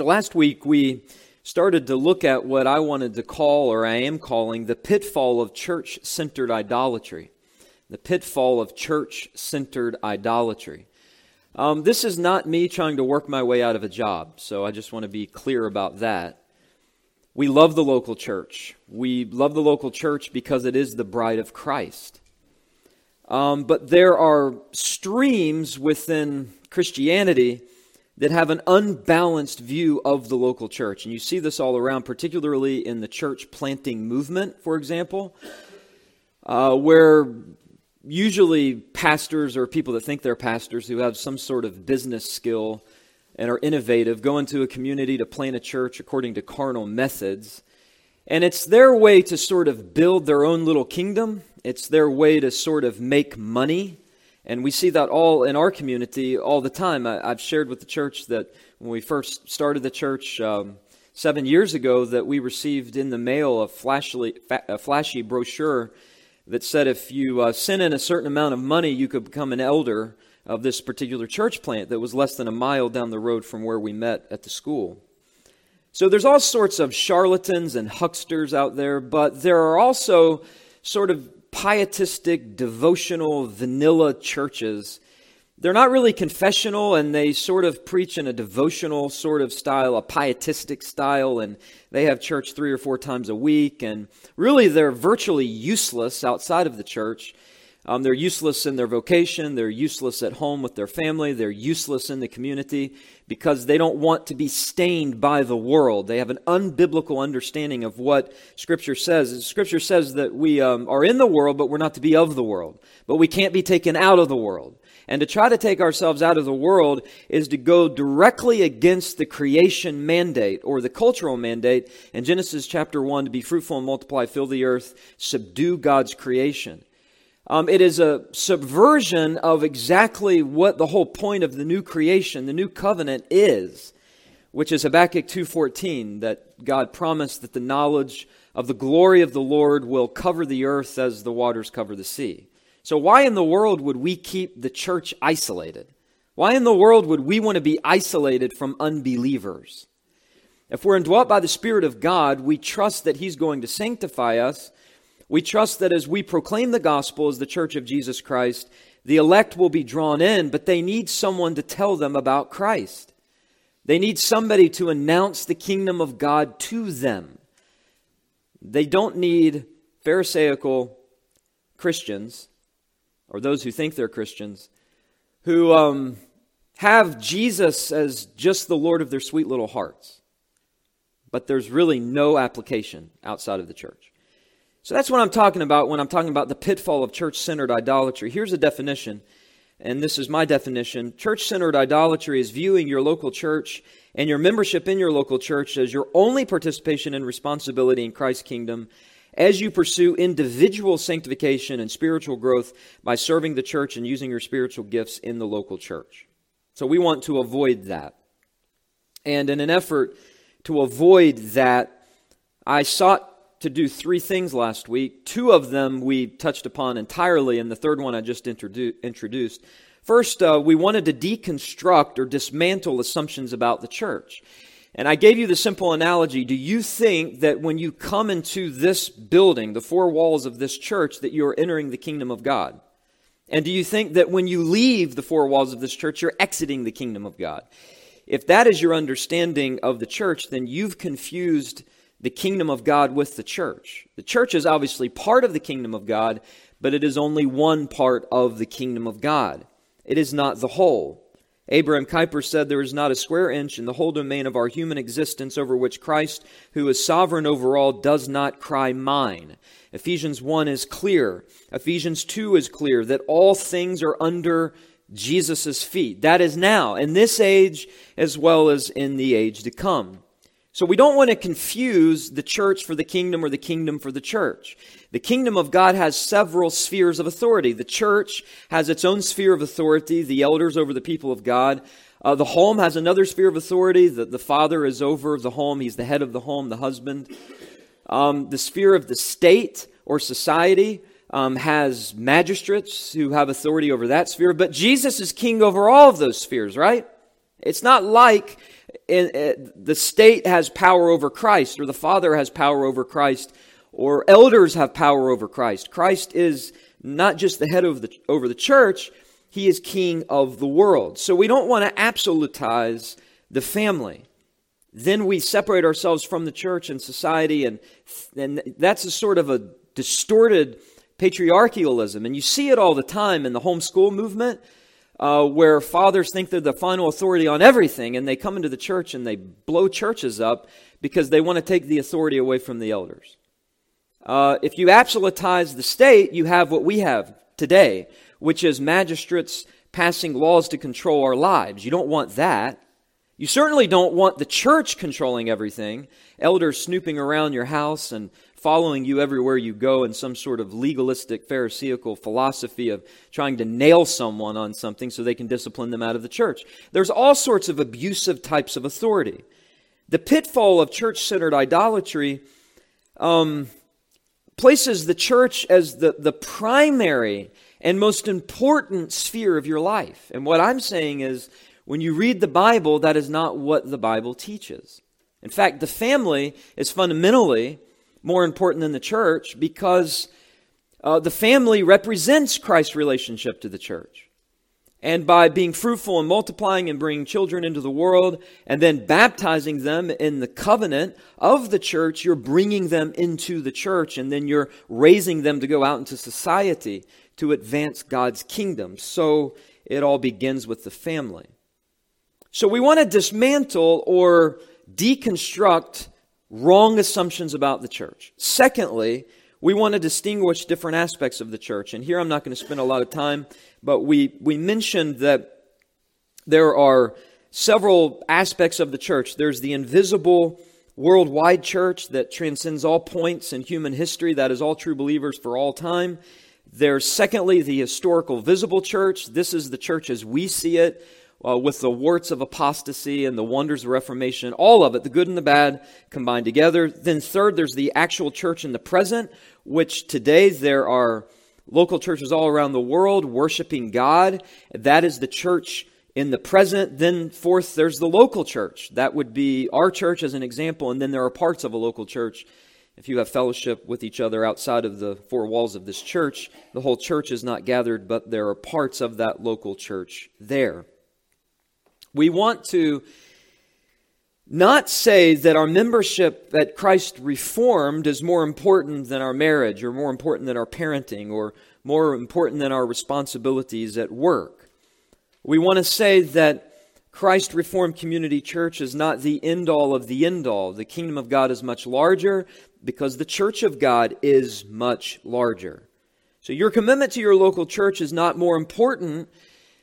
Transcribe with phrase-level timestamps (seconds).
[0.00, 1.02] So last week we
[1.42, 5.42] started to look at what I wanted to call, or I am calling, the pitfall
[5.42, 7.32] of church centered idolatry.
[7.90, 10.86] The pitfall of church centered idolatry.
[11.54, 14.64] Um, this is not me trying to work my way out of a job, so
[14.64, 16.44] I just want to be clear about that.
[17.34, 18.76] We love the local church.
[18.88, 22.22] We love the local church because it is the bride of Christ.
[23.28, 27.64] Um, but there are streams within Christianity
[28.20, 31.04] that have an unbalanced view of the local church.
[31.04, 35.34] And you see this all around, particularly in the church planting movement, for example,
[36.44, 37.26] uh, where
[38.04, 42.84] usually pastors or people that think they're pastors who have some sort of business skill
[43.36, 47.62] and are innovative go into a community to plant a church according to carnal methods.
[48.26, 51.42] And it's their way to sort of build their own little kingdom.
[51.64, 53.99] It's their way to sort of make money
[54.44, 57.06] and we see that all in our community all the time.
[57.06, 60.76] I, have shared with the church that when we first started the church um,
[61.12, 65.92] seven years ago, that we received in the mail a flashy, a flashy brochure
[66.46, 69.52] that said if you uh, sent in a certain amount of money, you could become
[69.52, 70.16] an elder
[70.46, 73.62] of this particular church plant that was less than a mile down the road from
[73.62, 75.00] where we met at the school.
[75.92, 80.42] So there's all sorts of charlatans and hucksters out there, but there are also
[80.82, 85.00] sort of pietistic, devotional, vanilla churches.
[85.58, 89.96] They're not really confessional, and they sort of preach in a devotional sort of style,
[89.96, 91.56] a pietistic style, and
[91.90, 93.82] they have church three or four times a week.
[93.82, 97.34] And really, they're virtually useless outside of the church.
[97.86, 99.54] Um, they're useless in their vocation.
[99.54, 101.32] They're useless at home with their family.
[101.32, 102.94] They're useless in the community
[103.26, 106.06] because they don't want to be stained by the world.
[106.06, 109.46] They have an unbiblical understanding of what Scripture says.
[109.46, 112.34] Scripture says that we um, are in the world, but we're not to be of
[112.34, 112.78] the world.
[113.06, 114.76] But we can't be taken out of the world.
[115.08, 119.16] And to try to take ourselves out of the world is to go directly against
[119.16, 123.86] the creation mandate or the cultural mandate in Genesis chapter 1 to be fruitful and
[123.86, 126.84] multiply, fill the earth, subdue God's creation.
[127.50, 132.46] Um, it is a subversion of exactly what the whole point of the new creation,
[132.46, 133.92] the new covenant is,
[134.52, 139.40] which is Habakkuk 2:14 that God promised that the knowledge of the glory of the
[139.40, 142.46] Lord will cover the earth as the waters cover the sea.
[142.84, 145.88] So why in the world would we keep the church isolated?
[146.36, 149.88] Why in the world would we want to be isolated from unbelievers?
[150.68, 154.38] If we're indwelt by the Spirit of God, we trust that He's going to sanctify
[154.38, 154.70] us
[155.30, 158.68] we trust that as we proclaim the gospel as the church of Jesus Christ,
[159.04, 163.14] the elect will be drawn in, but they need someone to tell them about Christ.
[163.84, 167.38] They need somebody to announce the kingdom of God to them.
[168.60, 169.66] They don't need
[170.02, 170.98] Pharisaical
[171.76, 172.48] Christians,
[173.28, 174.68] or those who think they're Christians,
[175.44, 176.16] who um,
[176.78, 180.22] have Jesus as just the Lord of their sweet little hearts.
[181.30, 184.09] But there's really no application outside of the church.
[184.82, 187.70] So that's what I'm talking about when I'm talking about the pitfall of church centered
[187.70, 188.30] idolatry.
[188.30, 189.20] Here's a definition,
[189.78, 191.14] and this is my definition.
[191.16, 193.82] Church centered idolatry is viewing your local church
[194.14, 198.42] and your membership in your local church as your only participation and responsibility in Christ's
[198.42, 198.88] kingdom
[199.34, 202.72] as you pursue individual sanctification and spiritual growth
[203.04, 206.26] by serving the church and using your spiritual gifts in the local church.
[206.74, 208.16] So we want to avoid that.
[209.24, 210.16] And in an effort
[210.64, 212.06] to avoid that,
[212.66, 213.29] I sought
[213.60, 215.24] to do three things last week.
[215.26, 219.62] Two of them we touched upon entirely, and the third one I just introduced.
[220.02, 224.42] First, uh, we wanted to deconstruct or dismantle assumptions about the church.
[224.94, 226.44] And I gave you the simple analogy.
[226.44, 230.76] Do you think that when you come into this building, the four walls of this
[230.76, 232.80] church, that you're entering the kingdom of God?
[233.50, 236.32] And do you think that when you leave the four walls of this church, you're
[236.40, 237.64] exiting the kingdom of God?
[238.26, 241.84] If that is your understanding of the church, then you've confused
[242.20, 244.06] the kingdom of God with the church.
[244.16, 246.40] The church is obviously part of the kingdom of God,
[246.80, 249.66] but it is only one part of the kingdom of God.
[250.04, 251.26] It is not the whole.
[251.68, 254.66] Abraham Kuyper said there is not a square inch in the whole domain of our
[254.66, 259.56] human existence over which Christ, who is sovereign over all, does not cry mine.
[259.92, 261.44] Ephesians 1 is clear.
[261.70, 264.74] Ephesians 2 is clear that all things are under
[265.12, 266.22] Jesus' feet.
[266.22, 267.86] That is now, in this age
[268.16, 270.24] as well as in the age to come.
[270.80, 274.10] So we don't want to confuse the church for the kingdom or the kingdom for
[274.10, 274.78] the church.
[275.10, 277.74] The kingdom of God has several spheres of authority.
[277.74, 281.82] The church has its own sphere of authority, the elders over the people of God.
[282.24, 284.08] Uh, the home has another sphere of authority.
[284.08, 287.28] The, the father is over the home, he's the head of the home, the husband.
[288.08, 294.06] Um, the sphere of the state or society um, has magistrates who have authority over
[294.06, 297.06] that sphere, but Jesus is king over all of those spheres, right?
[297.62, 298.58] It's not like
[299.10, 303.54] in, in, the state has power over Christ, or the Father has power over Christ,
[303.92, 305.90] or elders have power over Christ.
[305.90, 306.72] Christ is
[307.02, 309.10] not just the head of the, over the church,
[309.48, 311.18] he is king of the world.
[311.18, 313.16] So we don't want to absolutize
[313.50, 314.24] the family.
[314.92, 317.80] Then we separate ourselves from the church and society, and,
[318.36, 320.80] and that's a sort of a distorted
[321.18, 322.24] patriarchalism.
[322.24, 324.60] And you see it all the time in the homeschool movement
[325.20, 328.76] uh, where fathers think they're the final authority on everything, and they come into the
[328.76, 330.66] church and they blow churches up
[331.02, 333.36] because they want to take the authority away from the elders.
[334.24, 338.08] Uh, if you absolutize the state, you have what we have today,
[338.38, 341.84] which is magistrates passing laws to control our lives.
[341.84, 342.80] You don't want that.
[343.36, 346.08] You certainly don't want the church controlling everything,
[346.38, 348.30] elders snooping around your house and
[348.62, 353.64] following you everywhere you go in some sort of legalistic, Pharisaical philosophy of trying to
[353.64, 356.64] nail someone on something so they can discipline them out of the church.
[356.92, 359.44] There's all sorts of abusive types of authority.
[360.08, 362.42] The pitfall of church centered idolatry
[363.16, 363.68] um,
[364.56, 370.30] places the church as the, the primary and most important sphere of your life.
[370.34, 371.48] And what I'm saying is,
[371.86, 375.00] when you read the Bible, that is not what the Bible teaches.
[375.42, 377.78] In fact, the family is fundamentally
[378.22, 380.28] more important than the church because
[381.02, 384.30] uh, the family represents Christ's relationship to the church.
[385.02, 389.82] And by being fruitful and multiplying and bringing children into the world and then baptizing
[389.82, 394.46] them in the covenant of the church, you're bringing them into the church and then
[394.46, 397.04] you're raising them to go out into society
[397.36, 398.98] to advance God's kingdom.
[398.98, 399.56] So
[399.86, 401.46] it all begins with the family.
[402.50, 404.60] So we want to dismantle or
[404.94, 406.08] deconstruct
[406.50, 408.32] wrong assumptions about the church.
[408.36, 409.24] Secondly,
[409.60, 411.94] we want to distinguish different aspects of the church.
[411.94, 413.46] And here I'm not going to spend a lot of time,
[413.82, 415.64] but we, we mentioned that
[416.46, 417.14] there are
[417.50, 419.36] several aspects of the church.
[419.36, 420.60] There's the invisible
[420.96, 425.56] worldwide church that transcends all points in human history, that is all true believers for
[425.56, 426.18] all time.
[426.72, 429.26] There's secondly the historical visible church.
[429.26, 431.04] This is the church as we see it
[431.44, 435.08] uh, with the warts of apostasy and the wonders of Reformation, all of it, the
[435.08, 436.90] good and the bad combined together.
[436.90, 439.30] Then, third, there's the actual church in the present,
[439.64, 441.26] which today there are
[441.66, 444.42] local churches all around the world worshiping God.
[444.74, 446.98] That is the church in the present.
[446.98, 448.90] Then, fourth, there's the local church.
[448.94, 450.90] That would be our church as an example.
[450.90, 452.44] And then there are parts of a local church.
[452.96, 456.50] If you have fellowship with each other outside of the four walls of this church,
[456.74, 460.84] the whole church is not gathered, but there are parts of that local church there.
[462.12, 463.02] We want to
[464.46, 469.92] not say that our membership at Christ Reformed is more important than our marriage or
[469.92, 471.54] more important than our parenting or
[471.84, 474.68] more important than our responsibilities at work.
[475.44, 476.74] We want to say that
[477.12, 480.72] Christ Reformed Community Church is not the end all of the end all.
[480.72, 482.46] The kingdom of God is much larger
[482.84, 485.88] because the church of God is much larger.
[486.40, 489.28] So your commitment to your local church is not more important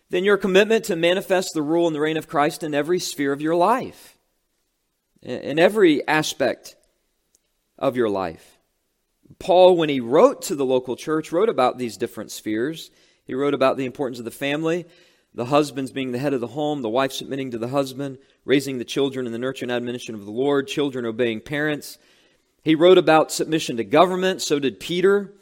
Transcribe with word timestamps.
then 0.09 0.23
your 0.23 0.37
commitment 0.37 0.85
to 0.85 0.95
manifest 0.95 1.53
the 1.53 1.61
rule 1.61 1.87
and 1.87 1.95
the 1.95 1.99
reign 1.99 2.17
of 2.17 2.27
Christ 2.27 2.63
in 2.63 2.73
every 2.73 2.99
sphere 2.99 3.33
of 3.33 3.41
your 3.41 3.55
life, 3.55 4.17
in 5.21 5.59
every 5.59 6.07
aspect 6.07 6.75
of 7.77 7.97
your 7.97 8.09
life. 8.09 8.57
Paul, 9.39 9.77
when 9.77 9.89
he 9.89 9.99
wrote 9.99 10.43
to 10.43 10.55
the 10.55 10.65
local 10.65 10.95
church, 10.95 11.31
wrote 11.31 11.49
about 11.49 11.77
these 11.77 11.97
different 11.97 12.31
spheres. 12.31 12.89
He 13.25 13.33
wrote 13.33 13.53
about 13.53 13.77
the 13.77 13.85
importance 13.85 14.19
of 14.19 14.25
the 14.25 14.31
family, 14.31 14.85
the 15.33 15.45
husbands 15.45 15.91
being 15.91 16.11
the 16.11 16.17
head 16.17 16.33
of 16.33 16.41
the 16.41 16.47
home, 16.47 16.81
the 16.81 16.89
wife 16.89 17.11
submitting 17.11 17.51
to 17.51 17.57
the 17.57 17.67
husband, 17.67 18.17
raising 18.45 18.77
the 18.77 18.85
children 18.85 19.25
in 19.25 19.33
the 19.33 19.37
nurture 19.37 19.65
and 19.65 19.71
admonition 19.71 20.15
of 20.15 20.25
the 20.25 20.31
Lord, 20.31 20.67
children 20.67 21.05
obeying 21.05 21.41
parents. 21.41 21.97
He 22.63 22.73
wrote 22.73 22.97
about 22.97 23.31
submission 23.31 23.77
to 23.77 23.83
government, 23.83 24.41
so 24.41 24.59
did 24.59 24.79
Peter. 24.79 25.33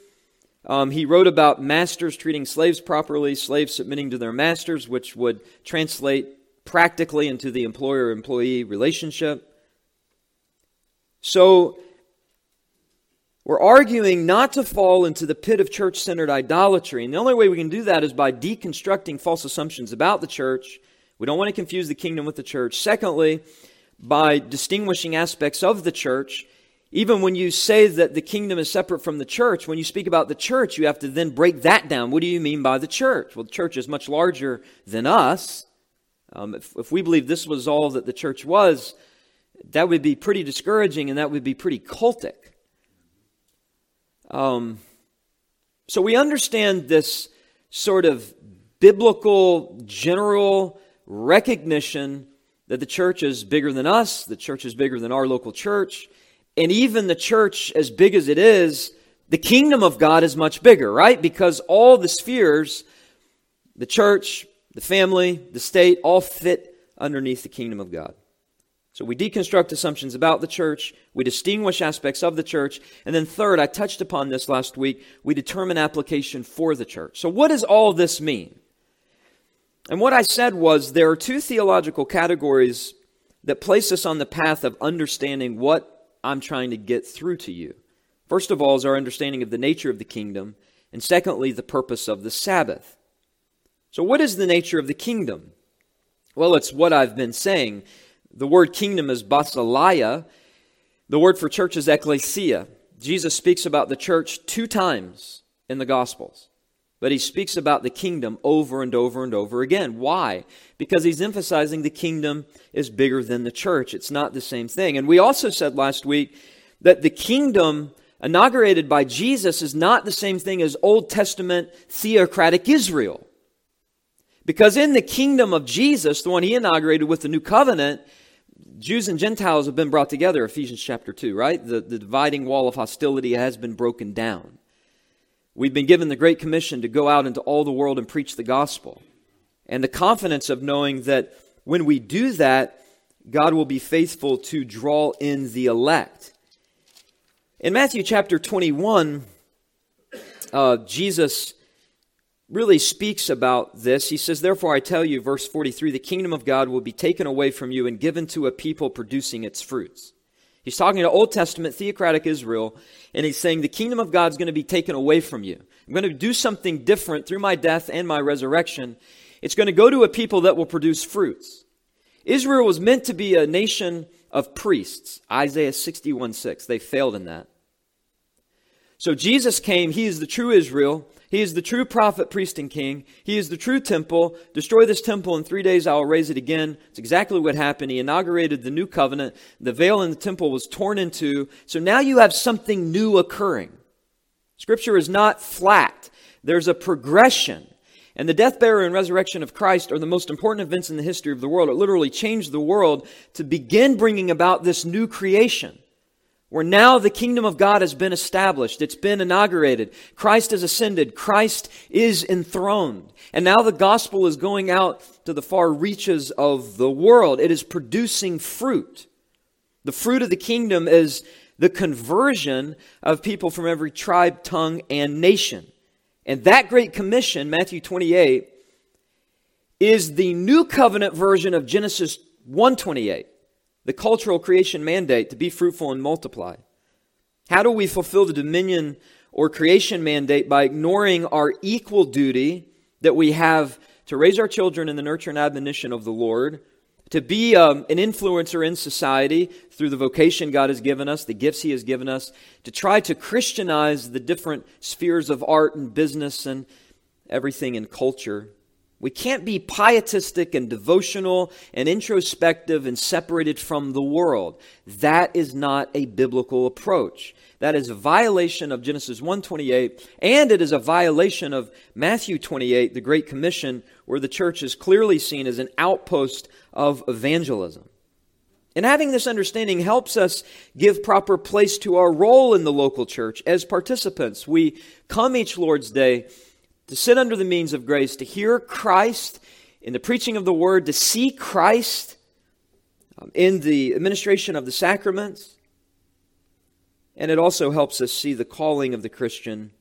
Um, 0.68 0.92
he 0.92 1.06
wrote 1.06 1.28
about 1.28 1.62
masters 1.62 2.18
treating 2.18 2.46
slaves 2.46 2.82
properly, 2.82 3.36
slaves 3.36 3.76
submitting 3.76 4.10
to 4.12 4.18
their 4.18 4.34
masters, 4.34 4.88
which 4.88 5.16
would 5.16 5.42
translate 5.64 6.28
practically 6.66 7.28
into 7.28 7.52
the 7.52 7.64
employer 7.64 8.12
employee 8.12 8.64
relationship. 8.64 9.52
So, 11.22 11.80
we're 13.44 13.62
arguing 13.62 14.26
not 14.26 14.54
to 14.54 14.64
fall 14.64 15.06
into 15.06 15.28
the 15.28 15.36
pit 15.36 15.60
of 15.60 15.72
church 15.72 16.00
centered 16.00 16.32
idolatry. 16.32 17.06
And 17.06 17.14
the 17.14 17.20
only 17.20 17.36
way 17.36 17.48
we 17.48 17.58
can 17.58 17.70
do 17.70 17.84
that 17.84 18.04
is 18.04 18.12
by 18.12 18.32
deconstructing 18.32 19.22
false 19.22 19.46
assumptions 19.46 19.94
about 19.94 20.20
the 20.20 20.28
church. 20.28 20.80
We 21.20 21.28
don't 21.28 21.38
want 21.38 21.50
to 21.50 21.54
confuse 21.54 21.88
the 21.88 21.94
kingdom 21.94 22.26
with 22.26 22.38
the 22.38 22.44
church. 22.44 22.80
Secondly, 22.80 23.44
by 24.00 24.40
distinguishing 24.40 25.16
aspects 25.16 25.62
of 25.62 25.84
the 25.84 25.92
church 25.92 26.46
even 26.92 27.22
when 27.22 27.36
you 27.36 27.52
say 27.52 27.88
that 27.88 28.14
the 28.14 28.22
kingdom 28.22 28.58
is 28.58 28.72
separate 28.72 29.00
from 29.04 29.18
the 29.18 29.26
church, 29.26 29.68
when 29.68 29.78
you 29.78 29.84
speak 29.84 30.08
about 30.08 30.28
the 30.28 30.36
church, 30.36 30.78
you 30.78 30.86
have 30.86 31.00
to 31.00 31.08
then 31.08 31.32
break 31.32 31.64
that 31.64 31.90
down. 31.90 32.12
What 32.12 32.22
do 32.22 32.28
you 32.28 32.40
mean 32.40 32.62
by 32.62 32.78
the 32.78 32.88
church? 32.88 33.36
Well, 33.36 33.44
the 33.44 33.52
church 33.52 33.76
is 33.76 33.88
much 33.88 34.08
larger 34.08 34.62
than 34.88 35.06
us. 35.06 35.66
Um, 36.34 36.56
if, 36.56 36.74
if 36.78 36.92
we 36.92 37.02
believe 37.02 37.28
this 37.28 37.48
was 37.48 37.68
all 37.68 37.90
that 37.92 38.06
the 38.06 38.14
church 38.14 38.46
was, 38.46 38.94
that 39.72 39.90
would 39.90 40.02
be 40.02 40.16
pretty 40.16 40.44
discouraging 40.44 41.10
and 41.10 41.18
that 41.18 41.32
would 41.32 41.44
be 41.44 41.54
pretty 41.54 41.80
cultic. 41.80 42.34
Um, 44.30 44.80
so 45.88 46.02
we 46.02 46.16
understand 46.16 46.88
this 46.88 47.30
sort 47.70 48.06
of 48.06 48.34
biblical, 48.80 49.82
general 49.86 50.80
recognition 51.06 52.28
that 52.68 52.80
the 52.80 52.86
church 52.86 53.22
is 53.22 53.44
bigger 53.44 53.72
than 53.72 53.86
us, 53.86 54.26
the 54.26 54.36
church 54.36 54.66
is 54.66 54.74
bigger 54.74 55.00
than 55.00 55.12
our 55.12 55.28
local 55.28 55.52
church. 55.52 56.08
And 56.58 56.72
even 56.72 57.08
the 57.08 57.16
church, 57.16 57.72
as 57.74 57.90
big 57.92 58.16
as 58.16 58.28
it 58.28 58.38
is, 58.38 58.92
the 59.30 59.38
kingdom 59.38 59.84
of 59.84 59.98
God 59.98 60.24
is 60.24 60.38
much 60.38 60.64
bigger, 60.64 60.92
right? 60.92 61.22
Because 61.22 61.60
all 61.62 61.98
the 61.98 62.08
spheres, 62.08 62.84
the 63.76 63.86
church, 63.86 64.46
the 64.74 64.82
family, 64.82 65.42
the 65.52 65.60
state, 65.60 66.00
all 66.04 66.22
fit 66.22 66.76
underneath 66.98 67.44
the 67.44 67.50
kingdom 67.50 67.80
of 67.80 67.92
God. 67.92 68.14
So 68.94 69.04
we 69.04 69.16
deconstruct 69.16 69.74
assumptions 69.74 70.16
about 70.16 70.40
the 70.40 70.48
church, 70.48 70.94
we 71.14 71.26
distinguish 71.26 71.82
aspects 71.82 72.24
of 72.24 72.38
the 72.38 72.44
church, 72.44 72.80
and 73.06 73.14
then 73.14 73.26
third, 73.26 73.60
I 73.60 73.66
touched 73.66 74.00
upon 74.00 74.30
this 74.30 74.48
last 74.48 74.78
week, 74.78 75.04
we 75.22 75.34
determine 75.34 75.78
application 75.78 76.44
for 76.44 76.76
the 76.76 76.86
church. 76.86 77.20
So 77.20 77.28
what 77.28 77.50
does 77.50 77.66
all 77.66 77.92
this 77.92 78.22
mean? 78.22 78.58
And 79.90 80.00
what 80.00 80.14
I 80.14 80.22
said 80.22 80.54
was 80.54 80.94
there 80.94 81.10
are 81.10 81.18
two 81.18 81.42
theological 81.42 82.06
categories 82.06 82.94
that 83.44 83.60
place 83.60 83.92
us 83.92 84.06
on 84.06 84.18
the 84.18 84.26
path 84.26 84.64
of 84.64 84.78
understanding 84.80 85.60
what 85.60 85.95
I'm 86.26 86.40
trying 86.40 86.72
to 86.72 86.78
get 86.78 87.06
through 87.06 87.38
to 87.38 87.52
you. 87.52 87.76
First 88.28 88.52
of 88.52 88.62
all, 88.62 88.76
is 88.76 88.86
our 88.86 88.98
understanding 88.98 89.44
of 89.44 89.52
the 89.52 89.58
nature 89.58 89.90
of 89.90 90.00
the 90.00 90.06
kingdom, 90.06 90.56
and 90.92 91.04
secondly, 91.04 91.52
the 91.52 91.64
purpose 91.64 92.08
of 92.08 92.24
the 92.24 92.32
Sabbath. 92.32 92.98
So, 93.92 94.04
what 94.04 94.22
is 94.22 94.36
the 94.36 94.48
nature 94.48 94.80
of 94.80 94.88
the 94.88 94.94
kingdom? 94.94 95.52
Well, 96.36 96.56
it's 96.56 96.74
what 96.74 96.92
I've 96.92 97.16
been 97.16 97.34
saying. 97.34 97.84
The 98.34 98.48
word 98.48 98.74
kingdom 98.74 99.10
is 99.10 99.24
basileia. 99.24 100.26
The 101.08 101.20
word 101.20 101.38
for 101.38 101.48
church 101.48 101.78
is 101.78 101.88
ecclesia. 101.88 102.68
Jesus 103.00 103.36
speaks 103.36 103.66
about 103.66 103.88
the 103.88 103.96
church 103.96 104.46
two 104.46 104.68
times 104.68 105.44
in 105.70 105.78
the 105.78 105.86
Gospels. 105.86 106.50
But 107.00 107.12
he 107.12 107.18
speaks 107.18 107.58
about 107.58 107.84
the 107.84 107.90
kingdom 107.90 108.38
over 108.44 108.82
and 108.82 108.96
over 108.96 109.24
and 109.24 109.34
over 109.34 109.62
again. 109.62 110.00
Why? 110.00 110.46
Because 110.78 111.04
he's 111.04 111.22
emphasizing 111.22 111.82
the 111.82 111.90
kingdom 111.90 112.46
is 112.74 112.90
bigger 112.90 113.24
than 113.24 113.44
the 113.44 113.52
church. 113.52 113.94
It's 113.94 114.12
not 114.12 114.34
the 114.34 114.42
same 114.42 114.68
thing. 114.68 114.98
And 114.98 115.08
we 115.08 115.20
also 115.20 115.50
said 115.50 115.76
last 115.76 116.06
week 116.06 116.36
that 116.82 117.02
the 117.02 117.10
kingdom 117.10 117.92
inaugurated 118.24 118.88
by 118.88 119.04
Jesus 119.04 119.62
is 119.62 119.76
not 119.76 120.06
the 120.06 120.12
same 120.12 120.40
thing 120.40 120.62
as 120.62 120.78
Old 120.82 121.10
Testament 121.10 121.70
theocratic 121.90 122.70
Israel. 122.70 123.28
Because 124.46 124.78
in 124.78 124.94
the 124.94 125.02
kingdom 125.02 125.54
of 125.54 125.66
Jesus, 125.66 126.22
the 126.22 126.30
one 126.30 126.44
he 126.44 126.54
inaugurated 126.54 127.08
with 127.08 127.22
the 127.22 127.28
new 127.28 127.40
covenant, 127.40 128.02
Jews 128.78 129.08
and 129.08 129.20
Gentiles 129.20 129.66
have 129.66 129.76
been 129.76 129.90
brought 129.90 130.10
together, 130.10 130.46
Ephesians 130.46 130.82
chapter 130.82 131.12
2, 131.12 131.36
right? 131.36 131.66
The, 131.66 131.82
the 131.82 132.00
dividing 132.00 132.46
wall 132.46 132.68
of 132.68 132.76
hostility 132.76 133.34
has 133.34 133.58
been 133.58 133.74
broken 133.74 134.14
down. 134.14 134.60
We've 135.58 135.74
been 135.74 135.86
given 135.86 136.10
the 136.10 136.18
Great 136.18 136.40
Commission 136.40 136.82
to 136.82 136.90
go 136.90 137.08
out 137.08 137.26
into 137.26 137.40
all 137.42 137.64
the 137.64 137.72
world 137.72 137.98
and 137.98 138.06
preach 138.06 138.36
the 138.36 138.44
gospel. 138.44 139.02
And 139.68 139.82
the 139.82 139.88
confidence 139.88 140.50
of 140.50 140.62
knowing 140.62 141.04
that 141.04 141.34
when 141.64 141.86
we 141.86 141.98
do 141.98 142.34
that, 142.34 142.82
God 143.30 143.54
will 143.54 143.66
be 143.66 143.80
faithful 143.80 144.38
to 144.38 144.66
draw 144.66 145.12
in 145.22 145.54
the 145.54 145.68
elect. 145.68 146.34
In 147.62 147.72
Matthew 147.72 148.04
chapter 148.04 148.38
21, 148.38 149.24
uh, 150.52 150.78
Jesus 150.78 151.54
really 152.50 152.78
speaks 152.78 153.30
about 153.30 153.78
this. 153.78 154.10
He 154.10 154.18
says, 154.18 154.42
Therefore, 154.42 154.76
I 154.76 154.82
tell 154.82 155.06
you, 155.06 155.22
verse 155.22 155.48
43, 155.48 155.90
the 155.92 156.00
kingdom 156.00 156.34
of 156.34 156.44
God 156.44 156.68
will 156.68 156.82
be 156.82 156.92
taken 156.92 157.26
away 157.26 157.50
from 157.50 157.72
you 157.72 157.88
and 157.88 157.98
given 157.98 158.28
to 158.28 158.46
a 158.46 158.52
people 158.52 158.90
producing 158.90 159.46
its 159.46 159.62
fruits. 159.62 160.12
He's 160.64 160.78
talking 160.78 161.04
to 161.04 161.10
Old 161.10 161.32
Testament 161.32 161.76
theocratic 161.76 162.26
Israel, 162.26 162.76
and 163.16 163.26
he's 163.26 163.38
saying 163.38 163.62
the 163.62 163.70
kingdom 163.70 164.00
of 164.00 164.12
God 164.12 164.32
is 164.34 164.38
going 164.38 164.48
to 164.48 164.52
be 164.52 164.64
taken 164.64 164.94
away 164.94 165.22
from 165.22 165.44
you. 165.44 165.58
I'm 165.88 165.94
going 165.94 166.04
to 166.04 166.14
do 166.14 166.34
something 166.34 166.84
different 166.84 167.26
through 167.26 167.40
my 167.40 167.56
death 167.56 167.90
and 167.92 168.06
my 168.06 168.20
resurrection. 168.20 168.98
It's 169.42 169.56
going 169.56 169.68
to 169.68 169.74
go 169.74 169.90
to 169.90 170.04
a 170.04 170.10
people 170.10 170.42
that 170.42 170.58
will 170.58 170.66
produce 170.66 171.04
fruits. 171.04 171.64
Israel 172.26 172.66
was 172.66 172.80
meant 172.80 173.06
to 173.06 173.14
be 173.14 173.36
a 173.36 173.48
nation 173.48 174.06
of 174.32 174.54
priests. 174.54 175.22
Isaiah 175.32 175.72
61 175.72 176.34
6. 176.34 176.66
They 176.66 176.78
failed 176.78 177.16
in 177.16 177.26
that. 177.26 177.48
So 178.98 179.16
Jesus 179.16 179.62
came, 179.62 179.92
he 179.92 180.06
is 180.06 180.20
the 180.20 180.28
true 180.28 180.52
Israel. 180.52 181.08
He 181.30 181.42
is 181.42 181.54
the 181.54 181.62
true 181.62 181.86
prophet, 181.86 182.30
priest, 182.30 182.60
and 182.60 182.70
king. 182.70 183.04
He 183.24 183.38
is 183.38 183.50
the 183.50 183.58
true 183.58 183.80
temple. 183.80 184.38
Destroy 184.54 184.86
this 184.86 185.02
temple 185.02 185.36
in 185.38 185.44
three 185.44 185.64
days, 185.64 185.88
I 185.88 185.94
will 185.94 186.06
raise 186.06 186.30
it 186.30 186.38
again. 186.38 186.78
It's 186.90 187.00
exactly 187.00 187.40
what 187.40 187.56
happened. 187.56 187.92
He 187.92 188.00
inaugurated 188.00 188.64
the 188.64 188.72
new 188.72 188.88
covenant. 188.88 189.36
The 189.60 189.74
veil 189.74 190.02
in 190.02 190.12
the 190.12 190.16
temple 190.16 190.52
was 190.52 190.68
torn 190.68 190.98
in 190.98 191.12
two. 191.12 191.50
So 191.66 191.80
now 191.80 192.00
you 192.00 192.20
have 192.20 192.34
something 192.34 192.92
new 192.92 193.18
occurring. 193.18 193.72
Scripture 194.58 194.98
is 194.98 195.10
not 195.10 195.42
flat, 195.42 196.10
there's 196.44 196.68
a 196.68 196.74
progression. 196.74 197.68
And 198.18 198.30
the 198.30 198.34
death, 198.34 198.62
burial, 198.62 198.86
and 198.86 198.94
resurrection 198.94 199.44
of 199.44 199.54
Christ 199.54 199.92
are 199.92 200.00
the 200.00 200.06
most 200.06 200.30
important 200.30 200.66
events 200.66 200.90
in 200.90 200.96
the 200.96 201.04
history 201.04 201.34
of 201.34 201.42
the 201.42 201.50
world. 201.50 201.68
It 201.68 201.74
literally 201.74 202.10
changed 202.10 202.54
the 202.54 202.62
world 202.62 203.10
to 203.34 203.44
begin 203.44 203.98
bringing 203.98 204.32
about 204.32 204.64
this 204.64 204.86
new 204.86 205.06
creation 205.06 205.78
where 206.56 206.64
now 206.64 206.98
the 206.98 207.10
kingdom 207.10 207.44
of 207.44 207.58
God 207.58 207.82
has 207.82 207.94
been 207.94 208.14
established. 208.14 208.82
It's 208.82 208.96
been 208.96 209.20
inaugurated. 209.20 209.92
Christ 210.16 210.52
has 210.52 210.64
ascended. 210.64 211.14
Christ 211.14 211.70
is 211.90 212.24
enthroned. 212.24 213.12
And 213.34 213.44
now 213.44 213.58
the 213.58 213.74
gospel 213.74 214.26
is 214.26 214.38
going 214.38 214.72
out 214.72 215.04
to 215.26 215.34
the 215.34 215.42
far 215.42 215.70
reaches 215.70 216.32
of 216.32 216.78
the 216.78 216.90
world. 216.90 217.42
It 217.42 217.52
is 217.52 217.62
producing 217.62 218.40
fruit. 218.40 219.06
The 219.84 219.92
fruit 219.92 220.22
of 220.22 220.30
the 220.30 220.38
kingdom 220.38 220.88
is 220.88 221.26
the 221.60 221.68
conversion 221.68 222.78
of 223.04 223.22
people 223.22 223.50
from 223.50 223.68
every 223.68 223.92
tribe, 223.92 224.42
tongue, 224.42 224.82
and 224.90 225.20
nation. 225.20 225.70
And 226.26 226.46
that 226.46 226.70
great 226.70 226.94
commission, 226.94 227.50
Matthew 227.50 227.82
28, 227.82 228.48
is 229.82 230.16
the 230.16 230.34
new 230.34 230.64
covenant 230.64 231.16
version 231.16 231.54
of 231.54 231.66
Genesis 231.66 232.18
128 232.46 233.28
the 233.86 233.94
cultural 233.94 234.40
creation 234.40 234.84
mandate 234.84 235.30
to 235.30 235.36
be 235.36 235.50
fruitful 235.50 235.92
and 235.92 236.02
multiply? 236.02 236.58
How 237.50 237.64
do 237.64 237.72
we 237.72 237.88
fulfill 237.88 238.26
the 238.26 238.34
dominion 238.34 238.98
or 239.32 239.50
creation 239.50 240.04
mandate 240.04 240.50
by 240.50 240.64
ignoring 240.64 241.26
our 241.28 241.54
equal 241.62 242.06
duty 242.06 242.70
that 243.02 243.16
we 243.16 243.34
have 243.34 243.80
to 244.08 244.18
raise 244.18 244.40
our 244.40 244.48
children 244.48 244.90
in 244.90 244.96
the 244.96 245.02
nurture 245.02 245.30
and 245.30 245.38
admonition 245.38 245.92
of 245.92 246.04
the 246.04 246.12
Lord, 246.12 246.62
to 247.10 247.22
be 247.22 247.56
um, 247.56 247.86
an 247.90 247.98
influencer 247.98 248.66
in 248.66 248.76
society 248.76 249.46
through 249.72 249.90
the 249.90 249.98
vocation 249.98 250.52
God 250.52 250.70
has 250.70 250.82
given 250.82 251.08
us, 251.08 251.26
the 251.26 251.34
gifts 251.34 251.62
He 251.62 251.72
has 251.72 251.84
given 251.84 252.10
us, 252.10 252.32
to 252.64 252.72
try 252.72 253.00
to 253.02 253.14
Christianize 253.14 254.12
the 254.12 254.20
different 254.20 254.66
spheres 254.80 255.30
of 255.30 255.44
art 255.48 255.76
and 255.76 255.94
business 255.94 256.46
and 256.46 256.66
everything 257.30 257.76
in 257.76 257.86
culture? 257.86 258.50
We 259.00 259.10
can't 259.10 259.44
be 259.44 259.60
pietistic 259.60 260.56
and 260.56 260.70
devotional 260.70 261.52
and 261.74 261.90
introspective 261.90 262.86
and 262.86 262.98
separated 262.98 263.60
from 263.60 263.94
the 263.94 264.02
world. 264.02 264.60
That 264.88 265.36
is 265.36 265.54
not 265.54 265.90
a 265.94 266.06
biblical 266.06 266.66
approach. 266.66 267.36
That 267.60 267.76
is 267.76 267.90
a 267.90 267.96
violation 267.96 268.72
of 268.72 268.82
Genesis 268.82 269.22
1:28 269.22 270.08
and 270.20 270.52
it 270.52 270.62
is 270.62 270.72
a 270.72 270.80
violation 270.80 271.54
of 271.54 271.72
Matthew 271.94 272.40
28, 272.40 272.94
the 272.94 273.02
great 273.02 273.28
commission 273.28 273.84
where 274.06 274.20
the 274.20 274.28
church 274.28 274.64
is 274.64 274.76
clearly 274.76 275.20
seen 275.20 275.46
as 275.46 275.60
an 275.60 275.70
outpost 275.78 276.48
of 276.74 277.04
evangelism. 277.08 277.90
And 278.78 278.86
having 278.86 279.12
this 279.12 279.28
understanding 279.28 279.80
helps 279.80 280.18
us 280.18 280.44
give 280.78 281.02
proper 281.02 281.38
place 281.38 281.78
to 281.80 281.96
our 281.96 282.12
role 282.12 282.54
in 282.54 282.66
the 282.66 282.74
local 282.74 283.06
church 283.06 283.42
as 283.46 283.64
participants. 283.64 284.48
We 284.48 284.82
come 285.08 285.38
each 285.38 285.58
Lord's 285.58 285.92
Day 285.92 286.28
to 286.88 286.96
sit 286.96 287.18
under 287.18 287.36
the 287.36 287.44
means 287.44 287.74
of 287.74 287.86
grace, 287.86 288.16
to 288.18 288.26
hear 288.26 288.60
Christ 288.60 289.40
in 289.82 289.94
the 289.94 290.00
preaching 290.00 290.38
of 290.38 290.46
the 290.46 290.54
word, 290.54 290.86
to 290.86 290.94
see 290.94 291.32
Christ 291.32 292.18
um, 293.20 293.32
in 293.34 293.62
the 293.62 293.96
administration 293.96 294.56
of 294.56 294.66
the 294.66 294.72
sacraments. 294.72 295.56
And 297.16 297.32
it 297.32 297.40
also 297.40 297.72
helps 297.72 298.02
us 298.02 298.12
see 298.12 298.34
the 298.34 298.46
calling 298.46 298.94
of 298.94 299.02
the 299.02 299.10
Christian, 299.10 299.72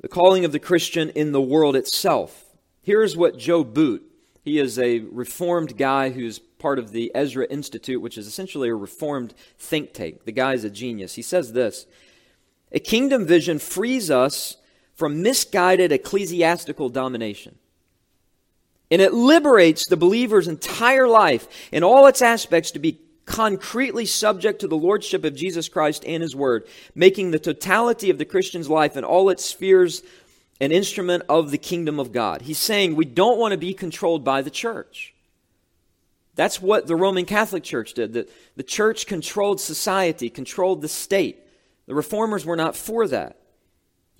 the 0.00 0.08
calling 0.08 0.44
of 0.44 0.52
the 0.52 0.58
Christian 0.58 1.10
in 1.10 1.32
the 1.32 1.40
world 1.40 1.76
itself. 1.76 2.44
Here's 2.82 3.16
what 3.16 3.38
Joe 3.38 3.64
Boot, 3.64 4.02
he 4.44 4.58
is 4.58 4.78
a 4.78 5.00
reformed 5.00 5.78
guy 5.78 6.10
who's 6.10 6.38
part 6.38 6.78
of 6.78 6.92
the 6.92 7.10
Ezra 7.14 7.46
Institute, 7.46 8.00
which 8.00 8.18
is 8.18 8.26
essentially 8.26 8.68
a 8.68 8.74
reformed 8.74 9.34
think 9.58 9.92
tank. 9.92 10.24
The 10.24 10.32
guy 10.32 10.54
is 10.54 10.64
a 10.64 10.70
genius. 10.70 11.14
He 11.14 11.22
says 11.22 11.52
this 11.52 11.86
A 12.70 12.80
kingdom 12.80 13.24
vision 13.24 13.58
frees 13.58 14.10
us 14.10 14.56
from 15.02 15.20
misguided 15.20 15.90
ecclesiastical 15.90 16.88
domination. 16.88 17.56
And 18.88 19.02
it 19.02 19.12
liberates 19.12 19.84
the 19.84 19.96
believer's 19.96 20.46
entire 20.46 21.08
life 21.08 21.48
in 21.72 21.82
all 21.82 22.06
its 22.06 22.22
aspects 22.22 22.70
to 22.70 22.78
be 22.78 23.00
concretely 23.24 24.06
subject 24.06 24.60
to 24.60 24.68
the 24.68 24.76
lordship 24.76 25.24
of 25.24 25.34
Jesus 25.34 25.68
Christ 25.68 26.04
and 26.06 26.22
his 26.22 26.36
word, 26.36 26.68
making 26.94 27.32
the 27.32 27.40
totality 27.40 28.10
of 28.10 28.18
the 28.18 28.24
Christian's 28.24 28.70
life 28.70 28.96
in 28.96 29.02
all 29.02 29.28
its 29.28 29.44
spheres 29.44 30.04
an 30.60 30.70
instrument 30.70 31.24
of 31.28 31.50
the 31.50 31.58
kingdom 31.58 31.98
of 31.98 32.12
God. 32.12 32.42
He's 32.42 32.58
saying 32.58 32.94
we 32.94 33.04
don't 33.04 33.40
want 33.40 33.50
to 33.50 33.58
be 33.58 33.74
controlled 33.74 34.22
by 34.22 34.40
the 34.40 34.50
church. 34.50 35.14
That's 36.36 36.62
what 36.62 36.86
the 36.86 36.94
Roman 36.94 37.24
Catholic 37.24 37.64
Church 37.64 37.94
did. 37.94 38.12
The, 38.12 38.28
the 38.54 38.62
church 38.62 39.08
controlled 39.08 39.60
society, 39.60 40.30
controlled 40.30 40.80
the 40.80 40.86
state. 40.86 41.40
The 41.86 41.94
reformers 41.96 42.46
were 42.46 42.54
not 42.54 42.76
for 42.76 43.08
that. 43.08 43.41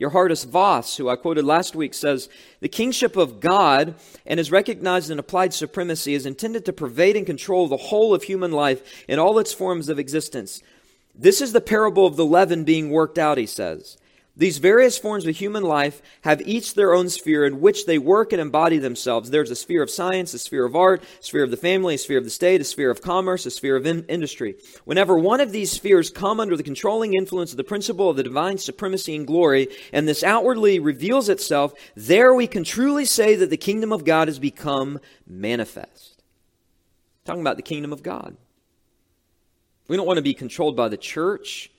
Geerhardus 0.02 0.44
Vos, 0.44 0.96
who 0.96 1.08
I 1.08 1.14
quoted 1.14 1.44
last 1.44 1.76
week, 1.76 1.94
says 1.94 2.28
the 2.60 2.68
kingship 2.68 3.16
of 3.16 3.38
God 3.38 3.94
and 4.26 4.38
his 4.38 4.50
recognized 4.50 5.10
and 5.10 5.20
applied 5.20 5.54
supremacy 5.54 6.14
is 6.14 6.26
intended 6.26 6.64
to 6.64 6.72
pervade 6.72 7.16
and 7.16 7.24
control 7.24 7.68
the 7.68 7.76
whole 7.76 8.12
of 8.12 8.24
human 8.24 8.50
life 8.50 9.04
in 9.06 9.20
all 9.20 9.38
its 9.38 9.52
forms 9.52 9.88
of 9.88 10.00
existence. 10.00 10.60
This 11.14 11.40
is 11.40 11.52
the 11.52 11.60
parable 11.60 12.04
of 12.04 12.16
the 12.16 12.24
leaven 12.24 12.64
being 12.64 12.90
worked 12.90 13.18
out, 13.18 13.38
he 13.38 13.46
says. 13.46 13.96
These 14.34 14.58
various 14.58 14.96
forms 14.96 15.26
of 15.26 15.36
human 15.36 15.62
life 15.62 16.00
have 16.22 16.40
each 16.40 16.72
their 16.72 16.94
own 16.94 17.10
sphere 17.10 17.44
in 17.44 17.60
which 17.60 17.84
they 17.84 17.98
work 17.98 18.32
and 18.32 18.40
embody 18.40 18.78
themselves. 18.78 19.28
There's 19.28 19.50
a 19.50 19.56
sphere 19.56 19.82
of 19.82 19.90
science, 19.90 20.32
a 20.32 20.38
sphere 20.38 20.64
of 20.64 20.74
art, 20.74 21.02
a 21.02 21.22
sphere 21.22 21.44
of 21.44 21.50
the 21.50 21.58
family, 21.58 21.96
a 21.96 21.98
sphere 21.98 22.16
of 22.16 22.24
the 22.24 22.30
state, 22.30 22.62
a 22.62 22.64
sphere 22.64 22.90
of 22.90 23.02
commerce, 23.02 23.44
a 23.44 23.50
sphere 23.50 23.76
of 23.76 23.84
in- 23.84 24.06
industry. 24.06 24.54
Whenever 24.86 25.18
one 25.18 25.40
of 25.40 25.52
these 25.52 25.70
spheres 25.70 26.08
come 26.08 26.40
under 26.40 26.56
the 26.56 26.62
controlling 26.62 27.12
influence 27.12 27.50
of 27.50 27.58
the 27.58 27.64
principle 27.64 28.08
of 28.08 28.16
the 28.16 28.22
divine 28.22 28.56
supremacy 28.56 29.14
and 29.14 29.26
glory, 29.26 29.68
and 29.92 30.08
this 30.08 30.24
outwardly 30.24 30.78
reveals 30.78 31.28
itself, 31.28 31.74
there 31.94 32.32
we 32.32 32.46
can 32.46 32.64
truly 32.64 33.04
say 33.04 33.36
that 33.36 33.50
the 33.50 33.58
kingdom 33.58 33.92
of 33.92 34.04
God 34.04 34.28
has 34.28 34.38
become 34.38 34.98
manifest. 35.26 36.22
talking 37.26 37.42
about 37.42 37.56
the 37.56 37.62
kingdom 37.62 37.92
of 37.92 38.02
God. 38.02 38.36
We 39.88 39.96
don't 39.96 40.06
want 40.06 40.16
to 40.16 40.22
be 40.22 40.34
controlled 40.34 40.74
by 40.74 40.88
the 40.88 40.96
church 40.96 41.70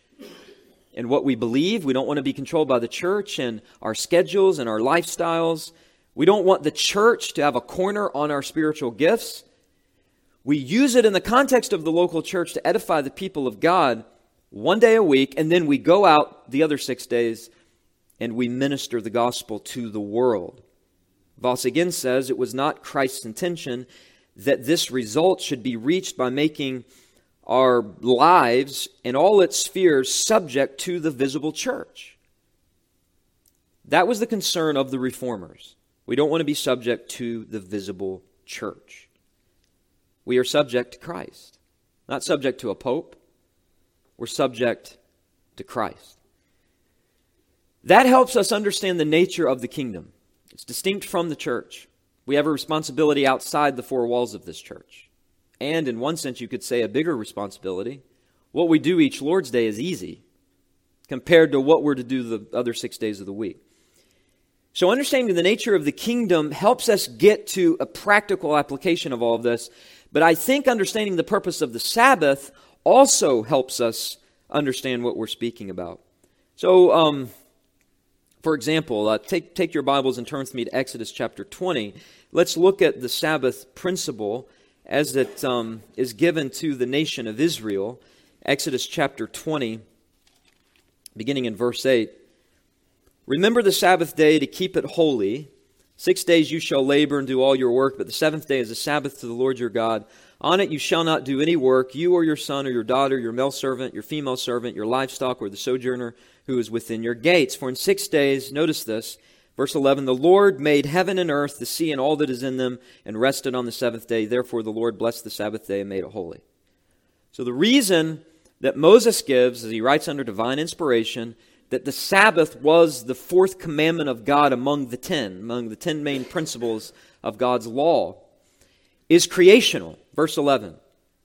and 0.96 1.10
what 1.10 1.24
we 1.24 1.36
believe. 1.36 1.86
We 1.86 1.94
don't 1.94 2.08
want 2.08 2.18
to 2.18 2.24
be 2.24 2.34
controlled 2.34 2.68
by 2.68 2.80
the 2.80 2.88
church 2.88 3.40
and 3.40 3.62
our 3.82 3.96
schedules 3.96 4.60
and 4.60 4.70
our 4.70 4.80
lifestyles. 4.80 5.72
We 6.16 6.26
don't 6.26 6.46
want 6.46 6.64
the 6.64 6.72
church 6.72 7.34
to 7.34 7.44
have 7.44 7.56
a 7.56 7.62
corner 7.62 8.10
on 8.16 8.32
our 8.32 8.44
spiritual 8.44 8.92
gifts. 8.92 9.44
We 10.44 10.58
use 10.58 10.96
it 10.96 11.06
in 11.06 11.14
the 11.14 11.22
context 11.22 11.74
of 11.74 11.84
the 11.84 11.92
local 11.92 12.22
church 12.22 12.54
to 12.54 12.68
edify 12.68 13.02
the 13.02 13.10
people 13.10 13.48
of 13.48 13.60
God 13.60 14.04
one 14.50 14.80
day 14.80 14.96
a 14.96 15.04
week, 15.04 15.34
and 15.38 15.52
then 15.52 15.66
we 15.66 15.78
go 15.78 16.06
out 16.06 16.52
the 16.52 16.62
other 16.62 16.78
six 16.78 17.08
days 17.08 17.50
and 18.20 18.36
we 18.36 18.48
minister 18.48 19.02
the 19.02 19.10
gospel 19.10 19.60
to 19.60 19.90
the 19.90 20.00
world. 20.00 20.62
Vos 21.38 21.66
again 21.66 21.92
says 21.92 22.30
it 22.30 22.38
was 22.38 22.54
not 22.54 22.84
Christ's 22.84 23.26
intention 23.26 23.88
that 24.36 24.66
this 24.66 24.92
result 24.92 25.42
should 25.42 25.64
be 25.64 25.76
reached 25.76 26.18
by 26.18 26.30
making 26.30 26.86
our 27.46 27.84
lives 28.00 28.88
and 29.04 29.18
all 29.18 29.42
its 29.42 29.58
spheres 29.58 30.14
subject 30.14 30.80
to 30.82 31.00
the 31.00 31.12
visible 31.12 31.52
church. 31.52 32.18
That 33.86 34.08
was 34.08 34.20
the 34.20 34.28
concern 34.28 34.78
of 34.78 34.92
the 34.92 35.00
reformers. 35.00 35.76
We 36.06 36.16
don't 36.16 36.30
want 36.30 36.42
to 36.42 36.46
be 36.46 36.54
subject 36.54 37.10
to 37.12 37.46
the 37.46 37.60
visible 37.60 38.24
church. 38.46 39.10
We 40.26 40.38
are 40.38 40.44
subject 40.44 40.94
to 40.94 41.00
Christ, 41.00 41.60
not 42.08 42.24
subject 42.24 42.62
to 42.62 42.70
a 42.70 42.76
pope. 42.76 43.16
We're 44.18 44.28
subject 44.28 44.98
to 45.58 45.64
Christ. 45.64 46.18
That 47.84 48.06
helps 48.06 48.36
us 48.36 48.52
understand 48.52 49.00
the 49.00 49.06
nature 49.06 49.48
of 49.48 49.60
the 49.60 49.68
kingdom. 49.68 50.14
It's 50.52 50.64
distinct 50.64 51.04
from 51.04 51.30
the 51.30 51.36
church. 51.36 51.90
We 52.26 52.36
have 52.36 52.46
a 52.46 52.52
responsibility 52.52 53.28
outside 53.28 53.76
the 53.76 53.84
four 53.84 54.08
walls 54.08 54.34
of 54.34 54.46
this 54.46 54.62
church. 54.62 55.10
And 55.60 55.88
in 55.88 56.00
one 56.00 56.18
sense, 56.18 56.42
you 56.42 56.48
could 56.48 56.64
say 56.64 56.82
a 56.82 56.90
bigger 56.90 57.16
responsibility. 57.16 58.02
What 58.52 58.70
we 58.70 58.80
do 58.80 59.00
each 59.00 59.22
Lord's 59.22 59.52
Day 59.52 59.66
is 59.66 59.80
easy 59.80 60.22
compared 61.08 61.52
to 61.52 61.60
what 61.60 61.84
we're 61.84 61.96
to 61.96 62.04
do 62.04 62.24
the 62.24 62.58
other 62.58 62.74
six 62.74 62.98
days 62.98 63.20
of 63.20 63.26
the 63.26 63.34
week. 63.34 63.58
So, 64.76 64.90
understanding 64.90 65.36
the 65.36 65.44
nature 65.44 65.76
of 65.76 65.86
the 65.86 65.92
kingdom 65.92 66.52
helps 66.52 66.90
us 66.90 67.08
get 67.08 67.46
to 67.50 67.78
a 67.80 67.86
practical 67.86 68.58
application 68.58 69.14
of 69.14 69.22
all 69.22 69.36
of 69.36 69.44
this. 69.44 69.70
But 70.12 70.24
I 70.24 70.34
think 70.36 70.68
understanding 70.68 71.16
the 71.16 71.24
purpose 71.24 71.62
of 71.62 71.74
the 71.74 71.80
Sabbath 71.80 72.52
also 72.84 73.44
helps 73.44 73.80
us 73.80 74.18
understand 74.50 75.04
what 75.04 75.16
we're 75.16 75.28
speaking 75.28 75.70
about. 75.70 76.02
So, 76.56 76.92
um, 76.92 77.30
for 78.42 78.56
example, 78.56 79.08
uh, 79.08 79.18
take, 79.20 79.56
take 79.56 79.74
your 79.74 79.84
Bibles 79.84 80.18
and 80.18 80.28
turn 80.28 80.40
with 80.40 80.54
me 80.54 80.66
to 80.66 80.76
Exodus 80.76 81.12
chapter 81.12 81.44
20. 81.44 81.94
Let's 82.32 82.58
look 82.58 82.82
at 82.82 83.00
the 83.00 83.10
Sabbath 83.10 83.74
principle 83.74 84.50
as 84.86 85.16
it 85.16 85.44
um, 85.44 85.82
is 85.96 86.14
given 86.14 86.50
to 86.50 86.76
the 86.76 86.86
nation 86.86 87.28
of 87.28 87.40
Israel. 87.40 88.00
Exodus 88.46 88.86
chapter 88.86 89.28
20, 89.28 89.80
beginning 91.16 91.46
in 91.46 91.56
verse 91.56 91.86
8. 91.86 92.12
Remember 93.26 93.62
the 93.62 93.72
Sabbath 93.72 94.16
day 94.16 94.38
to 94.40 94.48
keep 94.48 94.76
it 94.76 94.84
holy. 94.84 95.50
Six 95.96 96.24
days 96.26 96.52
you 96.52 96.60
shall 96.60 96.86
labor 96.86 97.20
and 97.20 97.28
do 97.28 97.42
all 97.42 97.56
your 97.56 97.72
work, 97.72 97.98
but 97.98 98.08
the 98.08 98.14
seventh 98.14 98.48
day 98.48 98.60
is 98.60 98.70
a 98.72 98.76
Sabbath 98.76 99.20
to 99.22 99.28
the 99.28 99.34
Lord 99.34 99.60
your 99.60 99.70
God. 99.70 100.04
On 100.42 100.60
it 100.60 100.70
you 100.70 100.80
shall 100.80 101.06
not 101.06 101.24
do 101.24 101.40
any 101.40 101.56
work, 101.56 101.96
you 101.96 102.14
or 102.14 102.26
your 102.26 102.36
son 102.36 102.68
or 102.68 102.72
your 102.72 102.84
daughter, 102.84 103.18
your 103.18 103.32
male 103.32 103.52
servant, 103.52 103.94
your 103.94 104.04
female 104.04 104.36
servant, 104.36 104.76
your 104.76 104.86
livestock, 104.86 105.42
or 105.42 105.50
the 105.50 105.56
sojourner 105.56 106.16
who 106.48 106.60
is 106.60 106.70
within 106.70 107.04
your 107.04 107.14
gates. 107.14 107.56
For 107.56 107.70
in 107.70 107.76
six 107.76 108.10
days, 108.10 108.52
notice 108.52 108.84
this, 108.84 109.18
verse 109.56 109.76
11, 109.76 110.06
the 110.06 110.14
Lord 110.14 110.60
made 110.60 110.86
heaven 110.86 111.18
and 111.18 111.32
earth, 111.32 111.60
the 111.60 111.66
sea 111.66 111.92
and 111.92 112.02
all 112.02 112.16
that 112.18 112.30
is 112.30 112.44
in 112.44 112.58
them, 112.58 112.80
and 113.06 113.20
rested 113.20 113.56
on 113.56 113.66
the 113.66 113.72
seventh 113.72 114.08
day. 114.08 114.26
Therefore 114.26 114.64
the 114.64 114.72
Lord 114.72 114.98
blessed 114.98 115.24
the 115.24 115.30
Sabbath 115.30 115.68
day 115.68 115.82
and 115.82 115.90
made 115.90 116.04
it 116.04 116.12
holy. 116.12 116.42
So 117.32 117.44
the 117.44 117.54
reason 117.54 118.24
that 118.62 118.78
Moses 118.78 119.22
gives, 119.22 119.64
as 119.64 119.72
he 119.72 119.82
writes 119.82 120.08
under 120.08 120.24
divine 120.24 120.60
inspiration, 120.60 121.36
that 121.70 121.86
the 121.86 121.92
Sabbath 121.92 122.56
was 122.58 123.06
the 123.06 123.16
fourth 123.16 123.58
commandment 123.58 124.08
of 124.08 124.26
God 124.26 124.54
among 124.54 124.90
the 124.90 124.98
ten, 124.98 125.40
among 125.40 125.70
the 125.70 125.76
ten 125.76 126.04
main 126.04 126.24
principles 126.24 126.94
of 127.24 127.38
God's 127.38 127.68
law, 127.68 128.22
is 129.10 129.28
creational. 129.28 129.98
Verse 130.16 130.38
11. 130.38 130.76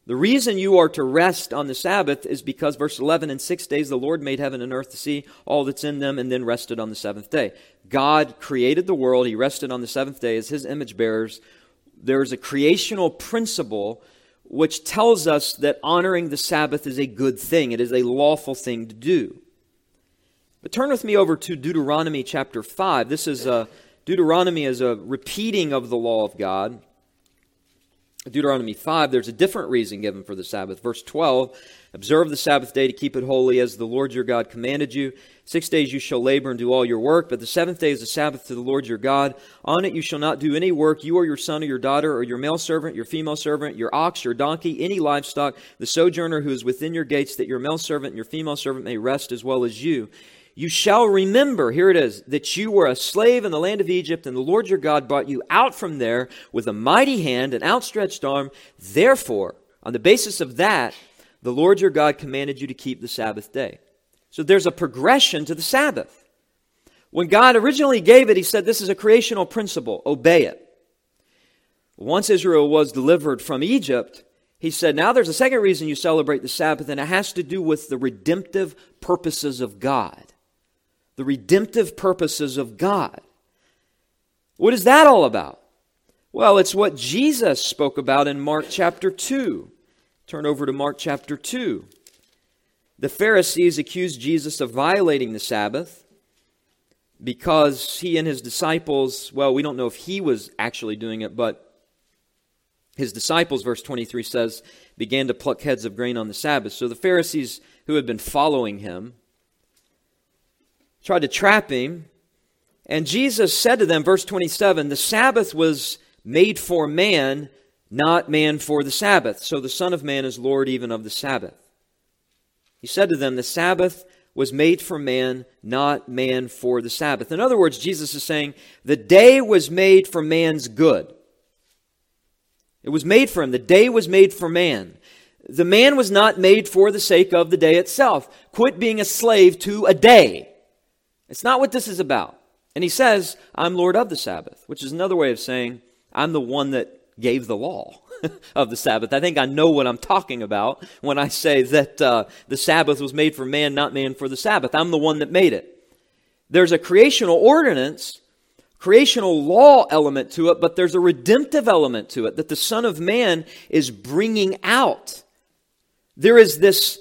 The 0.09 0.17
reason 0.17 0.57
you 0.57 0.79
are 0.79 0.89
to 0.89 1.03
rest 1.03 1.53
on 1.53 1.67
the 1.67 1.75
Sabbath 1.75 2.25
is 2.25 2.41
because, 2.41 2.77
verse 2.77 2.99
11, 2.99 3.29
in 3.29 3.39
six 3.39 3.67
days 3.67 3.91
the 3.91 3.99
Lord 3.99 4.23
made 4.23 4.39
heaven 4.39 4.63
and 4.63 4.73
earth, 4.73 4.91
the 4.91 4.97
sea, 4.97 5.27
all 5.45 5.67
that's 5.67 5.85
in 5.85 5.99
them, 5.99 6.19
and 6.19 6.33
then 6.33 6.47
rested 6.47 6.81
on 6.81 6.89
the 6.89 6.97
seventh 6.97 7.29
day. 7.29 7.53
God 7.91 8.41
created 8.41 8.87
the 8.87 8.95
world. 8.95 9.27
He 9.27 9.35
rested 9.35 9.71
on 9.71 9.83
the 9.83 9.87
seventh 9.87 10.19
day 10.19 10.39
as 10.39 10.49
his 10.49 10.65
image 10.65 10.97
bearers. 10.97 11.43
There's 11.95 12.33
a 12.33 12.39
creational 12.39 13.11
principle 13.11 14.03
which 14.45 14.83
tells 14.83 15.27
us 15.27 15.53
that 15.57 15.79
honoring 15.83 16.31
the 16.31 16.39
Sabbath 16.39 16.87
is 16.87 16.99
a 16.99 17.07
good 17.07 17.39
thing, 17.39 17.73
it 17.73 17.81
is 17.81 17.93
a 17.93 18.03
lawful 18.03 18.55
thing 18.55 18.87
to 18.87 18.95
do. 18.95 19.39
But 20.63 20.73
turn 20.73 20.89
with 20.89 21.05
me 21.05 21.19
over 21.19 21.37
to 21.37 21.55
Deuteronomy 21.55 22.23
chapter 22.23 22.63
5. 22.63 23.11
This 23.11 23.27
is 23.27 23.45
a, 23.45 23.69
Deuteronomy 24.07 24.65
is 24.65 24.81
a 24.81 24.97
repeating 24.97 25.75
of 25.75 25.91
the 25.91 25.99
law 25.99 26.25
of 26.25 26.39
God. 26.39 26.81
Deuteronomy 28.25 28.75
5, 28.75 29.13
there's 29.13 29.29
a 29.29 29.33
different 29.33 29.71
reason 29.71 30.01
given 30.01 30.25
for 30.25 30.35
the 30.35 30.43
Sabbath. 30.43 30.83
Verse 30.83 31.03
12 31.03 31.57
Observe 31.95 32.29
the 32.29 32.37
Sabbath 32.37 32.75
day 32.75 32.87
to 32.87 32.93
keep 32.93 33.17
it 33.17 33.25
holy 33.25 33.61
as 33.61 33.77
the 33.77 33.87
Lord 33.87 34.13
your 34.13 34.25
God 34.25 34.51
commanded 34.51 34.93
you. 34.93 35.13
Six 35.45 35.69
days 35.71 35.93
you 35.93 36.01
shall 36.01 36.23
labor 36.23 36.51
and 36.51 36.59
do 36.59 36.73
all 36.73 36.85
your 36.85 36.99
work, 36.99 37.29
but 37.31 37.41
the 37.41 37.47
seventh 37.47 37.79
day 37.79 37.93
is 37.93 38.03
a 38.03 38.07
Sabbath 38.07 38.47
to 38.49 38.55
the 38.55 38.61
Lord 38.61 38.87
your 38.87 38.99
God. 38.99 39.35
On 39.65 39.85
it 39.85 39.95
you 39.95 40.03
shall 40.03 40.19
not 40.19 40.41
do 40.41 40.55
any 40.55 40.73
work, 40.73 41.05
you 41.05 41.17
or 41.17 41.25
your 41.25 41.39
son 41.39 41.63
or 41.63 41.67
your 41.67 41.79
daughter, 41.79 42.13
or 42.13 42.23
your 42.23 42.37
male 42.37 42.59
servant, 42.59 42.97
your 42.97 43.07
female 43.07 43.37
servant, 43.37 43.77
your 43.77 43.95
ox, 43.95 44.25
your 44.25 44.35
donkey, 44.35 44.85
any 44.85 44.99
livestock, 44.99 45.57
the 45.79 45.87
sojourner 45.87 46.43
who 46.43 46.51
is 46.51 46.65
within 46.65 46.93
your 46.93 47.05
gates, 47.05 47.37
that 47.37 47.47
your 47.47 47.61
male 47.61 47.79
servant 47.79 48.09
and 48.09 48.17
your 48.17 48.25
female 48.25 48.57
servant 48.57 48.85
may 48.85 48.99
rest 48.99 49.33
as 49.33 49.45
well 49.45 49.65
as 49.65 49.83
you. 49.83 50.11
You 50.59 50.69
shall 50.69 51.07
remember, 51.07 51.71
here 51.71 51.89
it 51.89 51.97
is, 51.97 52.23
that 52.23 52.57
you 52.57 52.73
were 52.73 52.89
a 52.89 52.97
slave 52.97 53.45
in 53.45 53.53
the 53.53 53.61
land 53.61 53.81
of 53.81 53.89
Egypt, 53.89 54.27
and 54.27 54.37
the 54.37 54.41
Lord 54.41 54.69
your 54.69 54.81
God 54.81 55.07
brought 55.07 55.29
you 55.29 55.41
out 55.49 55.73
from 55.73 55.99
there 55.99 56.29
with 56.51 56.67
a 56.67 56.73
mighty 56.73 57.23
hand 57.23 57.55
and 57.55 57.63
outstretched 57.63 58.25
arm. 58.25 58.51
Therefore, 58.77 59.55
on 59.85 59.93
the 59.93 60.01
basis 60.01 60.41
of 60.41 60.57
that, 60.57 60.97
the 61.43 61.53
Lord 61.53 61.81
your 61.81 61.91
God 61.91 62.19
commanded 62.19 62.61
you 62.61 62.67
to 62.67 62.75
keep 62.75 63.01
the 63.01 63.07
Sabbath 63.07 63.53
day. 63.53 63.79
So 64.31 64.43
there's 64.43 64.67
a 64.67 64.73
progression 64.73 65.45
to 65.45 65.55
the 65.55 65.63
Sabbath. 65.63 66.25
When 67.11 67.29
God 67.29 67.55
originally 67.55 68.01
gave 68.01 68.29
it, 68.29 68.37
He 68.37 68.43
said, 68.43 68.65
This 68.65 68.81
is 68.81 68.89
a 68.89 68.97
creational 68.97 69.47
principle, 69.47 70.03
obey 70.05 70.43
it. 70.43 70.61
Once 71.97 72.31
Israel 72.31 72.69
was 72.69 72.91
delivered 72.91 73.41
from 73.41 73.63
Egypt, 73.63 74.25
He 74.59 74.73
said, 74.73 74.97
Now 74.97 75.13
there's 75.13 75.29
a 75.29 75.33
second 75.33 75.61
reason 75.61 75.87
you 75.87 75.95
celebrate 75.95 76.43
the 76.43 76.49
Sabbath, 76.49 76.89
and 76.89 76.99
it 76.99 77.07
has 77.07 77.33
to 77.35 77.45
do 77.45 77.63
with 77.63 77.89
the 77.89 77.97
redemptive 77.97 78.75
purposes 79.01 79.61
of 79.61 79.79
God 79.79 80.28
the 81.19 81.25
redemptive 81.25 81.97
purposes 81.97 82.57
of 82.57 82.77
God. 82.77 83.21
What 84.57 84.73
is 84.73 84.85
that 84.85 85.09
all 85.09 85.25
about? 85.25 85.61
Well, 86.31 86.59
it's 86.59 86.77
what 86.77 86.95
Jesus 86.95 87.61
spoke 87.61 87.99
about 87.99 88.29
in 88.29 88.39
Mark 88.39 88.67
chapter 88.71 89.11
2. 89.11 89.69
Turn 90.29 90.47
over 90.47 90.65
to 90.65 90.73
Mark 90.73 90.97
chapter 90.97 91.37
2. 91.37 91.85
The 93.01 93.09
Pharisees 93.09 93.79
accused 93.79 94.21
Jesus 94.21 94.61
of 94.61 94.71
violating 94.71 95.33
the 95.33 95.41
Sabbath 95.41 96.07
because 97.23 97.99
he 97.99 98.17
and 98.17 98.29
his 98.29 98.41
disciples, 98.41 99.33
well, 99.33 99.53
we 99.53 99.63
don't 99.63 99.77
know 99.77 99.89
if 99.89 99.97
he 99.97 100.21
was 100.21 100.53
actually 100.57 100.95
doing 100.95 101.23
it, 101.23 101.35
but 101.35 101.83
his 102.97 103.13
disciples, 103.13 103.65
verse 103.65 103.83
23 103.83 104.23
says, 104.23 104.63
began 104.97 105.27
to 105.27 105.35
pluck 105.35 105.63
heads 105.63 105.85
of 105.85 105.97
grain 105.97 106.17
on 106.17 106.29
the 106.29 106.35
Sabbath. 106.35 106.75
So 106.75 106.87
the 106.87 106.95
Pharisees 106.95 107.61
who 107.89 107.97
had 107.97 108.07
been 108.07 108.19
following 108.19 108.79
him 108.79 109.15
tried 111.09 111.23
to 111.23 111.29
trap 111.29 111.71
him. 111.71 112.05
And 112.85 113.07
Jesus 113.07 113.59
said 113.59 113.79
to 113.79 113.87
them, 113.87 114.05
verse 114.05 114.27
27, 114.27 114.91
the 114.91 114.97
Sabbath 114.97 115.55
was 115.55 115.97
made 116.23 116.59
for 116.59 116.87
man, 116.87 117.49
not 117.91 118.29
man 118.29 118.59
for 118.59 118.83
the 118.83 118.91
Sabbath. 118.91 119.39
So 119.39 119.59
the 119.59 119.71
Son 119.71 119.95
of 119.95 120.05
Man 120.05 120.27
is 120.27 120.39
Lord 120.39 120.69
even 120.69 120.93
of 120.93 121.05
the 121.05 121.11
Sabbath. 121.11 121.55
He 122.83 122.87
said 122.87 123.09
to 123.09 123.17
them, 123.17 123.37
the 123.37 123.43
Sabbath 123.43 124.05
was 124.35 124.53
made 124.53 124.83
for 124.83 124.99
man, 124.99 125.47
not 125.63 126.11
man 126.11 126.47
for 126.47 126.83
the 126.83 126.91
Sabbath. 126.91 127.33
In 127.33 127.41
other 127.41 127.57
words, 127.57 127.79
Jesus 127.79 128.15
is 128.15 128.23
saying, 128.23 128.53
the 128.85 128.95
day 128.95 129.41
was 129.41 129.71
made 129.71 130.07
for 130.07 130.21
man's 130.21 130.69
good. 130.69 131.15
It 132.83 132.91
was 132.91 133.07
made 133.07 133.31
for 133.31 133.43
him. 133.43 133.51
The 133.51 133.59
day 133.59 133.89
was 133.89 134.09
made 134.09 134.35
for 134.35 134.51
man. 134.51 134.99
The 135.49 135.65
man 135.65 135.97
was 135.97 136.11
not 136.11 136.39
made 136.39 136.69
for 136.69 136.93
the 136.93 137.01
sake 137.01 137.33
of 137.33 137.49
the 137.49 137.57
day 137.57 137.77
itself. 137.77 138.29
Quit 138.53 138.79
being 138.79 139.01
a 139.01 139.07
slave 139.07 139.59
to 139.61 139.87
a 139.87 139.95
day. 139.95 140.51
It's 141.29 141.45
not 141.45 141.61
what 141.61 141.73
this 141.73 141.89
is 141.89 142.01
about. 142.01 142.39
And 142.75 142.83
he 142.83 142.89
says, 142.89 143.37
I'm 143.55 143.75
Lord 143.75 143.97
of 143.97 144.09
the 144.09 144.17
Sabbath, 144.17 144.65
which 144.67 144.83
is 144.83 144.93
another 144.93 145.17
way 145.17 145.31
of 145.31 145.39
saying, 145.39 145.83
I'm 146.13 146.33
the 146.33 146.41
one 146.41 146.71
that 146.73 146.95
gave 147.19 147.47
the 147.47 147.57
law 147.57 148.01
of 148.55 148.71
the 148.71 148.77
Sabbath. 148.77 149.13
I 149.13 149.21
think 149.21 149.37
I 149.37 149.47
know 149.47 149.71
what 149.71 149.87
I'm 149.87 149.99
talking 149.99 150.43
about 150.43 150.85
when 151.01 151.19
I 151.19 151.29
say 151.29 151.63
that 151.63 152.01
uh, 152.01 152.25
the 152.47 152.57
Sabbath 152.57 153.01
was 153.01 153.13
made 153.13 153.35
for 153.35 153.45
man, 153.45 153.75
not 153.75 153.93
man 153.93 154.15
for 154.15 154.29
the 154.29 154.37
Sabbath. 154.37 154.75
I'm 154.75 154.91
the 154.91 154.99
one 154.99 155.19
that 155.19 155.31
made 155.31 155.53
it. 155.53 155.75
There's 156.51 156.73
a 156.73 156.79
creational 156.79 157.37
ordinance 157.37 158.21
creational 158.79 159.43
law 159.43 159.85
element 159.91 160.31
to 160.33 160.51
it, 160.51 160.61
but 160.61 160.77
there's 160.77 160.95
a 160.95 161.01
redemptive 161.01 161.69
element 161.69 162.09
to 162.11 162.27
it 162.27 162.37
that 162.37 162.49
the 162.49 162.57
Son 162.57 162.85
of 162.85 163.01
Man 163.01 163.45
is 163.69 163.91
bringing 163.91 164.57
out. 164.63 165.23
There 166.17 166.39
is 166.39 166.59
this 166.59 166.99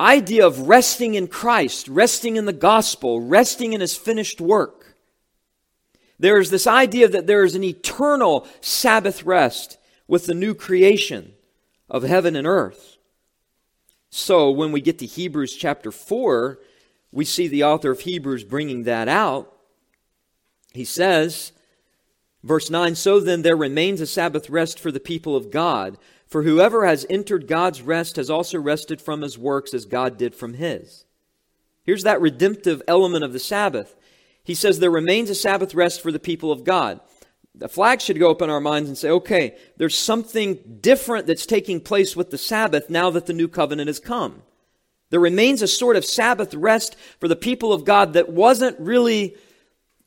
idea 0.00 0.46
of 0.46 0.68
resting 0.68 1.14
in 1.14 1.28
Christ, 1.28 1.86
resting 1.88 2.36
in 2.36 2.46
the 2.46 2.52
gospel, 2.52 3.20
resting 3.20 3.72
in 3.74 3.80
his 3.80 3.96
finished 3.96 4.40
work. 4.40 4.96
There's 6.18 6.50
this 6.50 6.66
idea 6.66 7.08
that 7.08 7.26
there 7.26 7.44
is 7.44 7.54
an 7.54 7.64
eternal 7.64 8.46
Sabbath 8.60 9.24
rest 9.24 9.78
with 10.08 10.26
the 10.26 10.34
new 10.34 10.54
creation 10.54 11.34
of 11.88 12.02
heaven 12.02 12.34
and 12.34 12.46
earth. 12.46 12.96
So 14.10 14.50
when 14.50 14.72
we 14.72 14.80
get 14.80 14.98
to 14.98 15.06
Hebrews 15.06 15.54
chapter 15.54 15.92
4, 15.92 16.58
we 17.12 17.24
see 17.24 17.48
the 17.48 17.64
author 17.64 17.90
of 17.90 18.00
Hebrews 18.00 18.44
bringing 18.44 18.84
that 18.84 19.08
out. 19.08 19.52
He 20.72 20.84
says, 20.84 21.52
verse 22.42 22.70
9 22.70 22.94
So 22.94 23.20
then 23.20 23.42
there 23.42 23.56
remains 23.56 24.00
a 24.00 24.06
Sabbath 24.06 24.50
rest 24.50 24.78
for 24.78 24.90
the 24.90 25.00
people 25.00 25.36
of 25.36 25.50
God. 25.50 25.96
For 26.30 26.44
whoever 26.44 26.86
has 26.86 27.04
entered 27.10 27.48
God's 27.48 27.82
rest 27.82 28.14
has 28.14 28.30
also 28.30 28.58
rested 28.58 29.02
from 29.02 29.22
his 29.22 29.36
works 29.36 29.74
as 29.74 29.84
God 29.84 30.16
did 30.16 30.32
from 30.32 30.54
his. 30.54 31.04
Here's 31.82 32.04
that 32.04 32.20
redemptive 32.20 32.82
element 32.86 33.24
of 33.24 33.32
the 33.32 33.40
Sabbath. 33.40 33.96
He 34.44 34.54
says 34.54 34.78
there 34.78 34.92
remains 34.92 35.28
a 35.28 35.34
Sabbath 35.34 35.74
rest 35.74 36.00
for 36.00 36.12
the 36.12 36.20
people 36.20 36.52
of 36.52 36.62
God. 36.62 37.00
The 37.56 37.68
flag 37.68 38.00
should 38.00 38.20
go 38.20 38.30
up 38.30 38.42
in 38.42 38.48
our 38.48 38.60
minds 38.60 38.88
and 38.88 38.96
say, 38.96 39.10
okay, 39.10 39.56
there's 39.76 39.98
something 39.98 40.78
different 40.80 41.26
that's 41.26 41.46
taking 41.46 41.80
place 41.80 42.14
with 42.14 42.30
the 42.30 42.38
Sabbath 42.38 42.88
now 42.88 43.10
that 43.10 43.26
the 43.26 43.32
new 43.32 43.48
covenant 43.48 43.88
has 43.88 43.98
come. 43.98 44.42
There 45.10 45.18
remains 45.18 45.62
a 45.62 45.66
sort 45.66 45.96
of 45.96 46.04
Sabbath 46.04 46.54
rest 46.54 46.96
for 47.18 47.26
the 47.26 47.34
people 47.34 47.72
of 47.72 47.84
God 47.84 48.12
that 48.12 48.28
wasn't 48.28 48.78
really 48.78 49.36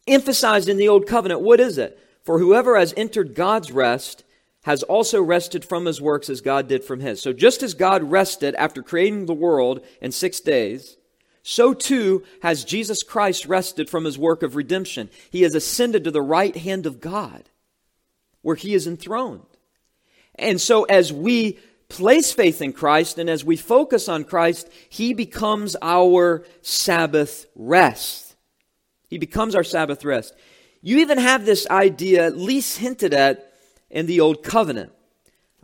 emphasized 0.07 0.69
in 0.69 0.77
the 0.77 0.87
Old 0.87 1.05
Covenant. 1.05 1.41
What 1.41 1.59
is 1.59 1.77
it? 1.77 1.99
For 2.23 2.39
whoever 2.39 2.79
has 2.79 2.93
entered 2.95 3.35
God's 3.35 3.73
rest 3.73 4.23
has 4.63 4.83
also 4.83 5.21
rested 5.21 5.63
from 5.63 5.85
his 5.85 6.01
works 6.01 6.29
as 6.29 6.41
God 6.41 6.67
did 6.67 6.83
from 6.83 6.99
his. 6.99 7.21
So 7.21 7.33
just 7.33 7.63
as 7.63 7.73
God 7.73 8.03
rested 8.03 8.55
after 8.55 8.81
creating 8.81 9.25
the 9.25 9.33
world 9.33 9.85
in 10.01 10.11
six 10.11 10.39
days, 10.39 10.97
so 11.43 11.73
too 11.73 12.23
has 12.41 12.63
Jesus 12.63 13.03
Christ 13.03 13.45
rested 13.45 13.89
from 13.89 14.05
his 14.05 14.17
work 14.17 14.41
of 14.41 14.55
redemption. 14.55 15.09
He 15.29 15.41
has 15.41 15.53
ascended 15.53 16.05
to 16.05 16.11
the 16.11 16.21
right 16.21 16.55
hand 16.55 16.85
of 16.85 17.01
God, 17.01 17.49
where 18.41 18.55
he 18.55 18.73
is 18.73 18.87
enthroned. 18.87 19.45
And 20.35 20.59
so 20.59 20.83
as 20.83 21.11
we 21.11 21.59
place 21.89 22.31
faith 22.31 22.61
in 22.61 22.71
Christ 22.73 23.17
and 23.17 23.29
as 23.29 23.43
we 23.43 23.57
focus 23.57 24.07
on 24.07 24.23
Christ, 24.23 24.69
he 24.89 25.13
becomes 25.13 25.75
our 25.81 26.45
Sabbath 26.61 27.45
rest. 27.55 28.35
He 29.09 29.17
becomes 29.17 29.53
our 29.53 29.63
Sabbath 29.63 30.05
rest. 30.05 30.33
You 30.81 30.99
even 30.99 31.17
have 31.17 31.45
this 31.45 31.67
idea, 31.69 32.25
at 32.25 32.37
least 32.37 32.77
hinted 32.77 33.13
at, 33.13 33.52
in 33.93 34.07
the 34.07 34.19
Old 34.19 34.43
Covenant. 34.43 34.91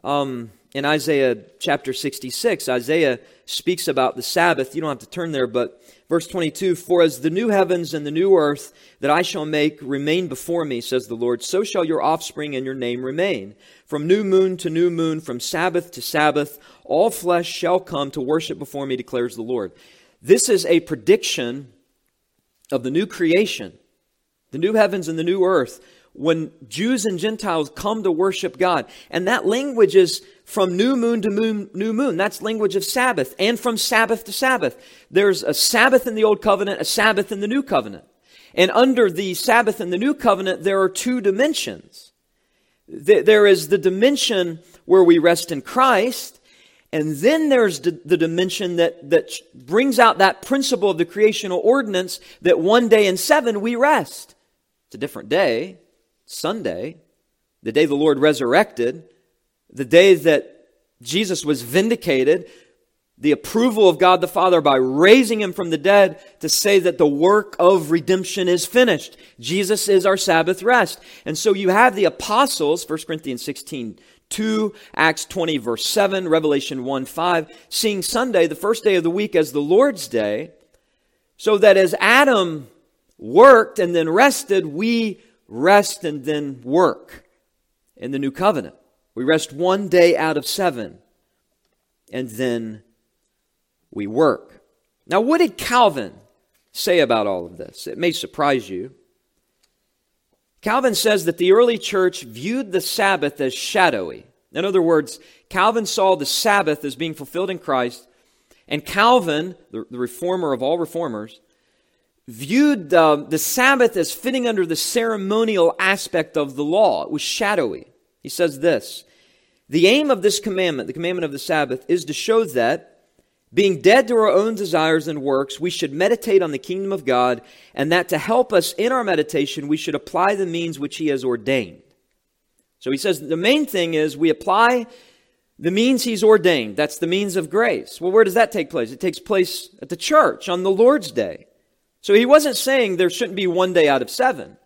Um, 0.04 0.52
in 0.76 0.86
Isaiah 0.86 1.36
chapter 1.58 1.94
66, 1.94 2.70
Isaiah 2.70 3.20
speaks 3.46 3.88
about 3.88 4.16
the 4.16 4.22
Sabbath. 4.22 4.76
You 4.76 4.82
don't 4.82 4.92
have 4.92 5.00
to 5.00 5.10
turn 5.10 5.32
there, 5.32 5.48
but 5.48 5.82
verse 6.08 6.28
22 6.28 6.76
For 6.76 7.02
as 7.02 7.22
the 7.22 7.32
new 7.32 7.50
heavens 7.50 7.96
and 7.96 8.06
the 8.06 8.12
new 8.12 8.36
earth 8.36 8.72
that 9.00 9.10
I 9.10 9.24
shall 9.24 9.48
make 9.48 9.80
remain 9.82 10.28
before 10.28 10.64
me, 10.64 10.80
says 10.80 11.08
the 11.08 11.16
Lord, 11.16 11.42
so 11.42 11.64
shall 11.64 11.84
your 11.84 12.04
offspring 12.04 12.56
and 12.56 12.64
your 12.64 12.76
name 12.76 13.04
remain. 13.04 13.56
From 13.88 14.06
new 14.06 14.24
moon 14.24 14.58
to 14.58 14.70
new 14.70 14.92
moon, 14.92 15.22
from 15.22 15.40
Sabbath 15.40 15.90
to 15.92 16.02
Sabbath, 16.04 16.60
all 16.86 17.10
flesh 17.10 17.52
shall 17.52 17.80
come 17.80 18.12
to 18.12 18.22
worship 18.22 18.60
before 18.60 18.86
me, 18.86 18.96
declares 18.96 19.36
the 19.36 19.42
Lord. 19.42 19.72
This 20.22 20.50
is 20.50 20.68
a 20.68 20.82
prediction 20.82 21.74
of 22.72 22.84
the 22.84 22.92
new 22.92 23.08
creation, 23.08 23.74
the 24.52 24.60
new 24.60 24.76
heavens 24.76 25.08
and 25.08 25.18
the 25.18 25.24
new 25.24 25.44
earth, 25.44 25.84
when 26.14 26.52
Jews 26.68 27.06
and 27.06 27.20
Gentiles 27.20 27.72
come 27.76 28.04
to 28.04 28.12
worship 28.12 28.58
God. 28.58 28.86
And 29.10 29.28
that 29.28 29.46
language 29.46 29.96
is 29.96 30.22
from 30.44 30.76
new 30.76 30.96
moon 30.96 31.22
to 31.22 31.30
moon, 31.30 31.70
new 31.74 31.94
moon. 31.94 32.18
That's 32.18 32.42
language 32.42 32.76
of 32.76 32.84
Sabbath. 32.84 33.36
And 33.40 33.60
from 33.60 33.78
Sabbath 33.78 34.24
to 34.26 34.32
Sabbath. 34.32 34.78
There's 35.12 35.44
a 35.44 35.54
Sabbath 35.54 36.08
in 36.08 36.16
the 36.16 36.24
Old 36.24 36.42
Covenant, 36.42 36.82
a 36.82 36.86
Sabbath 36.86 37.32
in 37.32 37.40
the 37.40 37.48
New 37.48 37.64
Covenant. 37.64 38.06
And 38.56 38.72
under 38.72 39.10
the 39.12 39.34
Sabbath 39.36 39.80
in 39.80 39.90
the 39.92 39.98
New 39.98 40.14
Covenant, 40.14 40.64
there 40.64 40.82
are 40.82 40.90
two 40.90 41.22
dimensions. 41.22 42.14
There 42.88 43.46
is 43.46 43.68
the 43.68 43.78
dimension 43.78 44.60
where 44.86 45.04
we 45.04 45.20
rest 45.20 45.52
in 45.52 45.62
Christ, 45.62 46.40
and 46.92 47.18
then 47.18 47.50
there's 47.50 47.82
the, 47.82 48.00
the, 48.04 48.18
dimension 48.18 48.78
that, 48.78 49.12
that 49.12 49.32
brings 49.54 50.00
out 50.00 50.18
that 50.18 50.42
principle 50.42 50.90
of 50.90 50.98
the 50.98 51.06
creational 51.06 51.62
ordinance 51.64 52.20
that 52.42 52.60
one 52.60 52.90
day 52.90 53.06
in 53.06 53.16
seven 53.16 53.62
we 53.62 53.76
rest. 53.76 54.34
It's 54.88 54.96
a 54.96 54.98
different 54.98 55.30
day, 55.30 55.78
Sunday, 56.32 56.98
the 57.64 57.72
day 57.72 57.86
the 57.86 57.96
Lord 57.96 58.20
resurrected, 58.20 59.04
the 59.74 59.84
day 59.84 60.14
that 60.14 60.68
Jesus 61.02 61.44
was 61.44 61.64
vindicated, 61.64 62.48
the 63.18 63.32
approval 63.32 63.90
of 63.90 63.98
God 63.98 64.22
the 64.22 64.28
Father 64.28 64.62
by 64.62 64.76
raising 64.76 65.42
him 65.42 65.54
from 65.54 65.72
the 65.72 65.78
dead 65.78 66.24
to 66.40 66.48
say 66.48 66.78
that 66.80 67.00
the 67.00 67.08
work 67.08 67.56
of 67.58 67.90
redemption 67.90 68.48
is 68.48 68.68
finished. 68.68 69.18
Jesus 69.40 69.90
is 69.90 70.06
our 70.06 70.18
Sabbath 70.18 70.62
rest. 70.62 71.00
And 71.26 71.36
so 71.36 71.56
you 71.56 71.70
have 71.70 71.96
the 71.96 72.06
apostles, 72.06 72.88
1 72.88 73.00
Corinthians 73.08 73.44
16, 73.44 73.98
2, 74.30 74.74
Acts 74.94 75.26
20, 75.26 75.58
verse 75.58 75.86
7, 75.88 76.30
Revelation 76.30 76.86
1, 76.86 77.06
5, 77.06 77.66
seeing 77.70 78.04
Sunday, 78.04 78.46
the 78.46 78.54
first 78.54 78.84
day 78.84 78.96
of 78.96 79.04
the 79.04 79.10
week, 79.10 79.36
as 79.36 79.52
the 79.52 79.62
Lord's 79.62 80.08
day, 80.08 80.52
so 81.38 81.58
that 81.58 81.76
as 81.76 81.96
Adam 82.00 82.68
worked 83.18 83.80
and 83.80 83.96
then 83.96 84.08
rested, 84.08 84.68
we 84.68 85.20
rest 85.50 86.04
and 86.06 86.24
then 86.24 86.62
work 86.64 87.26
in 87.98 88.12
the 88.12 88.20
new 88.20 88.32
covenant. 88.32 88.76
We 89.16 89.24
rest 89.24 89.52
one 89.52 89.90
day 89.90 90.16
out 90.16 90.38
of 90.38 90.46
seven, 90.46 91.00
and 92.12 92.30
then 92.30 92.84
we 93.92 94.08
work. 94.08 94.64
Now, 95.08 95.20
what 95.20 95.40
did 95.40 95.58
Calvin 95.58 96.14
say 96.72 97.00
about 97.00 97.28
all 97.28 97.46
of 97.46 97.58
this? 97.58 97.88
It 97.88 97.98
may 97.98 98.12
surprise 98.12 98.70
you. 98.70 98.94
Calvin 100.62 100.96
says 100.96 101.26
that 101.26 101.38
the 101.38 101.52
early 101.52 101.78
church 101.78 102.24
viewed 102.24 102.72
the 102.72 102.82
Sabbath 102.82 103.42
as 103.42 103.54
shadowy. 103.54 104.26
In 104.52 104.66
other 104.66 104.82
words, 104.82 105.20
Calvin 105.50 105.86
saw 105.86 106.16
the 106.16 106.26
Sabbath 106.26 106.84
as 106.84 106.96
being 106.96 107.14
fulfilled 107.14 107.50
in 107.50 107.60
Christ, 107.60 108.08
and 108.68 108.86
Calvin, 108.86 109.56
the, 109.72 109.86
reformer 109.90 110.54
of 110.54 110.62
all 110.62 110.78
reformers, 110.78 111.42
viewed 112.30 112.92
the, 112.92 113.38
Sabbath 113.38 113.98
as 113.98 114.12
fitting 114.12 114.48
under 114.48 114.66
the 114.66 114.76
ceremonial 114.76 115.76
aspect 115.80 116.38
of 116.38 116.56
the 116.56 116.64
law. 116.64 117.04
It 117.04 117.12
was 117.12 117.22
shadowy. 117.22 117.88
He 118.22 118.30
says 118.30 118.60
this 118.60 119.04
The 119.68 119.88
aim 119.88 120.12
of 120.12 120.22
this 120.22 120.40
commandment, 120.40 120.88
the 120.88 120.94
commandment 120.94 121.26
of 121.26 121.32
the 121.32 121.40
Sabbath, 121.40 121.84
is 121.88 122.06
to 122.06 122.14
show 122.14 122.46
that 122.46 123.00
being 123.52 123.82
dead 123.82 124.08
to 124.08 124.16
our 124.16 124.30
own 124.30 124.54
desires 124.54 125.08
and 125.08 125.24
works, 125.24 125.60
we 125.60 125.72
should 125.72 125.92
meditate 125.92 126.44
on 126.44 126.52
the 126.52 126.60
kingdom 126.60 126.92
of 126.92 127.04
God, 127.04 127.42
and 127.74 127.92
that 127.92 128.10
to 128.10 128.20
help 128.20 128.54
us 128.54 128.74
in 128.74 128.92
our 128.92 129.04
meditation, 129.04 129.68
we 129.68 129.78
should 129.78 129.96
apply 129.96 130.36
the 130.36 130.46
means 130.46 130.78
which 130.78 130.98
He 130.98 131.08
has 131.08 131.24
ordained. 131.24 131.82
So 132.78 132.92
he 132.92 132.98
says 132.98 133.20
the 133.20 133.36
main 133.36 133.66
thing 133.66 133.96
is 133.96 134.16
we 134.16 134.30
apply 134.30 134.86
the 135.58 135.72
means 135.72 136.04
He's 136.04 136.24
ordained. 136.24 136.78
That's 136.78 137.00
the 137.00 137.08
means 137.08 137.36
of 137.36 137.50
grace. 137.50 138.00
Well, 138.00 138.12
where 138.12 138.24
does 138.24 138.36
that 138.36 138.52
take 138.52 138.70
place? 138.70 138.92
It 138.92 139.02
takes 139.02 139.20
place 139.20 139.70
at 139.82 139.90
the 139.90 139.98
church 139.98 140.48
on 140.48 140.62
the 140.62 140.72
Lord's 140.72 141.12
Day. 141.12 141.48
So 142.02 142.14
he 142.14 142.26
wasn't 142.26 142.58
saying 142.58 142.96
there 142.98 143.10
shouldn't 143.10 143.36
be 143.36 143.48
one 143.48 143.74
day 143.74 143.88
out 143.88 144.02
of 144.02 144.10
seven. 144.10 144.58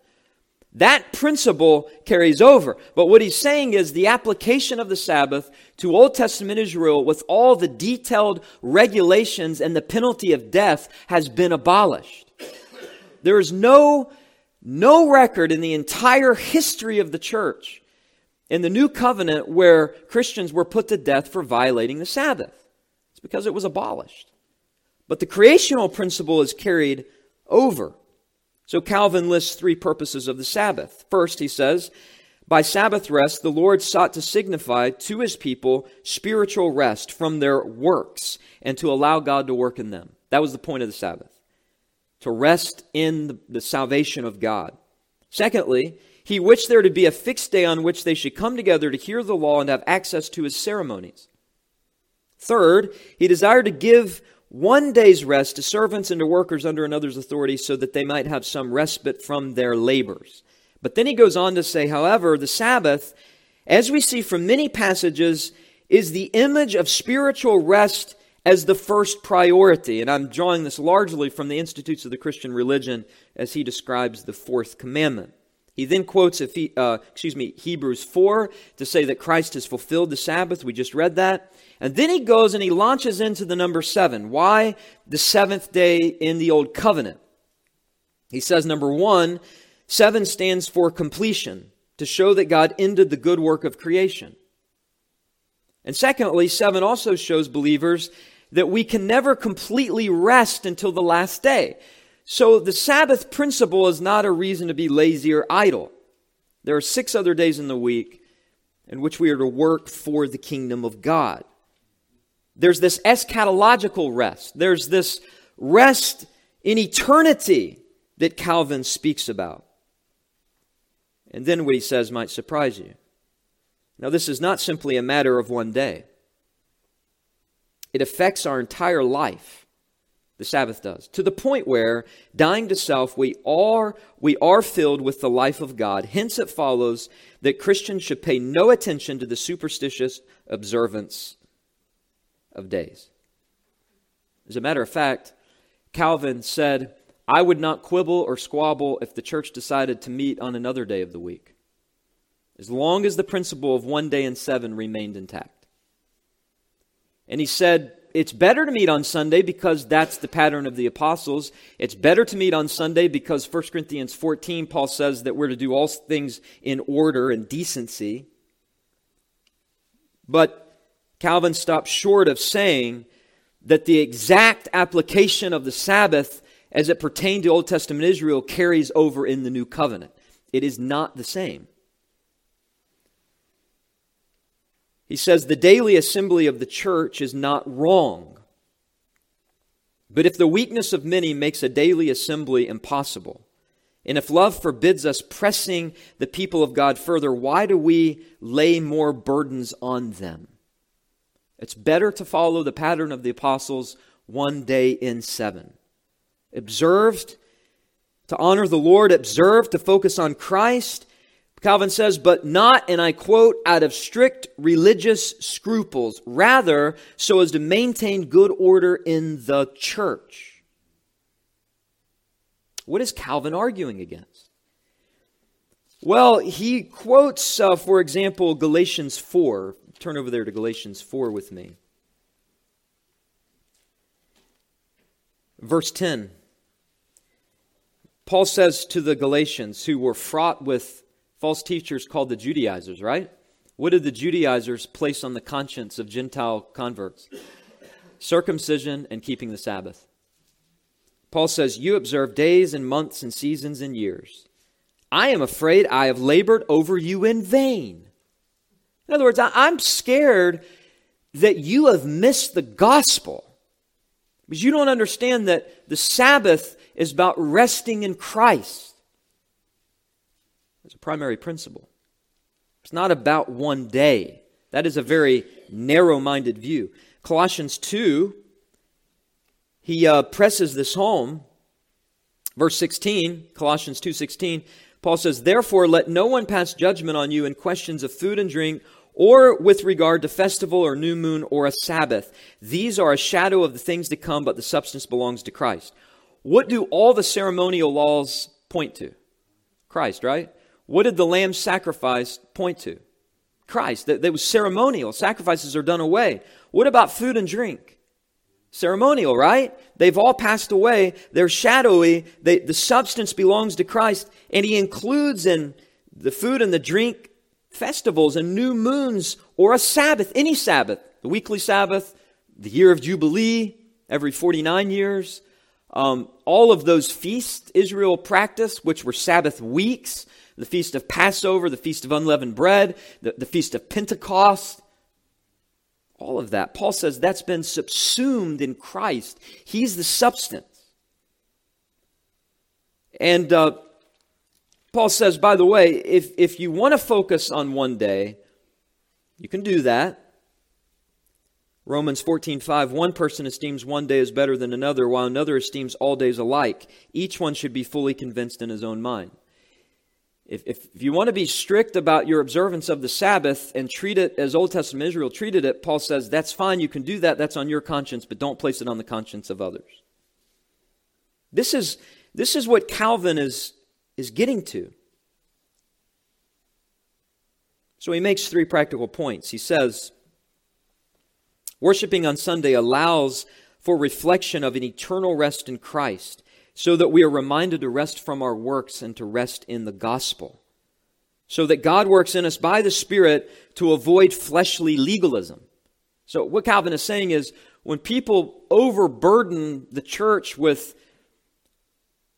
That 0.76 1.14
principle 1.14 1.90
carries 2.06 2.42
over. 2.42 2.78
But 2.96 3.06
what 3.06 3.22
he's 3.22 3.36
saying 3.36 3.74
is 3.74 3.94
the 3.94 4.08
application 4.08 4.80
of 4.80 4.90
the 4.90 4.96
Sabbath 4.96 5.52
to 5.78 5.96
Old 5.96 6.16
Testament 6.16 6.60
Israel 6.60 7.06
with 7.06 7.24
all 7.28 7.56
the 7.56 7.68
detailed 7.68 8.44
regulations 8.62 9.62
and 9.62 9.76
the 9.76 9.84
penalty 9.84 10.34
of 10.34 10.50
death 10.50 10.90
has 11.08 11.30
been 11.30 11.52
abolished. 11.52 12.32
There 13.22 13.40
is 13.40 13.52
no, 13.52 14.12
no 14.64 15.10
record 15.10 15.52
in 15.52 15.62
the 15.62 15.74
entire 15.74 16.34
history 16.34 16.98
of 16.98 17.12
the 17.12 17.20
church 17.20 17.82
in 18.50 18.62
the 18.62 18.70
new 18.70 18.90
covenant 18.90 19.48
where 19.48 19.90
Christians 20.10 20.52
were 20.52 20.66
put 20.66 20.88
to 20.88 20.98
death 20.98 21.28
for 21.28 21.44
violating 21.44 22.00
the 22.00 22.06
Sabbath. 22.06 22.54
It's 23.12 23.20
because 23.20 23.46
it 23.46 23.54
was 23.54 23.64
abolished. 23.64 24.32
But 25.08 25.20
the 25.20 25.26
creational 25.28 25.88
principle 25.88 26.42
is 26.42 26.54
carried 26.54 27.06
over. 27.54 27.94
So 28.66 28.82
Calvin 28.82 29.30
lists 29.30 29.56
three 29.56 29.76
purposes 29.76 30.28
of 30.28 30.38
the 30.38 30.44
Sabbath. 30.44 31.06
First, 31.10 31.40
he 31.40 31.48
says, 31.48 31.92
by 32.48 32.62
Sabbath 32.62 33.10
rest, 33.10 33.42
the 33.42 33.52
Lord 33.52 33.82
sought 33.82 34.14
to 34.14 34.22
signify 34.22 34.90
to 34.90 35.20
his 35.20 35.38
people 35.38 35.88
spiritual 36.04 36.72
rest 36.72 37.12
from 37.12 37.40
their 37.40 37.64
works 37.64 38.38
and 38.62 38.78
to 38.80 38.92
allow 38.92 39.20
God 39.20 39.48
to 39.48 39.56
work 39.56 39.80
in 39.80 39.92
them. 39.92 40.16
That 40.30 40.42
was 40.42 40.52
the 40.52 40.58
point 40.58 40.84
of 40.84 40.90
the 40.90 40.94
Sabbath, 40.94 41.40
to 42.22 42.32
rest 42.32 42.84
in 42.94 43.40
the, 43.48 43.62
salvation 43.62 44.26
of 44.26 44.40
God. 44.40 44.76
Secondly, 45.30 46.00
he 46.24 46.40
wished 46.40 46.70
there 46.70 46.82
to 46.82 46.90
be 46.90 47.06
a 47.06 47.12
fixed 47.12 47.52
day 47.52 47.66
on 47.66 47.84
which 47.84 48.04
they 48.04 48.14
should 48.14 48.36
come 48.36 48.56
together 48.56 48.92
to 48.92 48.98
hear 48.98 49.24
the 49.24 49.36
law 49.36 49.62
and 49.62 49.70
have 49.70 49.84
access 49.86 50.30
to 50.30 50.44
his 50.44 50.56
ceremonies. 50.56 51.28
Third, 52.40 52.94
he 53.18 53.28
desired 53.28 53.66
to 53.66 53.72
give 53.72 54.22
one 54.54 54.94
day's 54.94 55.26
rest 55.26 55.56
to 55.56 55.64
servants 55.64 56.12
and 56.12 56.20
to 56.20 56.28
workers 56.28 56.64
under 56.64 56.86
another's 56.86 57.18
authority 57.18 57.58
so 57.58 57.76
that 57.76 57.94
they 57.94 58.04
might 58.04 58.28
have 58.28 58.46
some 58.46 58.72
respite 58.72 59.20
from 59.20 59.56
their 59.56 59.76
labors. 59.76 60.44
But 60.80 60.94
then 60.94 61.08
he 61.08 61.16
goes 61.16 61.36
on 61.36 61.56
to 61.56 61.64
say, 61.64 61.88
however, 61.88 62.38
the 62.38 62.46
Sabbath, 62.46 63.16
as 63.66 63.90
we 63.90 64.00
see 64.00 64.22
from 64.22 64.46
many 64.46 64.70
passages, 64.70 65.54
is 65.90 66.12
the 66.12 66.26
image 66.34 66.76
of 66.76 66.88
spiritual 66.88 67.64
rest 67.64 68.16
as 68.46 68.66
the 68.66 68.76
first 68.76 69.24
priority. 69.24 70.02
And 70.02 70.12
I'm 70.12 70.30
drawing 70.30 70.64
this 70.64 70.78
largely 70.78 71.32
from 71.32 71.48
the 71.48 71.58
Institutes 71.58 72.06
of 72.06 72.12
the 72.12 72.18
Christian 72.18 72.54
Religion 72.54 73.06
as 73.36 73.54
he 73.54 73.64
describes 73.64 74.24
the 74.24 74.34
fourth 74.34 74.78
commandment. 74.78 75.34
He 75.76 75.86
then 75.86 76.04
quotes 76.04 76.40
uh, 76.40 76.98
excuse 77.12 77.36
me, 77.36 77.54
Hebrews 77.58 78.04
4 78.04 78.52
to 78.78 78.86
say 78.86 79.06
that 79.06 79.18
Christ 79.18 79.56
has 79.56 79.66
fulfilled 79.66 80.12
the 80.12 80.18
Sabbath. 80.18 80.64
We 80.64 80.72
just 80.72 80.94
read 80.94 81.16
that. 81.16 81.52
And 81.80 81.96
then 81.96 82.10
he 82.10 82.20
goes 82.20 82.54
and 82.54 82.62
he 82.62 82.70
launches 82.70 83.20
into 83.20 83.44
the 83.44 83.56
number 83.56 83.82
seven. 83.82 84.30
Why 84.30 84.76
the 85.08 85.18
seventh 85.18 85.72
day 85.72 85.98
in 85.98 86.38
the 86.38 86.52
Old 86.52 86.74
Covenant? 86.74 87.20
He 88.30 88.40
says, 88.40 88.66
number 88.66 88.94
one, 88.94 89.40
seven 89.88 90.26
stands 90.26 90.68
for 90.68 90.92
completion, 90.92 91.72
to 91.98 92.06
show 92.06 92.34
that 92.34 92.46
God 92.46 92.74
ended 92.80 93.10
the 93.10 93.18
good 93.18 93.40
work 93.40 93.64
of 93.64 93.78
creation. 93.78 94.36
And 95.86 95.96
secondly, 95.96 96.48
seven 96.48 96.84
also 96.84 97.16
shows 97.16 97.48
believers 97.48 98.10
that 98.52 98.70
we 98.70 98.84
can 98.84 99.08
never 99.08 99.36
completely 99.36 100.10
rest 100.10 100.66
until 100.66 100.92
the 100.92 101.02
last 101.02 101.44
day. 101.44 101.78
So 102.26 102.60
the 102.60 102.72
Sabbath 102.72 103.32
principle 103.32 103.88
is 103.88 104.00
not 104.00 104.26
a 104.26 104.32
reason 104.32 104.68
to 104.70 104.74
be 104.74 104.88
lazy 104.88 105.34
or 105.34 105.46
idle. 105.50 105.92
There 106.64 106.76
are 106.76 106.82
six 106.82 107.16
other 107.16 107.34
days 107.34 107.60
in 107.60 107.68
the 107.68 107.78
week 107.78 108.22
in 108.88 109.02
which 109.02 109.20
we 109.20 109.30
are 109.30 109.38
to 109.38 109.48
work 109.48 109.90
for 109.90 110.28
the 110.28 110.38
kingdom 110.38 110.86
of 110.86 111.02
God. 111.02 111.44
There's 112.56 112.80
this 112.80 113.00
eschatological 113.04 114.16
rest. 114.16 114.58
There's 114.58 114.90
this 114.90 115.20
rest 115.58 116.26
in 116.64 116.78
eternity 116.78 117.80
that 118.18 118.38
Calvin 118.38 118.84
speaks 118.84 119.28
about. 119.28 119.66
And 121.32 121.46
then 121.46 121.66
what 121.66 121.76
he 121.76 121.82
says 121.82 122.12
might 122.12 122.30
surprise 122.30 122.78
you. 122.78 122.94
Now, 123.98 124.10
this 124.10 124.30
is 124.30 124.40
not 124.40 124.60
simply 124.60 124.98
a 124.98 125.02
matter 125.02 125.40
of 125.40 125.50
one 125.50 125.72
day. 125.72 126.06
It 127.92 128.02
affects 128.02 128.46
our 128.46 128.60
entire 128.60 129.04
life. 129.04 129.63
The 130.44 130.50
Sabbath 130.50 130.82
does. 130.82 131.08
To 131.14 131.24
the 131.24 131.32
point 131.32 131.70
where, 131.70 132.04
dying 132.36 132.68
to 132.68 132.76
self, 132.76 133.18
we 133.18 133.36
are, 133.46 133.96
we 134.20 134.36
are 134.42 134.62
filled 134.62 135.00
with 135.00 135.22
the 135.22 135.30
life 135.30 135.62
of 135.62 135.78
God. 135.78 136.04
Hence, 136.04 136.38
it 136.38 136.50
follows 136.50 137.08
that 137.42 137.60
Christians 137.60 138.04
should 138.04 138.22
pay 138.22 138.40
no 138.40 138.70
attention 138.70 139.20
to 139.20 139.26
the 139.26 139.38
superstitious 139.38 140.20
observance 140.46 141.38
of 142.52 142.68
days. 142.68 143.10
As 144.50 144.58
a 144.58 144.62
matter 144.62 144.82
of 144.82 144.90
fact, 144.90 145.32
Calvin 145.94 146.42
said, 146.42 146.94
I 147.26 147.42
would 147.42 147.62
not 147.62 147.82
quibble 147.82 148.20
or 148.28 148.36
squabble 148.36 149.00
if 149.02 149.16
the 149.16 149.22
church 149.22 149.52
decided 149.52 150.02
to 150.02 150.10
meet 150.10 150.42
on 150.42 150.56
another 150.58 150.84
day 150.84 151.02
of 151.02 151.14
the 151.14 151.22
week, 151.22 151.56
as 152.60 152.70
long 152.70 153.06
as 153.06 153.16
the 153.16 153.24
principle 153.24 153.78
of 153.78 153.86
one 153.86 154.10
day 154.10 154.26
in 154.26 154.36
seven 154.36 154.76
remained 154.76 155.16
intact. 155.16 155.68
And 157.30 157.40
he 157.40 157.46
said, 157.46 157.94
It's 158.14 158.32
better 158.32 158.66
to 158.66 158.72
meet 158.72 158.90
on 158.90 159.04
Sunday 159.04 159.42
because 159.42 159.88
that's 159.88 160.18
the 160.18 160.28
pattern 160.28 160.68
of 160.68 160.76
the 160.76 160.86
apostles. 160.86 161.52
It's 161.80 161.96
better 161.96 162.24
to 162.26 162.38
meet 162.38 162.54
on 162.54 162.68
Sunday 162.68 163.08
because 163.08 163.52
1 163.52 163.64
Corinthians 163.72 164.14
14, 164.14 164.68
Paul 164.68 164.88
says 164.88 165.24
that 165.24 165.36
we're 165.36 165.48
to 165.48 165.56
do 165.56 165.74
all 165.74 165.88
things 165.88 166.40
in 166.62 166.80
order 166.88 167.32
and 167.32 167.50
decency. 167.50 168.28
But 170.28 170.80
Calvin 171.20 171.56
stopped 171.56 171.88
short 171.88 172.28
of 172.28 172.38
saying 172.38 173.06
that 173.64 173.86
the 173.86 174.00
exact 174.00 174.70
application 174.74 175.52
of 175.52 175.66
the 175.66 175.72
Sabbath 175.72 176.42
as 176.72 176.90
it 176.90 177.00
pertained 177.00 177.44
to 177.44 177.50
Old 177.50 177.68
Testament 177.68 178.04
Israel 178.04 178.42
carries 178.42 178.92
over 178.96 179.26
in 179.26 179.44
the 179.44 179.50
New 179.50 179.66
Covenant. 179.66 180.12
It 180.52 180.64
is 180.64 180.78
not 180.78 181.18
the 181.18 181.24
same. 181.24 181.68
He 185.08 185.16
says 185.16 185.46
the 185.46 185.56
daily 185.56 185.96
assembly 185.96 186.48
of 186.48 186.60
the 186.60 186.66
church 186.66 187.22
is 187.22 187.34
not 187.34 187.64
wrong. 187.66 188.40
But 190.10 190.26
if 190.26 190.38
the 190.38 190.48
weakness 190.48 190.94
of 190.94 191.06
many 191.06 191.34
makes 191.34 191.64
a 191.64 191.70
daily 191.70 192.10
assembly 192.10 192.68
impossible, 192.68 193.48
and 194.06 194.18
if 194.18 194.30
love 194.30 194.62
forbids 194.62 195.06
us 195.06 195.22
pressing 195.22 195.94
the 196.20 196.28
people 196.28 196.62
of 196.62 196.74
God 196.74 197.00
further, 197.00 197.34
why 197.34 197.66
do 197.66 197.78
we 197.78 198.26
lay 198.40 198.80
more 198.80 199.14
burdens 199.14 199.74
on 199.82 200.12
them? 200.12 200.50
It's 201.58 201.74
better 201.74 202.12
to 202.12 202.26
follow 202.26 202.62
the 202.62 202.74
pattern 202.74 203.12
of 203.12 203.24
the 203.24 203.30
apostles 203.30 203.96
one 204.26 204.64
day 204.64 204.92
in 204.92 205.22
seven. 205.22 205.74
Observed 206.54 207.38
to 208.28 208.38
honor 208.38 208.68
the 208.68 208.78
Lord, 208.78 209.12
observed 209.12 209.72
to 209.72 209.80
focus 209.80 210.20
on 210.20 210.36
Christ, 210.36 211.06
Calvin 211.64 211.90
says, 211.90 212.18
but 212.18 212.46
not, 212.46 212.90
and 212.90 213.02
I 213.02 213.14
quote, 213.14 213.56
out 213.66 213.84
of 213.84 213.94
strict 213.94 214.48
religious 214.58 215.30
scruples, 215.40 216.22
rather, 216.26 216.98
so 217.16 217.40
as 217.40 217.52
to 217.52 217.60
maintain 217.60 218.26
good 218.26 218.52
order 218.60 218.96
in 218.98 219.46
the 219.46 219.72
church. 219.74 220.62
What 222.86 223.02
is 223.02 223.14
Calvin 223.14 223.54
arguing 223.54 224.02
against? 224.02 224.50
Well, 226.02 226.40
he 226.40 226.84
quotes, 226.84 227.62
uh, 227.62 227.78
for 227.78 228.02
example, 228.02 228.56
Galatians 228.56 229.18
4. 229.18 229.78
Turn 230.00 230.18
over 230.18 230.30
there 230.30 230.44
to 230.44 230.52
Galatians 230.52 231.02
4 231.02 231.32
with 231.32 231.54
me. 231.54 231.78
Verse 235.62 235.92
10. 235.92 236.30
Paul 238.26 238.44
says 238.44 238.86
to 238.88 239.00
the 239.00 239.16
Galatians 239.16 239.86
who 239.86 239.98
were 239.98 240.14
fraught 240.14 240.62
with 240.62 241.03
false 241.44 241.62
teachers 241.62 242.08
called 242.08 242.30
the 242.30 242.38
Judaizers, 242.38 243.02
right? 243.02 243.30
What 243.76 243.90
did 243.90 244.04
the 244.04 244.14
Judaizers 244.14 244.86
place 244.86 245.26
on 245.26 245.34
the 245.34 245.42
conscience 245.42 246.00
of 246.00 246.08
Gentile 246.08 246.62
converts? 246.62 247.28
Circumcision 248.18 249.08
and 249.12 249.22
keeping 249.22 249.50
the 249.50 249.58
Sabbath. 249.58 250.08
Paul 251.32 251.50
says, 251.50 251.78
You 251.78 251.98
observe 251.98 252.34
days 252.34 252.74
and 252.74 252.88
months 252.88 253.24
and 253.24 253.34
seasons 253.34 253.82
and 253.82 253.94
years. 253.94 254.48
I 255.12 255.32
am 255.32 255.42
afraid 255.42 255.86
I 255.88 256.06
have 256.06 256.18
labored 256.18 256.64
over 256.70 256.98
you 256.98 257.26
in 257.26 257.44
vain. 257.44 258.06
In 259.10 259.14
other 259.14 259.26
words, 259.26 259.38
I'm 259.38 259.80
scared 259.80 260.64
that 261.34 261.58
you 261.58 261.88
have 261.88 262.06
missed 262.06 262.54
the 262.54 262.62
gospel 262.62 263.44
because 264.48 264.64
you 264.64 264.72
don't 264.72 264.88
understand 264.88 265.50
that 265.50 265.90
the 265.90 265.98
Sabbath 265.98 266.78
is 266.96 267.12
about 267.12 267.36
resting 267.38 268.04
in 268.04 268.16
Christ. 268.16 268.93
It's 270.86 270.96
a 270.96 271.00
primary 271.00 271.38
principle. 271.38 271.90
It's 272.84 272.94
not 272.94 273.12
about 273.12 273.50
one 273.50 273.88
day. 273.88 274.42
That 274.72 274.86
is 274.86 274.98
a 274.98 275.02
very 275.02 275.46
narrow 275.70 276.20
minded 276.20 276.58
view. 276.58 276.92
Colossians 277.22 277.78
2, 277.78 278.36
he 279.82 280.06
uh, 280.06 280.24
presses 280.24 280.76
this 280.76 280.96
home. 280.96 281.42
Verse 282.58 282.78
16, 282.78 283.48
Colossians 283.56 284.00
2:16, 284.00 284.64
Paul 285.02 285.18
says, 285.18 285.44
"Therefore 285.44 285.88
let 285.88 286.08
no 286.08 286.28
one 286.28 286.46
pass 286.46 286.74
judgment 286.74 287.18
on 287.18 287.32
you 287.32 287.46
in 287.46 287.56
questions 287.56 288.04
of 288.04 288.14
food 288.14 288.38
and 288.38 288.50
drink 288.50 288.84
or 289.16 289.58
with 289.58 289.84
regard 289.84 290.22
to 290.22 290.28
festival 290.28 290.80
or 290.80 290.96
new 290.96 291.16
moon 291.16 291.44
or 291.50 291.66
a 291.66 291.72
Sabbath. 291.72 292.32
These 292.62 293.00
are 293.00 293.12
a 293.12 293.18
shadow 293.18 293.64
of 293.64 293.74
the 293.74 293.80
things 293.80 294.10
to 294.10 294.16
come, 294.16 294.44
but 294.44 294.56
the 294.56 294.62
substance 294.62 295.06
belongs 295.06 295.42
to 295.44 295.52
Christ." 295.52 295.94
What 296.44 296.68
do 296.68 296.84
all 296.86 297.14
the 297.14 297.24
ceremonial 297.24 297.92
laws 297.94 298.50
point 298.70 298.96
to? 298.96 299.16
Christ, 299.88 300.24
right? 300.24 300.54
What 300.86 301.04
did 301.04 301.18
the 301.18 301.26
lamb 301.26 301.54
sacrifice 301.54 302.40
point 302.54 302.80
to? 302.80 303.00
Christ. 303.68 304.08
That, 304.08 304.22
that 304.22 304.32
was 304.32 304.44
ceremonial. 304.44 305.14
Sacrifices 305.14 305.76
are 305.76 305.84
done 305.84 306.02
away. 306.02 306.42
What 306.72 306.88
about 306.88 307.12
food 307.12 307.38
and 307.38 307.48
drink? 307.48 307.98
Ceremonial, 308.72 309.38
right? 309.38 309.74
They've 309.98 310.18
all 310.18 310.34
passed 310.34 310.72
away. 310.72 311.14
They're 311.32 311.50
shadowy. 311.50 312.26
They, 312.42 312.60
the 312.60 312.74
substance 312.74 313.32
belongs 313.34 313.76
to 313.78 313.84
Christ. 313.84 314.30
And 314.50 314.66
He 314.66 314.78
includes 314.78 315.46
in 315.46 315.74
the 316.16 316.32
food 316.32 316.62
and 316.62 316.74
the 316.74 316.80
drink 316.80 317.30
festivals 317.70 318.36
and 318.36 318.54
new 318.54 318.74
moons 318.74 319.38
or 319.58 319.74
a 319.74 319.80
Sabbath, 319.80 320.32
any 320.36 320.56
Sabbath, 320.56 321.00
the 321.22 321.30
weekly 321.30 321.60
Sabbath, 321.60 322.14
the 322.58 322.70
year 322.70 322.92
of 322.92 323.02
Jubilee, 323.02 323.78
every 324.10 324.32
49 324.32 324.92
years. 324.92 325.42
Um, 325.94 326.28
all 326.46 326.72
of 326.72 326.86
those 326.86 327.12
feasts 327.12 327.72
Israel 327.76 328.18
practiced, 328.18 328.84
which 328.84 329.06
were 329.06 329.14
Sabbath 329.14 329.62
weeks, 329.62 330.26
the 330.58 330.66
feast 330.66 330.96
of 330.96 331.08
Passover, 331.08 331.70
the 331.70 331.78
feast 331.78 332.04
of 332.04 332.12
unleavened 332.12 332.56
bread, 332.56 332.96
the, 333.22 333.36
the 333.38 333.46
feast 333.46 333.76
of 333.76 333.90
Pentecost, 333.90 334.82
all 336.18 336.40
of 336.40 336.52
that. 336.52 336.74
Paul 336.74 336.92
says 336.92 337.20
that's 337.20 337.42
been 337.42 337.64
subsumed 337.64 338.62
in 338.62 338.76
Christ. 338.76 339.40
He's 339.66 339.96
the 339.96 340.04
substance. 340.04 340.66
And 343.20 343.54
uh, 343.54 343.78
Paul 344.92 345.10
says, 345.10 345.38
by 345.38 345.56
the 345.56 345.66
way, 345.66 345.92
if, 345.92 346.32
if 346.38 346.60
you 346.60 346.72
want 346.72 346.94
to 346.94 346.98
focus 346.98 347.52
on 347.52 347.74
one 347.74 347.98
day, 347.98 348.38
you 349.38 349.48
can 349.48 349.62
do 349.62 349.82
that. 349.84 350.23
Romans 351.86 352.24
14:5 352.24 352.92
One 352.92 353.14
person 353.14 353.46
esteems 353.46 353.86
one 353.86 354.08
day 354.08 354.20
as 354.20 354.32
better 354.32 354.56
than 354.58 354.74
another 354.74 355.08
while 355.08 355.26
another 355.26 355.58
esteems 355.58 355.96
all 355.96 356.16
days 356.16 356.38
alike. 356.38 356.90
Each 357.12 357.40
one 357.40 357.54
should 357.54 357.74
be 357.74 357.84
fully 357.84 358.14
convinced 358.14 358.62
in 358.62 358.70
his 358.70 358.84
own 358.84 359.02
mind. 359.02 359.32
If, 360.46 360.64
if, 360.66 360.86
if, 360.94 361.02
you 361.02 361.14
want 361.14 361.28
to 361.30 361.34
be 361.34 361.46
strict 361.46 361.96
about 361.96 362.28
your 362.28 362.42
observance 362.42 362.90
of 362.90 363.02
the 363.02 363.10
Sabbath 363.10 363.72
and 363.76 363.90
treat 363.90 364.18
it 364.18 364.38
as 364.38 364.56
Old 364.56 364.72
Testament 364.72 365.08
Israel 365.08 365.30
treated 365.30 365.64
it, 365.64 365.82
Paul 365.82 366.00
says 366.00 366.30
that's 366.30 366.52
fine, 366.52 366.82
you 366.82 366.90
can 366.90 367.04
do 367.04 367.20
that, 367.20 367.38
that's 367.38 367.56
on 367.56 367.70
your 367.70 367.80
conscience, 367.80 368.26
but 368.26 368.40
don't 368.40 368.60
place 368.60 368.82
it 368.82 368.88
on 368.88 368.98
the 368.98 369.06
conscience 369.06 369.50
of 369.50 369.62
others. 369.62 370.04
This 371.54 371.74
is, 371.74 371.98
this 372.36 372.58
is 372.58 372.68
what 372.68 372.90
Calvin 372.90 373.38
is, 373.38 373.74
is 374.18 374.32
getting 374.32 374.64
to. 374.66 374.92
So 378.00 378.12
he 378.12 378.20
makes 378.20 378.50
three 378.50 378.66
practical 378.66 379.08
points. 379.08 379.50
He 379.50 379.58
says, 379.58 380.12
Worshipping 381.84 382.26
on 382.26 382.38
Sunday 382.38 382.72
allows 382.72 383.46
for 383.82 383.98
reflection 383.98 384.64
of 384.64 384.78
an 384.78 384.84
eternal 384.84 385.36
rest 385.36 385.68
in 385.68 385.80
Christ, 385.80 386.42
so 386.74 386.96
that 386.96 387.10
we 387.10 387.24
are 387.24 387.30
reminded 387.30 387.82
to 387.82 387.90
rest 387.90 388.24
from 388.24 388.42
our 388.42 388.56
works 388.56 389.02
and 389.02 389.14
to 389.18 389.26
rest 389.26 389.66
in 389.68 389.84
the 389.84 389.92
gospel. 389.92 390.62
So 391.48 391.66
that 391.66 391.84
God 391.84 392.08
works 392.08 392.36
in 392.36 392.46
us 392.46 392.56
by 392.56 392.82
the 392.82 392.90
Spirit 392.90 393.76
to 393.76 393.92
avoid 393.92 394.34
fleshly 394.34 394.96
legalism. 394.96 395.60
So, 396.26 396.46
what 396.46 396.64
Calvin 396.64 396.94
is 396.94 397.04
saying 397.04 397.32
is 397.32 397.52
when 397.84 398.00
people 398.00 398.62
overburden 398.72 399.86
the 399.92 400.02
church 400.02 400.58
with 400.58 400.96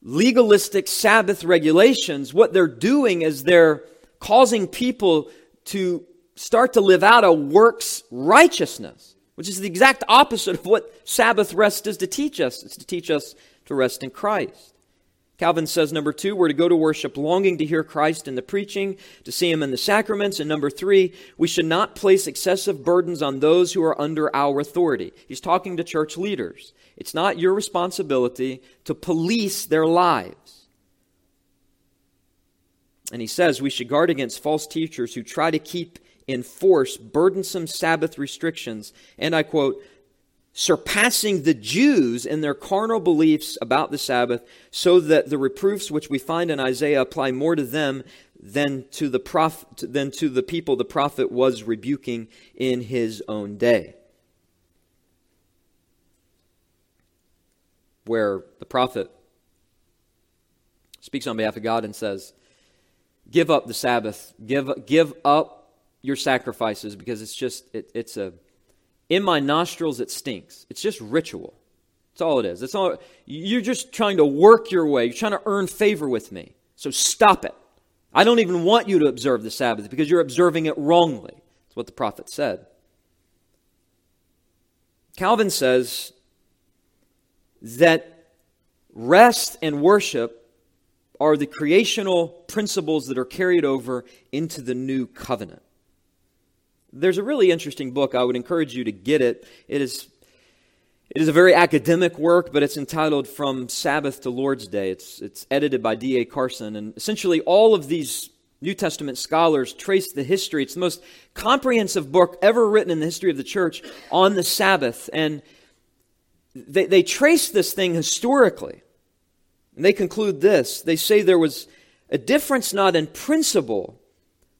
legalistic 0.01 0.88
Sabbath 0.88 1.43
regulations, 1.43 2.34
what 2.34 2.51
they're 2.51 2.65
doing 2.65 3.21
is 3.21 3.43
they're 3.43 3.84
causing 4.19 4.67
people 4.67 5.29
to 5.65 6.03
start 6.34 6.73
to 6.73 6.81
live 6.81 7.03
out 7.03 7.23
a 7.23 7.31
works 7.31 8.01
righteousness 8.10 9.14
which 9.36 9.48
is 9.48 9.60
the 9.60 9.67
exact 9.67 10.04
opposite 10.08 10.56
of 10.56 10.65
what 10.65 10.93
Sabbath 11.08 11.54
rest 11.54 11.88
is 11.88 11.98
to 11.98 12.08
teach 12.08 12.39
us. 12.39 12.63
It's 12.63 12.78
to 12.78 12.86
teach 12.86 13.10
us 13.10 13.36
to 13.65 13.76
rest 13.76 14.04
in 14.04 14.10
Christ. 14.10 14.74
Calvin 15.38 15.67
says, 15.67 15.91
number 15.91 16.13
two, 16.13 16.34
we're 16.34 16.48
to 16.48 16.54
go 16.54 16.69
to 16.69 16.76
worship 16.76 17.17
longing 17.17 17.58
to 17.58 17.65
hear 17.65 17.84
Christ 17.84 18.28
in 18.28 18.36
the 18.36 18.41
preaching, 18.41 18.95
to 19.26 19.34
see 19.34 19.52
him 19.52 19.62
in 19.62 19.71
the 19.71 19.78
sacraments. 19.78 20.39
And 20.39 20.48
number 20.48 20.69
three, 20.69 21.13
we 21.38 21.48
should 21.48 21.65
not 21.65 21.95
place 21.95 22.26
excessive 22.26 22.86
burdens 22.86 23.21
on 23.21 23.39
those 23.41 23.74
who 23.74 23.84
are 23.84 24.00
under 24.00 24.34
our 24.34 24.62
authority. 24.62 25.12
He's 25.28 25.41
talking 25.41 25.76
to 25.76 25.84
church 25.84 26.15
leaders. 26.15 26.74
It's 26.95 27.13
not 27.13 27.38
your 27.38 27.54
responsibility 27.54 28.62
to 28.86 28.95
police 28.95 29.65
their 29.65 29.86
lives. 29.86 30.67
And 33.12 33.21
he 33.21 33.28
says 33.28 33.62
we 33.62 33.69
should 33.69 33.89
guard 33.89 34.10
against 34.10 34.41
false 34.41 34.65
teachers 34.65 35.13
who 35.13 35.21
try 35.21 35.52
to 35.52 35.60
keep 35.60 36.00
enforce 36.27 36.97
burdensome 36.97 37.67
Sabbath 37.67 38.17
restrictions, 38.17 38.93
and 39.17 39.35
I 39.35 39.43
quote, 39.43 39.81
surpassing 40.57 41.43
the 41.43 41.53
Jews 41.53 42.25
in 42.25 42.39
their 42.39 42.53
carnal 42.53 43.01
beliefs 43.01 43.57
about 43.61 43.91
the 43.91 43.97
Sabbath, 43.97 44.41
so 44.71 45.01
that 45.01 45.29
the 45.29 45.38
reproofs 45.38 45.91
which 45.91 46.09
we 46.09 46.17
find 46.17 46.49
in 46.49 46.61
Isaiah 46.61 47.01
apply 47.01 47.31
more 47.31 47.55
to 47.55 47.63
them 47.63 48.03
than 48.39 48.85
to 48.91 49.09
the 49.09 49.19
prof- 49.19 49.65
than 49.77 50.11
to 50.11 50.29
the 50.29 50.43
people 50.43 50.75
the 50.75 50.85
prophet 50.85 51.31
was 51.31 51.63
rebuking 51.63 52.29
in 52.55 52.81
his 52.81 53.21
own 53.27 53.57
day. 53.57 53.95
Where 58.05 58.43
the 58.59 58.65
prophet 58.65 59.11
speaks 61.01 61.27
on 61.27 61.38
behalf 61.38 61.57
of 61.57 61.63
God 61.63 61.83
and 61.83 61.95
says, 61.95 62.33
Give 63.29 63.49
up 63.51 63.67
the 63.67 63.73
Sabbath, 63.73 64.33
give, 64.45 64.85
give 64.85 65.13
up 65.25 65.64
your 66.06 66.15
sacrifices 66.15 66.96
because 66.96 67.22
it's 67.22 67.36
just, 67.36 67.74
it, 67.74 67.91
it's 67.94 68.18
a, 68.18 68.34
in 69.10 69.24
my 69.24 69.39
nostrils 69.39 70.00
it 70.00 70.12
stinks. 70.12 70.65
It's 70.70 70.82
just 70.82 71.02
ritual. 71.02 71.54
That's 72.13 72.22
all 72.22 72.39
it 72.39 72.46
is. 72.46 72.63
It's 72.63 72.76
all, 72.76 72.98
you're 73.26 73.62
just 73.62 73.91
trying 73.91 74.18
to 74.18 74.26
work 74.26 74.72
your 74.72 74.88
way. 74.88 75.06
You're 75.06 75.13
trying 75.13 75.34
to 75.34 75.41
earn 75.46 75.68
favor 75.68 76.08
with 76.08 76.32
me. 76.32 76.56
So 76.76 76.91
stop 76.91 77.44
it. 77.44 77.54
I 78.13 78.24
don't 78.24 78.39
even 78.39 78.63
want 78.63 78.88
you 78.88 79.00
to 79.00 79.08
observe 79.08 79.44
the 79.44 79.52
Sabbath 79.52 79.89
because 79.89 80.10
you're 80.10 80.22
observing 80.22 80.68
it 80.68 80.76
wrongly. 80.78 81.34
That's 81.34 81.76
what 81.76 81.86
the 81.88 81.91
prophet 81.91 82.30
said. 82.30 82.65
Calvin 85.18 85.50
says 85.50 86.13
that 87.62 88.30
rest 88.94 89.58
and 89.62 89.82
worship 89.82 90.41
are 91.20 91.38
the 91.38 91.46
creational 91.46 92.28
principles 92.28 93.08
that 93.08 93.18
are 93.18 93.26
carried 93.26 93.65
over 93.65 94.06
into 94.32 94.62
the 94.62 94.76
new 94.76 95.08
covenant. 95.08 95.62
There's 96.97 97.17
a 97.17 97.23
really 97.23 97.51
interesting 97.51 97.91
book. 97.91 98.15
I 98.15 98.23
would 98.23 98.38
encourage 98.38 98.73
you 98.73 98.86
to 98.86 98.91
get 98.93 99.21
it. 99.21 99.45
It 99.67 99.81
is, 99.81 100.08
it 101.10 101.21
is 101.21 101.27
a 101.27 101.34
very 101.34 101.53
academic 101.53 102.17
work, 102.17 102.53
but 102.53 102.63
it's 102.63 102.77
entitled 102.77 103.27
From 103.27 103.67
Sabbath 103.67 104.21
to 104.21 104.29
Lord's 104.29 104.65
Day. 104.65 104.91
It's, 104.91 105.21
it's 105.21 105.45
edited 105.51 105.84
by 105.84 105.95
D.A. 105.95 106.23
Carson. 106.23 106.77
And 106.77 106.95
essentially, 106.95 107.41
all 107.41 107.75
of 107.75 107.89
these 107.89 108.29
New 108.62 108.73
Testament 108.73 109.17
scholars 109.17 109.73
trace 109.73 110.13
the 110.13 110.23
history. 110.23 110.63
It's 110.63 110.75
the 110.75 110.79
most 110.79 111.03
comprehensive 111.34 112.13
book 112.13 112.39
ever 112.41 112.65
written 112.65 112.91
in 112.91 113.01
the 113.01 113.05
history 113.05 113.29
of 113.29 113.36
the 113.36 113.43
church 113.43 113.84
on 114.10 114.36
the 114.36 114.43
Sabbath. 114.43 115.10
And 115.12 115.41
they, 116.55 116.86
they 116.86 117.03
trace 117.03 117.49
this 117.49 117.73
thing 117.73 117.93
historically. 117.93 118.84
And 119.75 119.84
they 119.84 119.91
conclude 119.91 120.39
this 120.39 120.81
they 120.81 120.95
say 120.95 121.21
there 121.21 121.38
was 121.38 121.67
a 122.10 122.17
difference 122.17 122.73
not 122.73 122.95
in 122.95 123.08
principle, 123.08 123.99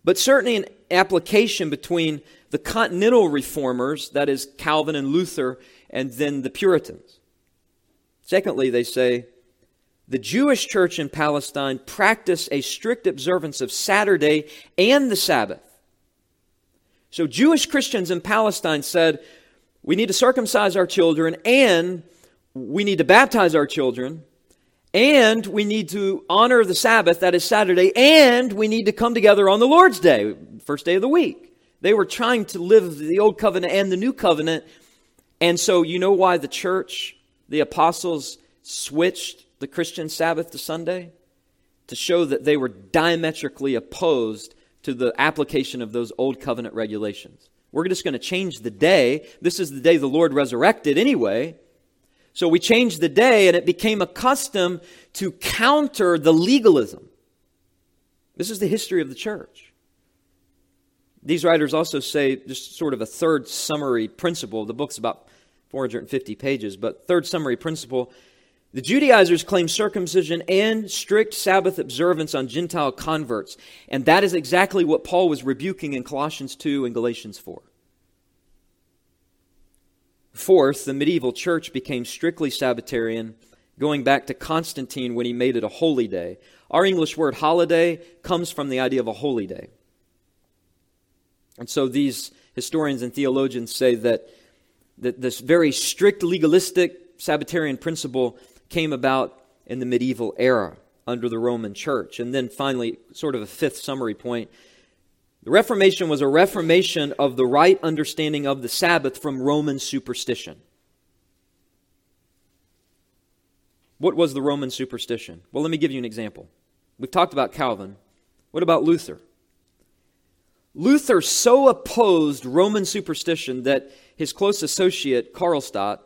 but 0.04 0.18
certainly 0.18 0.58
in 0.58 0.66
application 0.92 1.70
between 1.70 2.22
the 2.52 2.60
continental 2.60 3.28
reformers, 3.28 4.10
that 4.10 4.30
is, 4.30 4.48
Calvin 4.58 4.96
and 4.96 5.10
Luther, 5.10 5.60
and 5.90 6.12
then 6.14 6.42
the 6.42 6.50
Puritans. 6.50 7.20
Secondly, 8.22 8.70
they 8.70 8.84
say 8.84 9.26
the 10.08 10.20
Jewish 10.20 10.68
church 10.68 11.00
in 11.00 11.10
Palestine 11.10 11.80
practiced 11.80 12.50
a 12.52 12.62
strict 12.62 13.08
observance 13.08 13.62
of 13.62 13.72
Saturday 13.72 14.50
and 14.78 15.12
the 15.12 15.16
Sabbath. 15.16 15.62
So, 17.12 17.28
Jewish 17.28 17.66
Christians 17.66 18.12
in 18.12 18.22
Palestine 18.22 18.84
said, 18.84 19.24
we 19.84 19.96
need 19.96 20.08
to 20.08 20.14
circumcise 20.14 20.76
our 20.76 20.88
children 20.88 21.38
and 21.46 22.04
we 22.54 22.84
need 22.84 22.98
to 22.98 23.04
baptize 23.04 23.56
our 23.56 23.68
children 23.68 24.24
and 24.96 25.46
we 25.46 25.66
need 25.66 25.90
to 25.90 26.24
honor 26.30 26.64
the 26.64 26.74
Sabbath, 26.74 27.20
that 27.20 27.36
is 27.36 27.44
Saturday, 27.44 27.92
and 27.98 28.54
we 28.54 28.70
need 28.70 28.86
to 28.86 28.94
come 28.94 29.14
together 29.14 29.50
on 29.50 29.60
the 29.60 29.68
Lord's 29.68 30.00
Day, 30.00 30.36
first 30.66 30.86
day 30.86 30.96
of 30.96 31.02
the 31.02 31.08
week. 31.08 31.56
They 31.82 31.94
were 31.94 32.06
trying 32.06 32.46
to 32.46 32.60
live 32.60 32.98
the 32.98 33.20
old 33.20 33.38
covenant 33.38 33.72
and 33.72 33.92
the 33.92 33.98
new 33.98 34.14
covenant. 34.14 34.66
And 35.40 35.60
so, 35.60 35.84
you 35.84 36.00
know 36.00 36.12
why 36.12 36.38
the 36.38 36.48
church, 36.48 37.16
the 37.48 37.60
apostles, 37.60 38.38
switched 38.64 39.46
the 39.60 39.68
Christian 39.68 40.10
Sabbath 40.10 40.52
to 40.52 40.58
Sunday? 40.58 41.12
To 41.88 41.96
show 41.96 42.26
that 42.26 42.44
they 42.44 42.58
were 42.58 42.70
diametrically 42.70 43.76
opposed 43.76 44.56
to 44.82 44.94
the 44.94 45.14
application 45.18 45.84
of 45.84 45.92
those 45.92 46.12
old 46.18 46.42
covenant 46.42 46.74
regulations. 46.74 47.50
We're 47.72 47.88
just 47.88 48.04
going 48.04 48.14
to 48.14 48.20
change 48.20 48.62
the 48.62 48.72
day. 48.72 49.28
This 49.42 49.60
is 49.60 49.70
the 49.70 49.82
day 49.82 49.98
the 49.98 50.08
Lord 50.08 50.34
resurrected 50.34 50.98
anyway. 50.98 51.58
So 52.34 52.48
we 52.48 52.60
changed 52.60 53.02
the 53.02 53.10
day, 53.10 53.48
and 53.48 53.56
it 53.56 53.66
became 53.66 54.02
a 54.02 54.08
custom 54.08 54.82
to 55.14 55.32
counter 55.32 56.18
the 56.18 56.34
legalism. 56.34 57.08
This 58.36 58.50
is 58.50 58.60
the 58.60 58.68
history 58.68 59.02
of 59.02 59.10
the 59.10 59.16
church. 59.16 59.65
These 61.26 61.44
writers 61.44 61.74
also 61.74 62.00
say 62.00 62.36
just 62.36 62.78
sort 62.78 62.94
of 62.94 63.02
a 63.02 63.06
third 63.06 63.48
summary 63.48 64.08
principle. 64.08 64.66
The 64.66 64.76
book's 64.76 65.00
about 65.00 65.28
450 65.70 66.36
pages, 66.36 66.78
but 66.78 67.08
third 67.08 67.26
summary 67.26 67.58
principle. 67.58 68.14
The 68.74 68.82
Judaizers 68.82 69.44
claim 69.44 69.68
circumcision 69.68 70.44
and 70.48 70.92
strict 70.92 71.34
Sabbath 71.34 71.80
observance 71.80 72.36
on 72.36 72.48
Gentile 72.48 72.92
converts, 72.92 73.58
and 73.90 74.06
that 74.06 74.24
is 74.24 74.34
exactly 74.34 74.86
what 74.86 75.04
Paul 75.04 75.28
was 75.28 75.44
rebuking 75.44 75.94
in 75.94 76.04
Colossians 76.04 76.56
2 76.56 76.86
and 76.86 76.94
Galatians 76.94 77.40
4. 77.40 77.62
Fourth, 80.34 80.86
the 80.86 80.94
medieval 80.94 81.32
church 81.32 81.72
became 81.72 82.04
strictly 82.04 82.50
Sabbatarian, 82.50 83.36
going 83.80 84.04
back 84.04 84.28
to 84.28 84.34
Constantine 84.34 85.16
when 85.16 85.26
he 85.26 85.34
made 85.34 85.56
it 85.56 85.64
a 85.64 85.70
holy 85.70 86.08
day. 86.08 86.38
Our 86.70 86.86
English 86.86 87.18
word 87.18 87.36
holiday 87.36 88.02
comes 88.22 88.52
from 88.52 88.70
the 88.70 88.82
idea 88.82 89.00
of 89.00 89.08
a 89.08 89.14
holy 89.14 89.48
day. 89.48 89.70
And 91.58 91.70
so 91.70 91.88
these 91.88 92.32
historians 92.54 93.02
and 93.02 93.14
theologians 93.14 93.76
say 93.76 93.96
that, 93.96 94.30
that 94.98 95.22
this 95.22 95.40
very 95.40 95.72
strict 95.72 96.24
legalistic 96.24 97.00
Sabbatarian 97.18 97.78
principle 97.78 98.38
came 98.70 98.92
about 98.92 99.42
in 99.66 99.80
the 99.80 99.86
medieval 99.86 100.34
era 100.38 100.78
under 101.08 101.30
the 101.30 101.40
Roman 101.40 101.74
church. 101.74 102.20
And 102.20 102.34
then 102.34 102.50
finally, 102.50 102.98
sort 103.14 103.36
of 103.36 103.42
a 103.42 103.46
fifth 103.48 103.78
summary 103.78 104.16
point 104.16 104.50
the 105.46 105.52
Reformation 105.52 106.10
was 106.10 106.22
a 106.22 106.28
reformation 106.28 107.14
of 107.20 107.36
the 107.38 107.46
right 107.46 107.80
understanding 107.84 108.48
of 108.48 108.64
the 108.64 108.68
Sabbath 108.68 109.22
from 109.22 109.40
Roman 109.40 109.78
superstition. 109.78 110.60
What 114.00 114.16
was 114.16 114.34
the 114.34 114.42
Roman 114.42 114.72
superstition? 114.72 115.44
Well, 115.52 115.62
let 115.62 115.70
me 115.70 115.78
give 115.78 115.92
you 115.92 116.00
an 116.00 116.06
example. 116.06 116.50
We've 116.98 117.12
talked 117.12 117.32
about 117.32 117.54
Calvin. 117.54 117.96
What 118.50 118.64
about 118.64 118.84
Luther? 118.84 119.20
Luther 120.76 121.22
so 121.22 121.70
opposed 121.70 122.46
Roman 122.46 122.86
superstition 122.86 123.64
that 123.64 123.92
his 124.16 124.34
close 124.34 124.62
associate, 124.62 125.34
Karlstadt, 125.34 126.00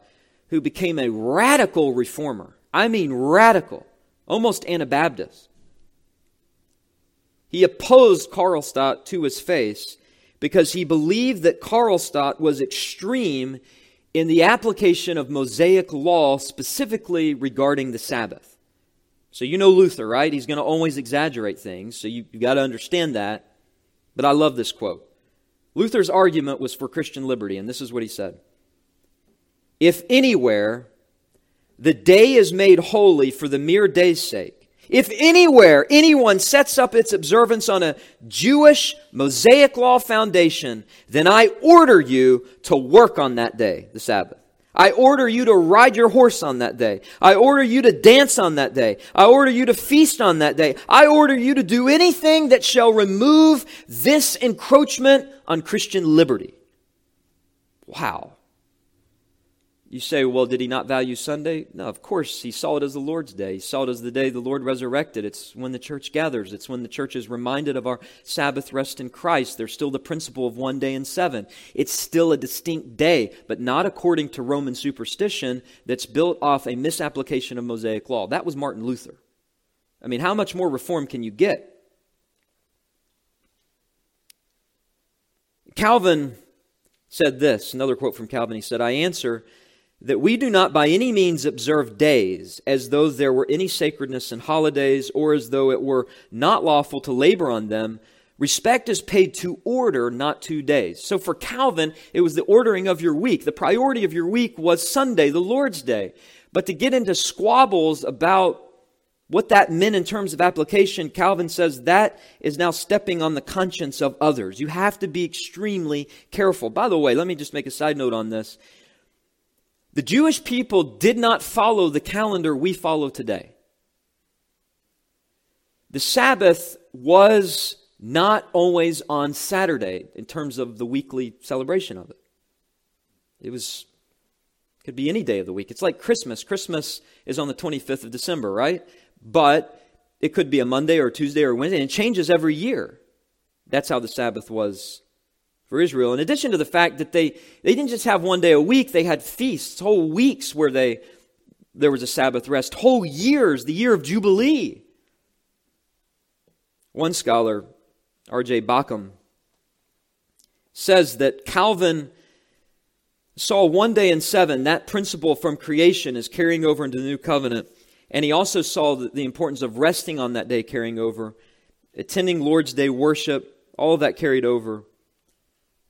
who 0.50 0.62
became 0.62 1.00
a 1.00 1.10
radical 1.10 1.94
reformer, 1.94 2.56
I 2.72 2.88
mean 2.88 3.12
radical, 3.12 3.86
almost 4.28 4.66
Anabaptist, 4.66 5.50
he 7.48 7.64
opposed 7.64 8.30
Karlstadt 8.30 9.06
to 9.06 9.24
his 9.24 9.40
face 9.40 9.98
because 10.40 10.74
he 10.74 10.84
believed 10.84 11.42
that 11.44 11.62
Karlstadt 11.62 12.40
was 12.40 12.62
extreme 12.62 13.60
in 14.14 14.28
the 14.28 14.44
application 14.44 15.18
of 15.18 15.30
Mosaic 15.30 15.92
law, 15.92 16.38
specifically 16.38 17.34
regarding 17.34 17.92
the 17.92 18.00
Sabbath. 18.00 18.56
So 19.32 19.46
you 19.46 19.58
know 19.58 19.70
Luther, 19.70 20.08
right? 20.08 20.32
He's 20.32 20.46
going 20.46 20.58
to 20.58 20.64
always 20.64 20.98
exaggerate 20.98 21.60
things, 21.60 21.96
so 21.98 22.08
you, 22.08 22.26
have 22.32 22.42
got 22.42 22.54
to 22.56 22.62
understand 22.62 23.16
that. 23.16 23.49
But 24.16 24.26
I 24.26 24.32
love 24.32 24.56
this 24.56 24.72
quote. 24.72 25.06
Luther's 25.76 26.10
argument 26.10 26.60
was 26.60 26.74
for 26.74 26.88
Christian 26.88 27.26
liberty, 27.26 27.58
and 27.58 27.70
this 27.70 27.82
is 27.82 27.94
what 27.94 28.04
he 28.04 28.10
said 28.10 28.40
If 29.80 30.04
anywhere 30.10 30.88
the 31.78 31.94
day 31.94 32.34
is 32.34 32.52
made 32.52 32.80
holy 32.80 33.32
for 33.32 33.48
the 33.48 33.60
mere 33.60 33.88
day's 33.88 34.22
sake, 34.22 34.60
if 34.90 35.10
anywhere 35.20 35.86
anyone 35.90 36.40
sets 36.40 36.80
up 36.80 36.96
its 36.96 37.14
observance 37.14 37.70
on 37.70 37.84
a 37.84 37.96
Jewish 38.28 38.96
Mosaic 39.12 39.78
law 39.78 40.00
foundation, 40.00 40.84
then 41.08 41.28
I 41.28 41.48
order 41.62 42.02
you 42.02 42.48
to 42.64 42.76
work 42.76 43.20
on 43.20 43.36
that 43.36 43.56
day, 43.56 43.88
the 43.94 44.00
Sabbath. 44.00 44.39
I 44.80 44.92
order 44.92 45.28
you 45.28 45.44
to 45.46 45.54
ride 45.54 45.98
your 45.98 46.08
horse 46.08 46.42
on 46.42 46.60
that 46.60 46.78
day. 46.78 47.02
I 47.22 47.36
order 47.36 47.62
you 47.62 47.82
to 47.82 47.92
dance 47.92 48.40
on 48.40 48.56
that 48.56 48.74
day. 48.74 48.98
I 49.14 49.26
order 49.26 49.52
you 49.52 49.66
to 49.66 49.74
feast 49.74 50.22
on 50.22 50.40
that 50.40 50.56
day. 50.56 50.76
I 50.88 51.06
order 51.06 51.36
you 51.36 51.56
to 51.56 51.64
do 51.64 51.90
anything 51.90 52.50
that 52.50 52.64
shall 52.64 52.94
remove 52.94 53.66
this 53.90 54.38
encroachment 54.38 55.28
on 55.46 55.64
Christian 55.64 56.16
liberty. 56.16 56.54
Wow. 57.86 58.38
You 59.92 60.00
say, 60.00 60.24
well, 60.24 60.46
did 60.46 60.62
he 60.62 60.68
not 60.68 60.86
value 60.86 61.16
Sunday? 61.16 61.66
No, 61.74 61.88
of 61.88 62.04
course. 62.04 62.44
He 62.44 62.52
saw 62.52 62.78
it 62.78 62.84
as 62.84 62.94
the 62.94 63.00
Lord's 63.00 63.34
day. 63.34 63.54
He 63.54 63.60
saw 63.60 63.84
it 63.84 63.90
as 63.90 64.04
the 64.04 64.12
day 64.12 64.30
the 64.30 64.40
Lord 64.40 64.64
resurrected. 64.64 65.26
It's 65.26 65.56
when 65.56 65.72
the 65.72 65.80
church 65.80 66.12
gathers. 66.12 66.54
It's 66.54 66.70
when 66.70 66.84
the 66.84 66.88
church 66.88 67.16
is 67.16 67.28
reminded 67.28 67.76
of 67.76 67.88
our 67.88 68.00
Sabbath 68.22 68.72
rest 68.72 69.00
in 69.00 69.10
Christ. 69.10 69.58
There's 69.58 69.74
still 69.74 69.90
the 69.90 69.98
principle 69.98 70.46
of 70.46 70.58
one 70.58 70.78
day 70.78 70.94
in 70.94 71.06
seven. 71.06 71.48
It's 71.74 71.92
still 71.92 72.32
a 72.32 72.38
distinct 72.38 72.98
day, 72.98 73.34
but 73.48 73.60
not 73.60 73.88
according 73.88 74.30
to 74.30 74.44
Roman 74.44 74.76
superstition 74.76 75.64
that's 75.88 76.06
built 76.06 76.38
off 76.40 76.68
a 76.68 76.76
misapplication 76.76 77.58
of 77.58 77.64
Mosaic 77.64 78.12
law. 78.12 78.28
That 78.28 78.46
was 78.46 78.56
Martin 78.56 78.86
Luther. 78.86 79.16
I 80.04 80.08
mean, 80.08 80.20
how 80.20 80.36
much 80.36 80.54
more 80.54 80.70
reform 80.70 81.08
can 81.08 81.24
you 81.24 81.32
get? 81.32 81.68
Calvin 85.76 86.36
said 87.08 87.40
this, 87.40 87.74
another 87.74 87.96
quote 87.96 88.16
from 88.16 88.28
Calvin. 88.28 88.54
He 88.54 88.62
said, 88.62 88.82
I 88.82 88.92
answer 88.92 89.44
that 90.02 90.20
we 90.20 90.38
do 90.38 90.50
not 90.50 90.72
by 90.72 90.88
any 90.88 91.12
means 91.12 91.46
observe 91.46 91.98
days 91.98 92.62
as 92.66 92.90
though 92.90 93.10
there 93.10 93.34
were 93.34 93.48
any 93.50 93.68
sacredness 93.68 94.32
in 94.32 94.40
holidays 94.40 95.12
or 95.14 95.34
as 95.34 95.50
though 95.50 95.72
it 95.72 95.82
were 95.82 96.08
not 96.32 96.64
lawful 96.64 97.02
to 97.02 97.12
labor 97.12 97.52
on 97.52 97.68
them. 97.68 98.00
Respect 98.38 98.88
is 98.88 99.02
paid 99.02 99.34
to 99.36 99.60
order, 99.66 100.10
not 100.10 100.42
to 100.44 100.62
days. 100.62 101.04
So 101.04 101.18
for 101.18 101.36
Calvin, 101.36 101.94
it 102.14 102.22
was 102.22 102.36
the 102.36 102.44
ordering 102.44 102.88
of 102.88 103.02
your 103.02 103.14
week. 103.14 103.44
The 103.44 103.52
priority 103.52 104.06
of 104.06 104.14
your 104.14 104.28
week 104.28 104.58
was 104.58 104.90
Sunday, 104.90 105.30
the 105.30 105.42
Lord's 105.42 105.82
Day. 105.82 106.14
But 106.54 106.66
to 106.68 106.74
get 106.74 106.94
into 106.94 107.14
squabbles 107.14 108.06
about 108.06 108.64
what 109.28 109.50
that 109.50 109.72
meant 109.72 109.96
in 109.96 110.06
terms 110.06 110.34
of 110.34 110.40
application, 110.40 111.10
Calvin 111.10 111.50
says 111.50 111.84
that 111.84 112.18
is 112.40 112.58
now 112.58 112.72
stepping 112.72 113.22
on 113.22 113.36
the 113.36 113.42
conscience 113.42 114.02
of 114.02 114.16
others. 114.22 114.60
You 114.60 114.68
have 114.68 114.98
to 115.00 115.08
be 115.08 115.26
extremely 115.26 116.08
careful. 116.32 116.70
By 116.70 116.88
the 116.88 116.98
way, 116.98 117.16
let 117.16 117.28
me 117.28 117.36
just 117.36 117.54
make 117.54 117.68
a 117.68 117.72
side 117.72 117.98
note 117.98 118.14
on 118.14 118.30
this. 118.30 118.58
The 120.00 120.04
Jewish 120.04 120.46
people 120.46 120.84
did 120.84 121.18
not 121.18 121.44
follow 121.44 121.90
the 121.90 122.00
calendar 122.00 122.56
we 122.56 122.72
follow 122.72 123.10
today. 123.10 123.52
The 125.92 126.00
Sabbath 126.00 126.78
was 126.94 127.76
not 128.00 128.48
always 128.54 129.02
on 129.10 129.34
Saturday 129.34 130.06
in 130.16 130.24
terms 130.24 130.58
of 130.58 130.78
the 130.78 130.86
weekly 130.86 131.34
celebration 131.42 131.98
of 131.98 132.10
it. 132.12 132.16
It 133.42 133.50
was 133.50 133.88
could 134.86 134.96
be 134.96 135.10
any 135.10 135.22
day 135.22 135.40
of 135.40 135.46
the 135.46 135.52
week. 135.52 135.70
It's 135.70 135.82
like 135.82 136.00
Christmas. 136.00 136.46
Christmas 136.46 137.02
is 137.26 137.38
on 137.38 137.50
the 137.50 137.54
25th 137.54 138.06
of 138.06 138.12
December, 138.12 138.54
right? 138.54 138.88
But 139.22 139.86
it 140.22 140.30
could 140.30 140.50
be 140.50 140.62
a 140.62 140.66
Monday 140.66 141.00
or 141.00 141.12
Tuesday 141.12 141.44
or 141.44 141.54
Wednesday, 141.54 141.82
and 141.82 141.90
it 141.90 141.94
changes 141.94 142.30
every 142.30 142.56
year. 142.56 143.02
That's 143.68 143.90
how 143.90 144.00
the 144.00 144.08
Sabbath 144.08 144.50
was 144.50 145.02
for 145.70 145.80
Israel. 145.80 146.14
In 146.14 146.20
addition 146.20 146.52
to 146.52 146.58
the 146.58 146.66
fact 146.66 146.98
that 146.98 147.12
they, 147.12 147.30
they 147.64 147.76
didn't 147.76 147.90
just 147.90 148.06
have 148.06 148.24
one 148.24 148.42
day 148.42 148.52
a 148.52 148.62
week, 148.62 148.92
they 148.92 149.04
had 149.04 149.22
feasts, 149.24 149.80
whole 149.80 150.10
weeks 150.10 150.54
where 150.56 150.72
they, 150.72 151.00
there 151.76 151.92
was 151.92 152.02
a 152.02 152.08
Sabbath 152.08 152.50
rest, 152.50 152.74
whole 152.74 153.06
years, 153.06 153.66
the 153.66 153.74
year 153.74 153.94
of 153.94 154.04
Jubilee. 154.04 154.82
One 156.92 157.14
scholar, 157.14 157.66
R.J. 158.30 158.64
Bauckham, 158.64 159.12
says 160.74 161.18
that 161.18 161.46
Calvin 161.46 162.10
saw 163.36 163.64
one 163.64 163.94
day 163.94 164.10
in 164.10 164.22
seven, 164.22 164.64
that 164.64 164.88
principle 164.88 165.36
from 165.36 165.56
creation 165.56 166.18
is 166.18 166.28
carrying 166.28 166.66
over 166.66 166.84
into 166.84 166.98
the 166.98 167.04
new 167.04 167.18
covenant. 167.18 167.68
And 168.12 168.26
he 168.26 168.32
also 168.32 168.64
saw 168.64 168.96
the 168.96 169.24
importance 169.24 169.62
of 169.62 169.78
resting 169.78 170.20
on 170.20 170.34
that 170.34 170.48
day 170.48 170.64
carrying 170.64 170.98
over, 170.98 171.36
attending 171.96 172.42
Lord's 172.42 172.74
Day 172.74 172.90
worship, 172.90 173.56
all 173.78 173.94
of 173.94 174.00
that 174.00 174.18
carried 174.18 174.46
over. 174.46 174.84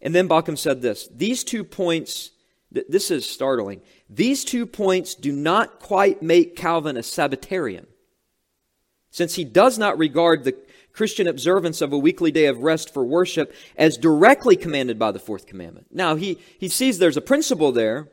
And 0.02 0.16
then 0.16 0.30
Bauckham 0.30 0.58
said 0.58 0.82
this 0.82 1.10
These 1.14 1.44
two 1.44 1.64
points, 1.64 2.32
this 2.72 3.12
is 3.12 3.30
startling. 3.30 3.82
These 4.10 4.46
two 4.46 4.66
points 4.66 5.16
do 5.16 5.32
not 5.32 5.80
quite 5.80 6.22
make 6.22 6.56
Calvin 6.56 6.98
a 6.98 7.04
Sabbatarian, 7.04 7.88
since 9.10 9.36
he 9.36 9.44
does 9.44 9.78
not 9.78 9.98
regard 9.98 10.44
the 10.44 10.56
Christian 10.94 11.28
observance 11.28 11.82
of 11.82 11.94
a 11.94 11.98
weekly 11.98 12.32
day 12.32 12.46
of 12.46 12.64
rest 12.64 12.94
for 12.94 13.06
worship 13.06 13.54
as 13.78 13.98
directly 13.98 14.56
commanded 14.56 15.00
by 15.00 15.12
the 15.12 15.20
fourth 15.20 15.46
commandment. 15.46 15.88
Now, 15.92 16.16
he, 16.16 16.40
he 16.60 16.68
sees 16.68 16.98
there's 16.98 17.16
a 17.16 17.22
principle 17.22 17.72
there, 17.72 18.10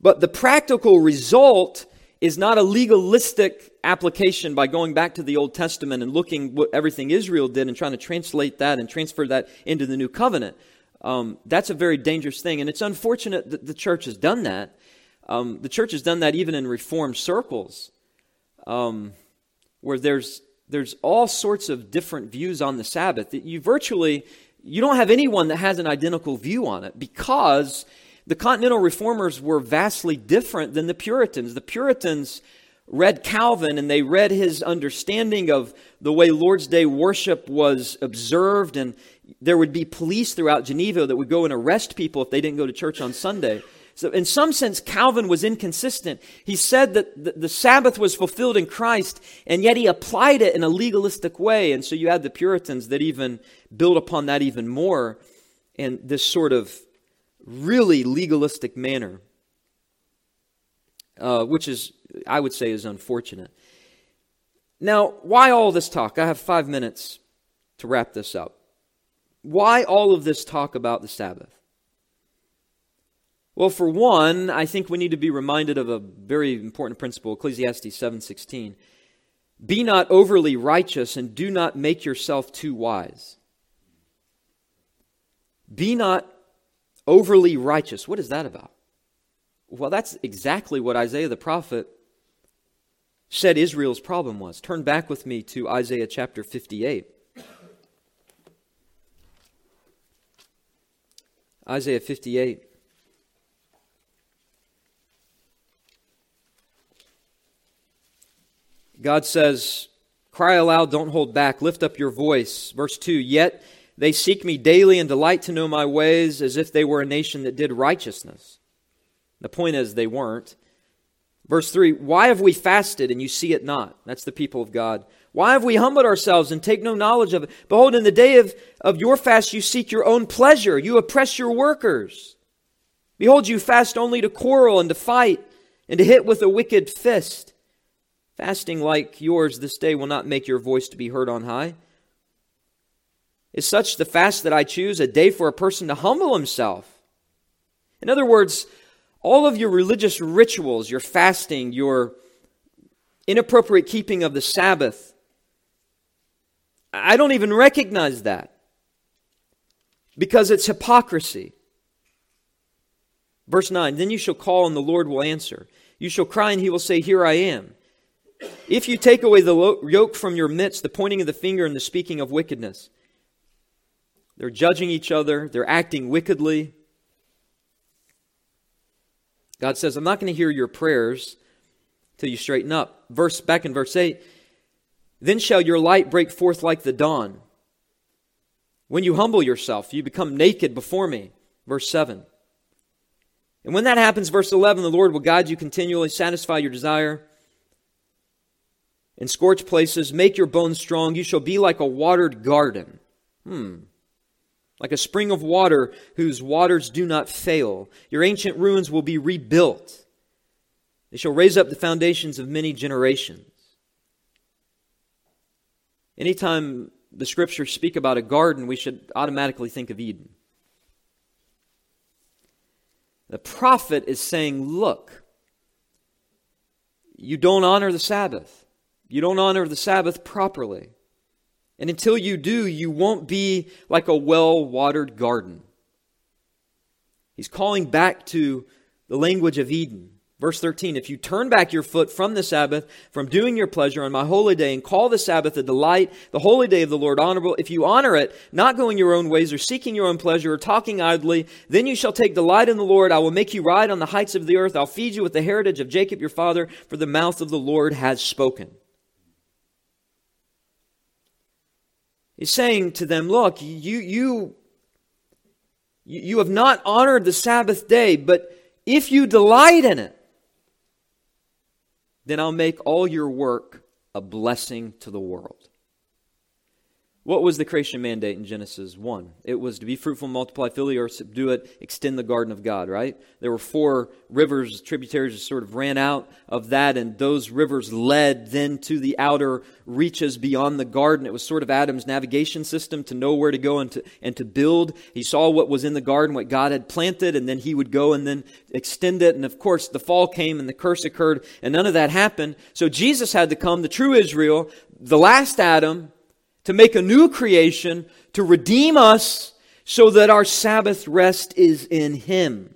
but 0.00 0.20
the 0.20 0.28
practical 0.28 1.00
result 1.00 1.86
is 2.26 2.36
not 2.36 2.58
a 2.58 2.62
legalistic 2.62 3.72
application 3.84 4.56
by 4.56 4.66
going 4.66 4.94
back 4.94 5.14
to 5.14 5.22
the 5.22 5.36
Old 5.36 5.54
Testament 5.54 6.02
and 6.02 6.12
looking 6.12 6.56
what 6.56 6.68
everything 6.72 7.12
Israel 7.12 7.46
did 7.46 7.68
and 7.68 7.76
trying 7.76 7.92
to 7.92 7.96
translate 7.96 8.58
that 8.58 8.80
and 8.80 8.88
transfer 8.88 9.28
that 9.28 9.48
into 9.64 9.86
the 9.86 9.96
new 9.96 10.08
covenant. 10.08 10.56
Um, 11.02 11.38
that's 11.46 11.70
a 11.70 11.74
very 11.74 11.96
dangerous 11.96 12.42
thing, 12.42 12.60
and 12.60 12.68
it's 12.68 12.82
unfortunate 12.82 13.50
that 13.52 13.64
the 13.64 13.74
church 13.74 14.06
has 14.06 14.16
done 14.16 14.42
that. 14.42 14.76
Um, 15.28 15.60
the 15.62 15.68
church 15.68 15.92
has 15.92 16.02
done 16.02 16.18
that 16.20 16.34
even 16.34 16.56
in 16.56 16.66
reformed 16.66 17.16
circles, 17.16 17.92
um, 18.66 19.12
where 19.80 19.98
there's 19.98 20.42
there's 20.68 20.96
all 21.02 21.28
sorts 21.28 21.68
of 21.68 21.92
different 21.92 22.32
views 22.32 22.60
on 22.60 22.76
the 22.76 22.82
Sabbath. 22.82 23.30
That 23.30 23.44
you 23.44 23.60
virtually 23.60 24.24
you 24.64 24.80
don't 24.80 24.96
have 24.96 25.10
anyone 25.10 25.46
that 25.48 25.58
has 25.58 25.78
an 25.78 25.86
identical 25.86 26.36
view 26.36 26.66
on 26.66 26.82
it 26.82 26.98
because 26.98 27.86
the 28.26 28.34
Continental 28.34 28.78
Reformers 28.78 29.40
were 29.40 29.60
vastly 29.60 30.16
different 30.16 30.74
than 30.74 30.86
the 30.86 30.94
Puritans. 30.94 31.54
The 31.54 31.60
Puritans 31.60 32.42
read 32.88 33.22
Calvin 33.22 33.78
and 33.78 33.90
they 33.90 34.02
read 34.02 34.30
his 34.30 34.62
understanding 34.62 35.50
of 35.50 35.74
the 36.00 36.12
way 36.12 36.30
Lord's 36.30 36.66
Day 36.66 36.86
worship 36.86 37.48
was 37.48 37.96
observed, 38.02 38.76
and 38.76 38.94
there 39.40 39.58
would 39.58 39.72
be 39.72 39.84
police 39.84 40.34
throughout 40.34 40.64
Geneva 40.64 41.06
that 41.06 41.16
would 41.16 41.28
go 41.28 41.44
and 41.44 41.52
arrest 41.52 41.96
people 41.96 42.22
if 42.22 42.30
they 42.30 42.40
didn't 42.40 42.58
go 42.58 42.66
to 42.66 42.72
church 42.72 43.00
on 43.00 43.12
Sunday. 43.12 43.62
So, 43.94 44.10
in 44.10 44.26
some 44.26 44.52
sense, 44.52 44.78
Calvin 44.78 45.26
was 45.26 45.42
inconsistent. 45.42 46.20
He 46.44 46.54
said 46.54 46.92
that 46.94 47.40
the 47.40 47.48
Sabbath 47.48 47.98
was 47.98 48.14
fulfilled 48.14 48.58
in 48.58 48.66
Christ, 48.66 49.24
and 49.46 49.62
yet 49.62 49.78
he 49.78 49.86
applied 49.86 50.42
it 50.42 50.54
in 50.54 50.62
a 50.62 50.68
legalistic 50.68 51.40
way. 51.40 51.72
And 51.72 51.82
so 51.82 51.94
you 51.94 52.08
had 52.08 52.22
the 52.22 52.28
Puritans 52.28 52.88
that 52.88 53.00
even 53.00 53.40
built 53.74 53.96
upon 53.96 54.26
that 54.26 54.42
even 54.42 54.68
more, 54.68 55.18
and 55.78 55.98
this 56.02 56.22
sort 56.22 56.52
of 56.52 56.78
really 57.46 58.04
legalistic 58.04 58.76
manner, 58.76 59.20
uh, 61.18 61.44
which 61.44 61.68
is, 61.68 61.92
I 62.26 62.40
would 62.40 62.52
say, 62.52 62.70
is 62.70 62.84
unfortunate. 62.84 63.50
Now, 64.80 65.14
why 65.22 65.50
all 65.50 65.72
this 65.72 65.88
talk? 65.88 66.18
I 66.18 66.26
have 66.26 66.38
five 66.38 66.68
minutes 66.68 67.20
to 67.78 67.86
wrap 67.86 68.12
this 68.12 68.34
up. 68.34 68.58
Why 69.42 69.84
all 69.84 70.12
of 70.12 70.24
this 70.24 70.44
talk 70.44 70.74
about 70.74 71.02
the 71.02 71.08
Sabbath? 71.08 71.54
Well, 73.54 73.70
for 73.70 73.88
one, 73.88 74.50
I 74.50 74.66
think 74.66 74.90
we 74.90 74.98
need 74.98 75.12
to 75.12 75.16
be 75.16 75.30
reminded 75.30 75.78
of 75.78 75.88
a 75.88 75.98
very 75.98 76.54
important 76.54 76.98
principle, 76.98 77.32
Ecclesiastes 77.32 77.96
7:16. 77.96 78.76
Be 79.64 79.82
not 79.82 80.10
overly 80.10 80.56
righteous 80.56 81.16
and 81.16 81.34
do 81.34 81.50
not 81.50 81.76
make 81.76 82.04
yourself 82.04 82.52
too 82.52 82.74
wise. 82.74 83.38
Be 85.74 85.94
not 85.94 86.30
overly 87.06 87.56
righteous. 87.56 88.08
What 88.08 88.18
is 88.18 88.28
that 88.28 88.46
about? 88.46 88.72
Well, 89.68 89.90
that's 89.90 90.16
exactly 90.22 90.80
what 90.80 90.96
Isaiah 90.96 91.28
the 91.28 91.36
prophet 91.36 91.88
said 93.28 93.58
Israel's 93.58 94.00
problem 94.00 94.38
was. 94.38 94.60
Turn 94.60 94.82
back 94.82 95.10
with 95.10 95.26
me 95.26 95.42
to 95.42 95.68
Isaiah 95.68 96.06
chapter 96.06 96.44
58. 96.44 97.06
Isaiah 101.68 102.00
58. 102.00 102.62
God 109.00 109.24
says, 109.26 109.88
Cry 110.30 110.54
aloud, 110.54 110.90
don't 110.90 111.10
hold 111.10 111.34
back, 111.34 111.60
lift 111.60 111.82
up 111.82 111.98
your 111.98 112.10
voice. 112.10 112.70
Verse 112.70 112.96
2 112.98 113.12
Yet 113.12 113.62
they 113.98 114.12
seek 114.12 114.44
me 114.44 114.58
daily 114.58 114.98
and 114.98 115.08
delight 115.08 115.42
to 115.42 115.52
know 115.52 115.68
my 115.68 115.86
ways 115.86 116.42
as 116.42 116.56
if 116.56 116.72
they 116.72 116.84
were 116.84 117.00
a 117.00 117.06
nation 117.06 117.44
that 117.44 117.56
did 117.56 117.72
righteousness. 117.72 118.58
The 119.40 119.48
point 119.48 119.76
is, 119.76 119.94
they 119.94 120.06
weren't. 120.06 120.56
Verse 121.48 121.70
3 121.70 121.92
Why 121.92 122.28
have 122.28 122.40
we 122.40 122.52
fasted 122.52 123.10
and 123.10 123.22
you 123.22 123.28
see 123.28 123.52
it 123.52 123.64
not? 123.64 123.96
That's 124.04 124.24
the 124.24 124.32
people 124.32 124.62
of 124.62 124.72
God. 124.72 125.04
Why 125.32 125.52
have 125.52 125.64
we 125.64 125.76
humbled 125.76 126.06
ourselves 126.06 126.50
and 126.50 126.62
take 126.62 126.82
no 126.82 126.94
knowledge 126.94 127.34
of 127.34 127.44
it? 127.44 127.50
Behold, 127.68 127.94
in 127.94 128.04
the 128.04 128.12
day 128.12 128.38
of, 128.38 128.54
of 128.80 128.96
your 128.96 129.16
fast 129.16 129.52
you 129.52 129.60
seek 129.60 129.92
your 129.92 130.06
own 130.06 130.26
pleasure, 130.26 130.78
you 130.78 130.96
oppress 130.96 131.38
your 131.38 131.52
workers. 131.52 132.36
Behold, 133.18 133.46
you 133.48 133.58
fast 133.58 133.96
only 133.96 134.20
to 134.20 134.28
quarrel 134.28 134.80
and 134.80 134.88
to 134.88 134.94
fight 134.94 135.40
and 135.88 135.98
to 135.98 136.04
hit 136.04 136.24
with 136.24 136.42
a 136.42 136.48
wicked 136.48 136.90
fist. 136.90 137.54
Fasting 138.36 138.80
like 138.80 139.20
yours 139.20 139.58
this 139.58 139.78
day 139.78 139.94
will 139.94 140.06
not 140.06 140.26
make 140.26 140.46
your 140.46 140.58
voice 140.58 140.88
to 140.88 140.96
be 140.96 141.08
heard 141.08 141.28
on 141.28 141.44
high. 141.44 141.74
Is 143.56 143.66
such 143.66 143.96
the 143.96 144.04
fast 144.04 144.42
that 144.42 144.52
I 144.52 144.64
choose 144.64 145.00
a 145.00 145.06
day 145.06 145.30
for 145.30 145.48
a 145.48 145.52
person 145.52 145.88
to 145.88 145.94
humble 145.94 146.36
himself? 146.36 147.00
In 148.02 148.10
other 148.10 148.26
words, 148.26 148.66
all 149.22 149.46
of 149.46 149.56
your 149.56 149.70
religious 149.70 150.20
rituals, 150.20 150.90
your 150.90 151.00
fasting, 151.00 151.72
your 151.72 152.12
inappropriate 153.26 153.86
keeping 153.86 154.22
of 154.22 154.34
the 154.34 154.42
Sabbath, 154.42 155.14
I 156.92 157.16
don't 157.16 157.32
even 157.32 157.52
recognize 157.52 158.22
that 158.22 158.52
because 160.18 160.50
it's 160.50 160.66
hypocrisy. 160.66 161.54
Verse 163.48 163.70
9 163.70 163.96
Then 163.96 164.10
you 164.10 164.18
shall 164.18 164.34
call, 164.34 164.66
and 164.66 164.76
the 164.76 164.80
Lord 164.80 165.08
will 165.08 165.22
answer. 165.22 165.66
You 165.98 166.10
shall 166.10 166.24
cry, 166.26 166.52
and 166.52 166.60
he 166.60 166.70
will 166.70 166.78
say, 166.78 167.00
Here 167.00 167.24
I 167.24 167.32
am. 167.32 167.74
If 168.68 168.86
you 168.86 168.98
take 168.98 169.22
away 169.22 169.40
the 169.40 169.78
yoke 169.82 170.14
from 170.14 170.36
your 170.36 170.48
midst, 170.48 170.82
the 170.82 170.90
pointing 170.90 171.22
of 171.22 171.26
the 171.26 171.32
finger 171.32 171.64
and 171.64 171.74
the 171.74 171.80
speaking 171.80 172.20
of 172.20 172.30
wickedness, 172.30 172.90
they're 174.36 174.50
judging 174.50 174.90
each 174.90 175.10
other, 175.10 175.48
they're 175.48 175.68
acting 175.68 176.08
wickedly. 176.08 176.74
God 179.60 179.78
says, 179.78 179.96
I'm 179.96 180.04
not 180.04 180.20
going 180.20 180.32
to 180.32 180.36
hear 180.36 180.50
your 180.50 180.68
prayers 180.68 181.36
till 182.18 182.28
you 182.28 182.36
straighten 182.36 182.72
up. 182.72 183.04
Verse 183.08 183.40
back 183.40 183.64
in 183.64 183.72
verse 183.72 183.96
8, 183.96 184.20
then 185.20 185.38
shall 185.38 185.60
your 185.60 185.78
light 185.78 186.10
break 186.10 186.30
forth 186.30 186.62
like 186.62 186.82
the 186.82 186.92
dawn. 186.92 187.40
When 188.88 189.02
you 189.02 189.16
humble 189.16 189.42
yourself, 189.42 189.94
you 189.94 190.02
become 190.02 190.36
naked 190.36 190.74
before 190.74 191.08
me. 191.08 191.32
Verse 191.66 191.88
7. 191.88 192.22
And 193.64 193.74
when 193.74 193.84
that 193.84 193.98
happens, 193.98 194.28
verse 194.28 194.52
11, 194.52 194.82
the 194.82 194.90
Lord 194.90 195.12
will 195.12 195.20
guide 195.20 195.48
you 195.48 195.56
continually, 195.56 196.08
satisfy 196.08 196.58
your 196.58 196.70
desire 196.70 197.26
in 199.18 199.28
scorched 199.28 199.66
places, 199.66 200.12
make 200.12 200.36
your 200.36 200.46
bones 200.46 200.78
strong. 200.78 201.14
You 201.14 201.24
shall 201.24 201.40
be 201.40 201.58
like 201.58 201.80
a 201.80 201.86
watered 201.86 202.42
garden. 202.42 202.98
Hmm. 203.44 203.76
Like 204.78 204.92
a 204.92 204.96
spring 204.96 205.30
of 205.30 205.42
water 205.42 205.92
whose 206.16 206.42
waters 206.42 206.90
do 206.90 207.06
not 207.06 207.28
fail. 207.28 207.88
Your 208.10 208.22
ancient 208.22 208.58
ruins 208.58 208.90
will 208.90 209.02
be 209.02 209.16
rebuilt. 209.16 210.04
They 211.10 211.16
shall 211.16 211.32
raise 211.32 211.56
up 211.56 211.70
the 211.70 211.76
foundations 211.76 212.38
of 212.38 212.48
many 212.48 212.72
generations. 212.72 213.46
Anytime 216.18 216.90
the 217.12 217.26
scriptures 217.26 217.72
speak 217.72 217.96
about 217.96 218.18
a 218.18 218.22
garden, 218.22 218.66
we 218.66 218.76
should 218.76 219.10
automatically 219.14 219.68
think 219.68 219.90
of 219.90 220.00
Eden. 220.00 220.30
The 223.28 223.38
prophet 223.38 224.04
is 224.06 224.20
saying, 224.20 224.66
Look, 224.66 225.24
you 227.16 227.36
don't 227.36 227.64
honor 227.64 227.92
the 227.92 227.98
Sabbath. 227.98 228.66
You 229.08 229.20
don't 229.20 229.38
honor 229.38 229.66
the 229.66 229.76
Sabbath 229.76 230.24
properly. 230.24 230.90
And 231.78 231.90
until 231.90 232.16
you 232.16 232.36
do, 232.36 232.66
you 232.66 232.90
won't 232.90 233.28
be 233.28 233.68
like 233.88 234.08
a 234.08 234.16
well 234.16 234.64
watered 234.64 235.16
garden. 235.16 235.62
He's 237.34 237.48
calling 237.48 237.86
back 237.86 238.24
to 238.26 238.64
the 239.08 239.18
language 239.18 239.58
of 239.58 239.70
Eden. 239.70 240.10
Verse 240.38 240.60
13 240.60 240.96
If 240.96 241.08
you 241.08 241.16
turn 241.16 241.48
back 241.48 241.72
your 241.72 241.82
foot 241.82 242.10
from 242.10 242.34
the 242.34 242.42
Sabbath, 242.42 242.86
from 243.10 243.28
doing 243.28 243.56
your 243.56 243.66
pleasure 243.66 244.04
on 244.04 244.12
my 244.12 244.24
holy 244.24 244.54
day, 244.54 244.74
and 244.74 244.84
call 244.84 245.08
the 245.08 245.18
Sabbath 245.18 245.56
a 245.56 245.62
delight, 245.62 246.12
the 246.30 246.38
holy 246.38 246.68
day 246.68 246.82
of 246.82 246.90
the 246.90 246.98
Lord 246.98 247.18
honorable, 247.18 247.56
if 247.58 247.70
you 247.70 247.84
honor 247.84 248.16
it, 248.16 248.34
not 248.52 248.76
going 248.76 248.98
your 248.98 249.14
own 249.14 249.28
ways, 249.28 249.52
or 249.52 249.58
seeking 249.58 249.94
your 249.94 250.06
own 250.06 250.18
pleasure, 250.18 250.52
or 250.52 250.58
talking 250.58 251.00
idly, 251.00 251.46
then 251.68 251.86
you 251.86 251.96
shall 251.96 252.12
take 252.12 252.34
delight 252.34 252.68
in 252.68 252.76
the 252.76 252.84
Lord. 252.84 253.12
I 253.12 253.18
will 253.18 253.30
make 253.30 253.54
you 253.54 253.62
ride 253.62 253.90
on 253.90 253.98
the 253.98 254.06
heights 254.06 254.34
of 254.34 254.46
the 254.46 254.56
earth. 254.56 254.76
I'll 254.76 254.86
feed 254.86 255.14
you 255.14 255.22
with 255.22 255.32
the 255.32 255.42
heritage 255.42 255.80
of 255.80 255.88
Jacob 255.88 256.20
your 256.20 256.30
father, 256.30 256.68
for 256.88 256.96
the 256.96 257.06
mouth 257.06 257.40
of 257.40 257.48
the 257.48 257.58
Lord 257.58 257.94
has 257.94 258.20
spoken. 258.20 258.70
He's 262.36 262.52
saying 262.52 262.92
to 262.92 263.06
them, 263.06 263.28
Look, 263.28 263.62
you, 263.62 263.98
you, 263.98 264.54
you 266.04 266.38
have 266.38 266.50
not 266.50 266.82
honored 266.84 267.24
the 267.24 267.32
Sabbath 267.32 267.88
day, 267.88 268.16
but 268.16 268.52
if 268.84 269.10
you 269.10 269.26
delight 269.26 269.84
in 269.84 269.98
it, 269.98 270.16
then 272.26 272.40
I'll 272.40 272.52
make 272.52 272.84
all 272.84 273.06
your 273.06 273.30
work 273.30 273.84
a 274.14 274.20
blessing 274.20 274.94
to 275.00 275.10
the 275.10 275.20
world. 275.20 275.65
What 277.26 277.42
was 277.42 277.58
the 277.58 277.64
creation 277.64 278.02
mandate 278.02 278.36
in 278.36 278.44
Genesis 278.44 278.96
1? 278.96 279.32
It 279.42 279.56
was 279.56 279.80
to 279.80 279.84
be 279.84 279.96
fruitful, 279.96 280.28
multiply, 280.28 280.68
fill 280.68 280.86
the 280.86 280.98
earth, 280.98 281.14
subdue 281.14 281.48
it, 281.48 281.76
extend 281.80 282.16
the 282.16 282.22
garden 282.22 282.52
of 282.52 282.62
God, 282.62 282.88
right? 282.88 283.16
There 283.40 283.50
were 283.50 283.58
four 283.58 284.10
rivers, 284.28 284.80
tributaries 284.80 285.34
that 285.34 285.40
sort 285.40 285.64
of 285.64 285.74
ran 285.74 285.98
out 285.98 286.30
of 286.48 286.68
that, 286.68 286.96
and 286.96 287.18
those 287.18 287.50
rivers 287.50 287.92
led 287.92 288.52
then 288.52 288.78
to 288.82 289.00
the 289.00 289.18
outer 289.18 289.64
reaches 289.86 290.38
beyond 290.38 290.78
the 290.78 290.84
garden. 290.84 291.26
It 291.26 291.32
was 291.32 291.44
sort 291.44 291.64
of 291.64 291.70
Adam's 291.70 292.06
navigation 292.06 292.62
system 292.62 293.02
to 293.02 293.14
know 293.14 293.34
where 293.34 293.50
to 293.50 293.58
go 293.58 293.80
and 293.80 293.90
to, 293.90 294.04
and 294.22 294.36
to 294.36 294.44
build. 294.44 294.96
He 295.12 295.24
saw 295.24 295.50
what 295.50 295.68
was 295.68 295.82
in 295.82 295.94
the 295.94 296.00
garden, 296.00 296.36
what 296.36 296.48
God 296.48 296.70
had 296.70 296.88
planted, 296.88 297.34
and 297.34 297.48
then 297.48 297.58
he 297.58 297.74
would 297.74 297.90
go 297.90 298.12
and 298.12 298.24
then 298.24 298.44
extend 298.70 299.20
it. 299.20 299.34
And 299.34 299.44
of 299.44 299.58
course, 299.58 299.88
the 299.88 299.98
fall 299.98 300.28
came 300.28 300.60
and 300.60 300.68
the 300.68 300.72
curse 300.72 301.04
occurred, 301.04 301.44
and 301.60 301.72
none 301.72 301.86
of 301.86 301.94
that 301.94 302.10
happened. 302.10 302.54
So 302.72 302.88
Jesus 302.88 303.32
had 303.32 303.50
to 303.50 303.56
come, 303.56 303.82
the 303.82 303.88
true 303.88 304.12
Israel, 304.12 304.70
the 305.00 305.18
last 305.18 305.58
Adam, 305.58 306.12
to 306.66 306.72
make 306.72 306.96
a 306.96 307.02
new 307.02 307.28
creation, 307.28 308.04
to 308.32 308.42
redeem 308.42 308.96
us 308.96 309.54
so 309.84 310.10
that 310.10 310.30
our 310.30 310.44
Sabbath 310.44 311.06
rest 311.06 311.56
is 311.56 311.86
in 311.86 312.14
Him. 312.14 312.74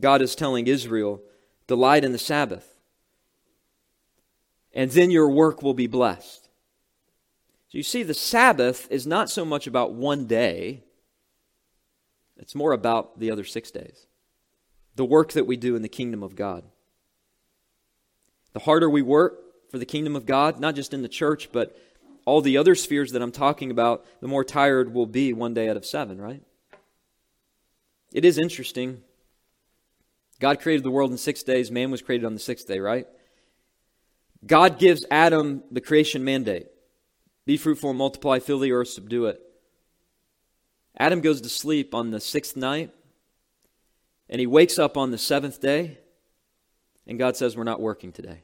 God 0.00 0.22
is 0.22 0.34
telling 0.34 0.66
Israel, 0.66 1.20
delight 1.66 2.04
in 2.04 2.12
the 2.12 2.18
Sabbath, 2.18 2.66
and 4.72 4.90
then 4.92 5.10
your 5.10 5.28
work 5.28 5.62
will 5.62 5.74
be 5.74 5.86
blessed. 5.86 6.48
So 7.68 7.76
you 7.76 7.84
see, 7.84 8.02
the 8.02 8.14
Sabbath 8.14 8.90
is 8.90 9.06
not 9.06 9.28
so 9.28 9.44
much 9.44 9.66
about 9.66 9.92
one 9.92 10.26
day, 10.26 10.84
it's 12.38 12.54
more 12.54 12.72
about 12.72 13.20
the 13.20 13.30
other 13.30 13.44
six 13.44 13.70
days. 13.70 14.06
The 14.96 15.04
work 15.04 15.32
that 15.32 15.46
we 15.46 15.58
do 15.58 15.76
in 15.76 15.82
the 15.82 15.88
kingdom 15.88 16.22
of 16.22 16.34
God. 16.34 16.64
The 18.54 18.60
harder 18.60 18.88
we 18.88 19.02
work, 19.02 19.38
for 19.72 19.78
the 19.78 19.86
kingdom 19.86 20.14
of 20.14 20.26
God, 20.26 20.60
not 20.60 20.74
just 20.74 20.92
in 20.92 21.00
the 21.00 21.08
church, 21.08 21.48
but 21.50 21.74
all 22.26 22.42
the 22.42 22.58
other 22.58 22.74
spheres 22.74 23.12
that 23.12 23.22
I'm 23.22 23.32
talking 23.32 23.70
about, 23.70 24.04
the 24.20 24.28
more 24.28 24.44
tired 24.44 24.92
we'll 24.92 25.06
be 25.06 25.32
one 25.32 25.54
day 25.54 25.66
out 25.70 25.78
of 25.78 25.86
seven, 25.86 26.20
right? 26.20 26.42
It 28.12 28.26
is 28.26 28.38
interesting. 28.38 29.00
God 30.40 30.60
created 30.60 30.84
the 30.84 30.90
world 30.90 31.10
in 31.10 31.16
six 31.16 31.42
days, 31.42 31.70
man 31.70 31.90
was 31.90 32.02
created 32.02 32.26
on 32.26 32.34
the 32.34 32.38
sixth 32.38 32.68
day, 32.68 32.80
right? 32.80 33.06
God 34.46 34.78
gives 34.78 35.06
Adam 35.10 35.62
the 35.70 35.80
creation 35.80 36.22
mandate 36.22 36.66
be 37.46 37.56
fruitful 37.56 37.90
and 37.90 37.98
multiply, 37.98 38.38
fill 38.38 38.58
the 38.58 38.72
earth, 38.72 38.88
subdue 38.88 39.26
it. 39.26 39.40
Adam 40.96 41.22
goes 41.22 41.40
to 41.40 41.48
sleep 41.48 41.94
on 41.94 42.10
the 42.10 42.20
sixth 42.20 42.56
night, 42.56 42.92
and 44.28 44.38
he 44.38 44.46
wakes 44.46 44.78
up 44.78 44.96
on 44.96 45.10
the 45.10 45.18
seventh 45.18 45.60
day, 45.60 45.98
and 47.06 47.18
God 47.18 47.36
says, 47.36 47.56
We're 47.56 47.64
not 47.64 47.80
working 47.80 48.12
today. 48.12 48.42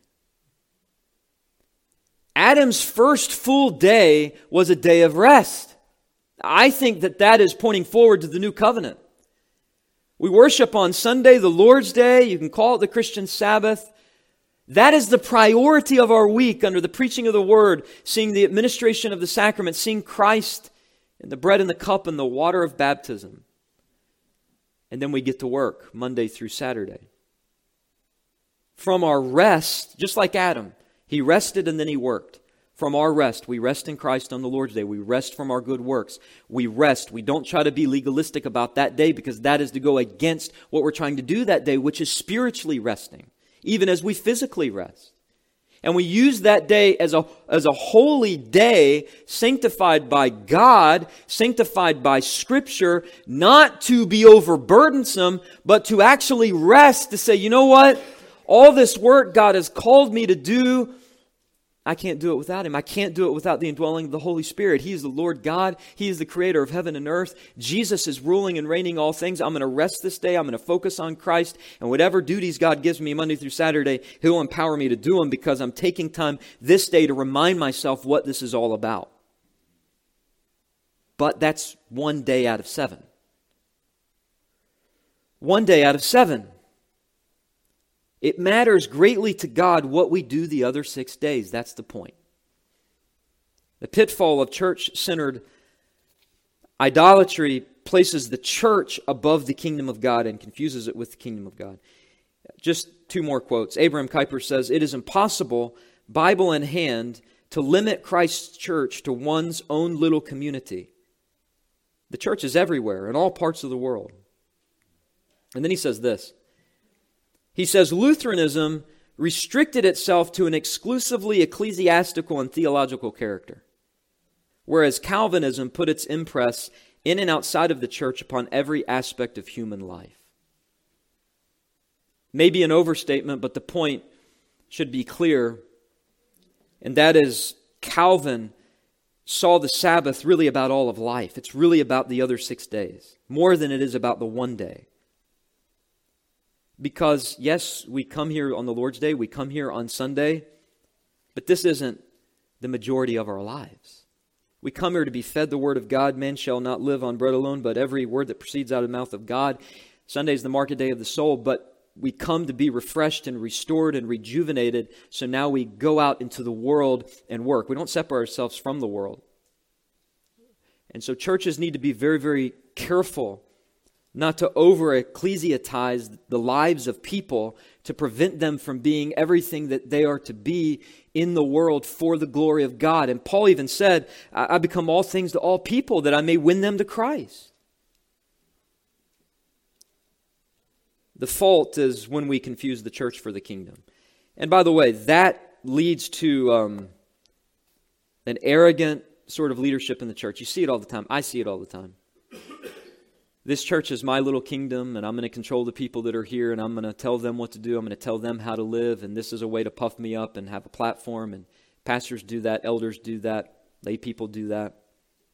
Adam's 2.39 2.81
first 2.81 3.33
full 3.33 3.69
day 3.71 4.37
was 4.49 4.71
a 4.71 4.77
day 4.77 5.03
of 5.03 5.17
rest. 5.17 5.75
I 6.41 6.71
think 6.71 7.01
that 7.01 7.19
that 7.19 7.41
is 7.41 7.53
pointing 7.53 7.83
forward 7.83 8.21
to 8.21 8.29
the 8.29 8.39
new 8.39 8.53
covenant. 8.53 8.97
We 10.21 10.31
worship 10.31 10.77
on 10.77 10.93
Sunday, 10.93 11.39
the 11.39 11.51
Lord's 11.51 11.93
Day. 11.93 12.23
You 12.23 12.39
can 12.39 12.49
call 12.49 12.77
it 12.77 12.79
the 12.79 12.87
Christian 12.87 13.27
Sabbath. 13.27 13.93
That 14.69 14.95
is 14.95 15.09
the 15.09 15.19
priority 15.19 15.99
of 15.99 16.13
our 16.13 16.29
week 16.29 16.63
under 16.63 16.81
the 16.81 16.89
preaching 16.89 17.27
of 17.27 17.33
the 17.33 17.43
Word, 17.43 17.85
seeing 18.05 18.33
the 18.33 18.45
administration 18.45 19.13
of 19.13 19.19
the 19.19 19.27
sacrament, 19.27 19.75
seeing 19.75 20.01
Christ 20.01 20.71
in 21.19 21.31
the 21.31 21.37
bread 21.37 21.61
and 21.61 21.69
the 21.69 21.75
cup 21.75 22.07
and 22.07 22.17
the 22.17 22.25
water 22.25 22.63
of 22.63 22.77
baptism. 22.77 23.43
And 24.93 25.03
then 25.03 25.11
we 25.11 25.23
get 25.23 25.41
to 25.41 25.49
work 25.49 25.93
Monday 25.93 26.29
through 26.29 26.51
Saturday. 26.51 27.09
From 28.77 29.03
our 29.03 29.21
rest, 29.21 29.99
just 29.99 30.17
like 30.17 30.37
Adam, 30.37 30.73
he 31.09 31.21
rested 31.21 31.67
and 31.67 31.81
then 31.81 31.89
he 31.89 31.97
worked. 31.97 32.39
from 32.79 32.95
our 32.95 33.13
rest. 33.13 33.49
We 33.49 33.59
rest 33.59 33.89
in 33.89 33.97
Christ 33.97 34.33
on 34.33 34.41
the 34.41 34.49
Lord's 34.49 34.75
day. 34.75 34.85
We 34.85 34.99
rest 35.01 35.35
from 35.35 35.51
our 35.51 35.61
good 35.61 35.81
works. 35.81 36.21
We 36.49 36.69
rest. 36.69 37.11
We 37.11 37.23
don't 37.23 37.45
try 37.45 37.65
to 37.65 37.73
be 37.73 37.89
legalistic 37.89 38.47
about 38.47 38.77
that 38.77 38.95
day 38.95 39.11
because 39.11 39.41
that 39.41 39.61
is 39.61 39.73
to 39.73 39.81
go 39.81 39.99
against 39.99 40.53
what 40.71 40.85
we're 40.85 40.93
trying 40.93 41.17
to 41.17 41.23
do 41.23 41.45
that 41.45 41.65
day, 41.65 41.77
which 41.77 42.01
is 42.01 42.11
spiritually 42.13 42.79
resting, 42.79 43.27
even 43.65 43.89
as 43.89 44.05
we 44.05 44.15
physically 44.15 44.71
rest. 44.71 45.11
And 45.83 45.97
we 45.97 46.05
use 46.05 46.43
that 46.43 46.69
day 46.69 46.97
as 46.99 47.15
a, 47.15 47.25
as 47.49 47.67
a 47.67 47.73
holy 47.73 48.37
day, 48.37 49.09
sanctified 49.27 50.09
by 50.09 50.29
God, 50.29 51.09
sanctified 51.27 52.01
by 52.01 52.21
Scripture, 52.21 53.05
not 53.27 53.81
to 53.83 54.07
be 54.07 54.23
overburdensome, 54.23 55.43
but 55.65 55.85
to 55.87 56.01
actually 56.01 56.53
rest, 56.53 57.11
to 57.11 57.19
say, 57.19 57.35
you 57.35 57.51
know 57.51 57.67
what? 57.67 58.01
All 58.45 58.71
this 58.73 58.97
work 58.97 59.35
God 59.35 59.57
has 59.57 59.69
called 59.69 60.15
me 60.15 60.27
to 60.27 60.37
do, 60.37 60.95
I 61.89 61.95
can't 61.95 62.19
do 62.19 62.33
it 62.33 62.37
without 62.37 62.67
him. 62.67 62.75
I 62.75 62.83
can't 62.83 63.15
do 63.15 63.29
it 63.29 63.33
without 63.33 63.61
the 63.61 63.69
indwelling 63.71 64.05
of 64.05 64.11
the 64.11 64.19
Holy 64.19 64.43
Spirit. 64.43 64.83
He 64.83 64.93
is 64.93 65.01
the 65.01 65.09
Lord 65.09 65.43
God. 65.43 65.79
He 65.95 66.11
is 66.11 66.19
the 66.19 66.27
creator 66.27 66.63
of 66.63 66.69
heaven 66.69 66.97
and 66.97 67.09
earth. 67.09 67.35
Jesus 67.57 68.07
is 68.07 68.21
ruling 68.21 68.59
and 68.59 68.69
reigning 68.69 68.99
all 68.99 69.15
things. 69.15 69.41
I'm 69.41 69.55
going 69.55 69.63
to 69.63 69.67
rest 69.67 70.01
this 70.03 70.19
day. 70.19 70.37
I'm 70.37 70.45
going 70.45 70.53
to 70.53 70.59
focus 70.59 71.01
on 71.01 71.17
Christ. 71.17 71.57
And 71.81 71.89
whatever 71.89 72.21
duties 72.21 72.59
God 72.59 72.83
gives 72.83 73.01
me 73.01 73.15
Monday 73.15 73.37
through 73.37 73.49
Saturday, 73.49 74.01
He'll 74.21 74.43
empower 74.43 74.77
me 74.77 74.89
to 74.89 74.97
do 74.97 75.17
them 75.17 75.31
because 75.31 75.63
I'm 75.63 75.73
taking 75.73 76.11
time 76.11 76.39
this 76.61 76.91
day 76.91 77.07
to 77.07 77.15
remind 77.15 77.59
myself 77.59 78.05
what 78.05 78.27
this 78.27 78.43
is 78.43 78.55
all 78.55 78.75
about. 78.75 79.11
But 81.17 81.41
that's 81.41 81.75
one 81.89 82.21
day 82.21 82.47
out 82.47 82.61
of 82.61 82.67
seven. 82.67 83.03
One 85.39 85.65
day 85.65 85.85
out 85.85 85.95
of 85.95 86.05
seven. 86.05 86.49
It 88.21 88.39
matters 88.39 88.87
greatly 88.87 89.35
to 89.35 89.47
God 89.47 89.85
what 89.85 90.11
we 90.11 90.23
do 90.23 90.47
the 90.47 90.65
other 90.65 90.83
six 90.83 91.17
days. 91.17 91.51
That's 91.51 91.75
the 91.75 91.83
point. 91.83 92.15
The 93.81 93.89
pitfall 93.89 94.41
of 94.41 94.51
church 94.51 94.97
centered 94.97 95.43
idolatry 96.81 97.61
places 97.85 98.29
the 98.29 98.39
church 98.39 98.99
above 99.07 99.47
the 99.47 99.55
kingdom 99.55 99.89
of 99.89 100.01
God 100.01 100.27
and 100.27 100.41
confuses 100.41 100.89
it 100.89 100.97
with 100.97 101.13
the 101.13 101.17
kingdom 101.17 101.47
of 101.47 101.57
God. 101.57 101.79
Just 102.61 102.89
two 103.09 103.23
more 103.23 103.41
quotes. 103.41 103.77
Abraham 103.77 104.09
Kuyper 104.09 104.43
says, 104.43 104.71
It 104.71 104.83
is 104.83 104.95
impossible, 104.95 105.77
Bible 106.09 106.53
in 106.53 106.63
hand, 106.63 107.21
to 107.51 107.61
limit 107.61 108.03
Christ's 108.03 108.57
church 108.57 109.03
to 109.05 109.13
one's 109.13 109.63
own 109.71 109.97
little 109.99 110.21
community. 110.21 110.91
The 112.11 112.19
church 112.19 112.45
is 112.45 112.57
everywhere, 112.57 113.09
in 113.09 113.17
all 113.17 113.31
parts 113.31 113.65
of 113.65 113.71
the 113.71 113.77
world. 113.77 114.13
And 115.55 115.65
then 115.65 115.71
he 115.71 115.77
says 115.77 116.01
this 116.01 116.33
he 117.59 117.65
says 117.65 117.93
Lutheranism 117.93 118.85
restricted 119.17 119.85
itself 119.85 120.31
to 120.31 120.47
an 120.47 120.55
exclusively 120.55 121.43
ecclesiastical 121.43 122.41
and 122.41 122.53
theological 122.53 123.11
character, 123.11 123.65
whereas 124.65 125.01
Calvinism 125.01 125.69
put 125.69 125.89
its 125.89 126.05
impress 126.05 126.71
in 127.05 127.19
and 127.19 127.29
outside 127.29 127.73
of 127.73 127.81
the 127.81 127.89
church 127.89 128.23
upon 128.23 128.49
every 128.53 128.87
aspect 128.87 129.39
of 129.39 129.49
human 129.49 129.81
life. 129.81 130.21
Maybe 132.33 132.63
an 132.63 132.71
overstatement, 132.71 133.41
but 133.41 133.55
the 133.55 133.61
point 133.61 134.05
should 134.69 134.93
be 134.93 135.03
clear, 135.03 135.59
and 136.81 136.95
that 136.95 137.17
is 137.17 137.55
Calvin 137.81 138.53
saw 139.25 139.59
the 139.59 139.69
Sabbath 139.69 140.25
really 140.25 140.47
about 140.47 140.71
all 140.71 140.89
of 140.89 140.97
life. 140.97 141.37
It's 141.37 141.57
really 141.57 141.81
about 141.81 142.09
the 142.09 142.23
other 142.23 142.39
six 142.39 142.69
days, 142.69 143.17
more 143.29 143.57
than 143.57 143.73
it 143.73 143.83
is 143.83 143.97
about 143.97 144.21
the 144.21 144.27
one 144.27 144.55
day. 144.55 144.87
Because, 146.81 147.37
yes, 147.39 147.87
we 147.89 148.05
come 148.05 148.31
here 148.31 148.55
on 148.55 148.67
the 148.67 148.75
Lord's 148.75 148.99
Day, 148.99 149.15
we 149.15 149.27
come 149.27 149.51
here 149.51 149.71
on 149.73 149.89
Sunday, 149.89 150.45
but 151.35 151.47
this 151.47 151.65
isn't 151.65 152.01
the 152.61 152.69
majority 152.69 153.17
of 153.17 153.29
our 153.29 153.43
lives. 153.43 154.05
We 154.61 154.71
come 154.71 154.95
here 154.95 155.05
to 155.05 155.11
be 155.11 155.23
fed 155.23 155.51
the 155.51 155.59
Word 155.59 155.77
of 155.77 155.89
God. 155.89 156.17
Man 156.17 156.37
shall 156.37 156.61
not 156.61 156.81
live 156.81 157.05
on 157.05 157.17
bread 157.17 157.35
alone, 157.35 157.63
but 157.63 157.77
every 157.77 158.07
word 158.07 158.27
that 158.29 158.41
proceeds 158.41 158.73
out 158.73 158.83
of 158.83 158.91
the 158.91 158.97
mouth 158.97 159.13
of 159.13 159.27
God. 159.27 159.59
Sunday 160.07 160.33
is 160.33 160.43
the 160.43 160.49
market 160.49 160.79
day 160.79 160.91
of 160.91 160.99
the 160.99 161.05
soul, 161.05 161.37
but 161.37 161.79
we 161.95 162.13
come 162.13 162.47
to 162.47 162.53
be 162.53 162.71
refreshed 162.71 163.27
and 163.27 163.41
restored 163.41 163.95
and 163.95 164.09
rejuvenated. 164.09 164.89
So 165.11 165.27
now 165.27 165.49
we 165.49 165.65
go 165.65 166.01
out 166.01 166.21
into 166.21 166.43
the 166.43 166.53
world 166.53 167.11
and 167.29 167.45
work. 167.45 167.69
We 167.69 167.77
don't 167.77 167.91
separate 167.91 168.21
ourselves 168.21 168.57
from 168.57 168.81
the 168.81 168.87
world. 168.87 169.23
And 170.91 171.05
so 171.05 171.15
churches 171.15 171.59
need 171.59 171.75
to 171.75 171.79
be 171.79 171.93
very, 171.93 172.19
very 172.19 172.55
careful 172.75 173.45
not 174.15 174.39
to 174.39 174.53
over 174.55 175.01
ecclesiatize 175.01 176.19
the 176.29 176.39
lives 176.39 176.87
of 176.87 177.03
people 177.03 177.57
to 177.85 177.95
prevent 177.95 178.41
them 178.41 178.59
from 178.59 178.79
being 178.79 179.13
everything 179.15 179.69
that 179.69 179.91
they 179.91 180.05
are 180.05 180.19
to 180.19 180.35
be 180.35 180.83
in 181.15 181.35
the 181.35 181.45
world 181.45 181.85
for 181.85 182.17
the 182.17 182.27
glory 182.27 182.65
of 182.65 182.79
God. 182.79 183.09
And 183.09 183.25
Paul 183.25 183.49
even 183.49 183.69
said, 183.69 184.09
I 184.33 184.59
become 184.59 184.89
all 184.89 185.03
things 185.03 185.33
to 185.33 185.39
all 185.39 185.59
people 185.59 186.03
that 186.03 186.15
I 186.15 186.21
may 186.21 186.37
win 186.37 186.61
them 186.61 186.79
to 186.79 186.85
Christ. 186.85 187.53
The 191.17 191.27
fault 191.27 191.79
is 191.79 192.09
when 192.09 192.29
we 192.29 192.39
confuse 192.39 192.83
the 192.83 192.91
church 192.91 193.19
for 193.19 193.33
the 193.33 193.41
kingdom. 193.41 193.83
And 194.37 194.51
by 194.51 194.63
the 194.63 194.73
way, 194.73 194.93
that 194.93 195.59
leads 195.65 196.09
to 196.09 196.53
um, 196.53 196.89
an 198.25 198.39
arrogant 198.43 199.03
sort 199.27 199.51
of 199.51 199.59
leadership 199.59 200.01
in 200.01 200.09
the 200.09 200.15
church. 200.15 200.41
You 200.41 200.47
see 200.47 200.63
it 200.63 200.69
all 200.69 200.79
the 200.79 200.87
time. 200.87 201.07
I 201.11 201.21
see 201.21 201.41
it 201.41 201.47
all 201.47 201.59
the 201.59 201.67
time 201.67 201.95
this 203.49 203.65
church 203.65 203.91
is 203.91 204.05
my 204.05 204.21
little 204.21 204.43
kingdom, 204.43 204.95
and 204.95 205.07
I'm 205.07 205.15
going 205.15 205.23
to 205.23 205.31
control 205.31 205.65
the 205.65 205.73
people 205.73 206.03
that 206.03 206.15
are 206.15 206.23
here, 206.23 206.53
and 206.53 206.61
I'm 206.61 206.75
going 206.75 206.85
to 206.85 206.93
tell 206.93 207.17
them 207.17 207.39
what 207.39 207.53
to 207.53 207.59
do. 207.59 207.79
I'm 207.79 207.85
going 207.87 207.97
to 207.97 207.97
tell 207.97 208.19
them 208.19 208.41
how 208.41 208.55
to 208.55 208.63
live, 208.63 209.03
and 209.03 209.17
this 209.17 209.33
is 209.33 209.41
a 209.41 209.49
way 209.49 209.65
to 209.65 209.71
puff 209.71 209.99
me 209.99 210.15
up 210.15 210.37
and 210.37 210.51
have 210.51 210.67
a 210.67 210.69
platform. 210.69 211.33
And 211.33 211.47
pastors 211.83 212.23
do 212.23 212.43
that, 212.43 212.61
elders 212.65 212.99
do 212.99 213.21
that, 213.21 213.63
lay 213.83 213.97
people 213.97 214.27
do 214.27 214.49
that. 214.49 214.83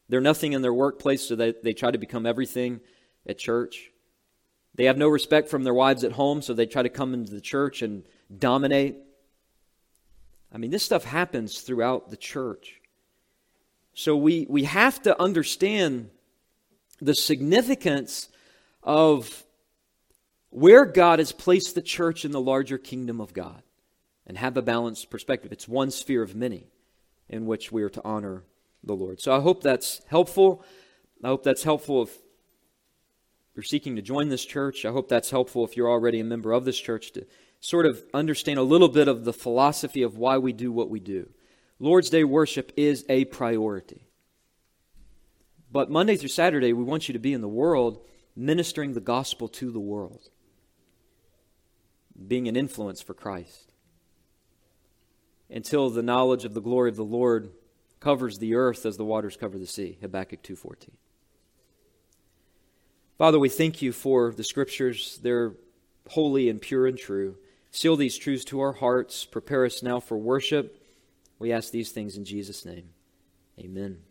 They're 0.08 0.20
nothing 0.20 0.52
in 0.52 0.62
their 0.62 0.72
workplace, 0.72 1.26
so 1.26 1.34
they, 1.34 1.54
they 1.64 1.72
try 1.72 1.90
to 1.90 1.98
become 1.98 2.24
everything 2.24 2.78
at 3.26 3.36
church. 3.36 3.90
They 4.76 4.84
have 4.84 4.96
no 4.96 5.08
respect 5.08 5.48
from 5.48 5.64
their 5.64 5.74
wives 5.74 6.04
at 6.04 6.12
home, 6.12 6.40
so 6.40 6.54
they 6.54 6.66
try 6.66 6.84
to 6.84 6.88
come 6.88 7.14
into 7.14 7.32
the 7.32 7.40
church 7.40 7.82
and 7.82 8.04
dominate. 8.38 8.94
I 10.52 10.58
mean, 10.58 10.70
this 10.70 10.84
stuff 10.84 11.02
happens 11.02 11.62
throughout 11.62 12.10
the 12.10 12.16
church. 12.16 12.80
So 13.92 14.16
we, 14.16 14.46
we 14.48 14.62
have 14.62 15.02
to 15.02 15.20
understand 15.20 16.10
the 17.00 17.14
significance 17.14 18.28
of 18.82 19.44
where 20.50 20.84
God 20.84 21.18
has 21.18 21.32
placed 21.32 21.74
the 21.74 21.82
church 21.82 22.24
in 22.24 22.30
the 22.30 22.40
larger 22.40 22.78
kingdom 22.78 23.20
of 23.20 23.32
God 23.32 23.62
and 24.26 24.38
have 24.38 24.56
a 24.56 24.62
balanced 24.62 25.10
perspective. 25.10 25.52
It's 25.52 25.66
one 25.66 25.90
sphere 25.90 26.22
of 26.22 26.34
many 26.34 26.68
in 27.28 27.46
which 27.46 27.72
we 27.72 27.82
are 27.82 27.90
to 27.90 28.04
honor 28.04 28.44
the 28.82 28.94
Lord. 28.94 29.20
So 29.20 29.34
I 29.34 29.40
hope 29.40 29.62
that's 29.62 30.00
helpful. 30.06 30.64
I 31.22 31.28
hope 31.28 31.42
that's 31.42 31.64
helpful 31.64 32.02
if 32.02 32.16
you're 33.54 33.62
seeking 33.62 33.96
to 33.96 34.02
join 34.02 34.28
this 34.28 34.44
church. 34.44 34.84
I 34.84 34.90
hope 34.90 35.08
that's 35.08 35.30
helpful 35.30 35.64
if 35.64 35.76
you're 35.76 35.90
already 35.90 36.20
a 36.20 36.24
member 36.24 36.52
of 36.52 36.64
this 36.64 36.78
church 36.78 37.12
to 37.12 37.26
sort 37.60 37.86
of 37.86 38.04
understand 38.12 38.58
a 38.58 38.62
little 38.62 38.88
bit 38.88 39.08
of 39.08 39.24
the 39.24 39.32
philosophy 39.32 40.02
of 40.02 40.18
why 40.18 40.38
we 40.38 40.52
do 40.52 40.70
what 40.70 40.90
we 40.90 41.00
do. 41.00 41.30
Lord's 41.78 42.10
Day 42.10 42.24
worship 42.24 42.72
is 42.76 43.04
a 43.08 43.24
priority. 43.26 44.03
But 45.74 45.90
Monday 45.90 46.14
through 46.14 46.28
Saturday, 46.28 46.72
we 46.72 46.84
want 46.84 47.08
you 47.08 47.14
to 47.14 47.18
be 47.18 47.32
in 47.32 47.40
the 47.40 47.48
world 47.48 47.98
ministering 48.36 48.94
the 48.94 49.00
gospel 49.00 49.48
to 49.48 49.72
the 49.72 49.80
world, 49.80 50.30
being 52.28 52.46
an 52.46 52.54
influence 52.54 53.02
for 53.02 53.12
Christ. 53.12 53.72
Until 55.50 55.90
the 55.90 56.00
knowledge 56.00 56.44
of 56.44 56.54
the 56.54 56.60
glory 56.60 56.90
of 56.90 56.96
the 56.96 57.02
Lord 57.02 57.50
covers 57.98 58.38
the 58.38 58.54
earth 58.54 58.86
as 58.86 58.96
the 58.96 59.04
waters 59.04 59.36
cover 59.36 59.58
the 59.58 59.66
sea. 59.66 59.98
Habakkuk 60.00 60.44
2:14. 60.44 60.96
Father, 63.18 63.40
we 63.40 63.48
thank 63.48 63.82
you 63.82 63.90
for 63.90 64.30
the 64.30 64.44
scriptures. 64.44 65.18
They're 65.24 65.56
holy 66.10 66.48
and 66.48 66.60
pure 66.60 66.86
and 66.86 66.96
true. 66.96 67.36
Seal 67.72 67.96
these 67.96 68.16
truths 68.16 68.44
to 68.44 68.60
our 68.60 68.74
hearts. 68.74 69.24
Prepare 69.24 69.64
us 69.64 69.82
now 69.82 69.98
for 69.98 70.16
worship. 70.16 70.80
We 71.40 71.50
ask 71.50 71.72
these 71.72 71.90
things 71.90 72.16
in 72.16 72.24
Jesus' 72.24 72.64
name. 72.64 72.90
Amen. 73.58 74.04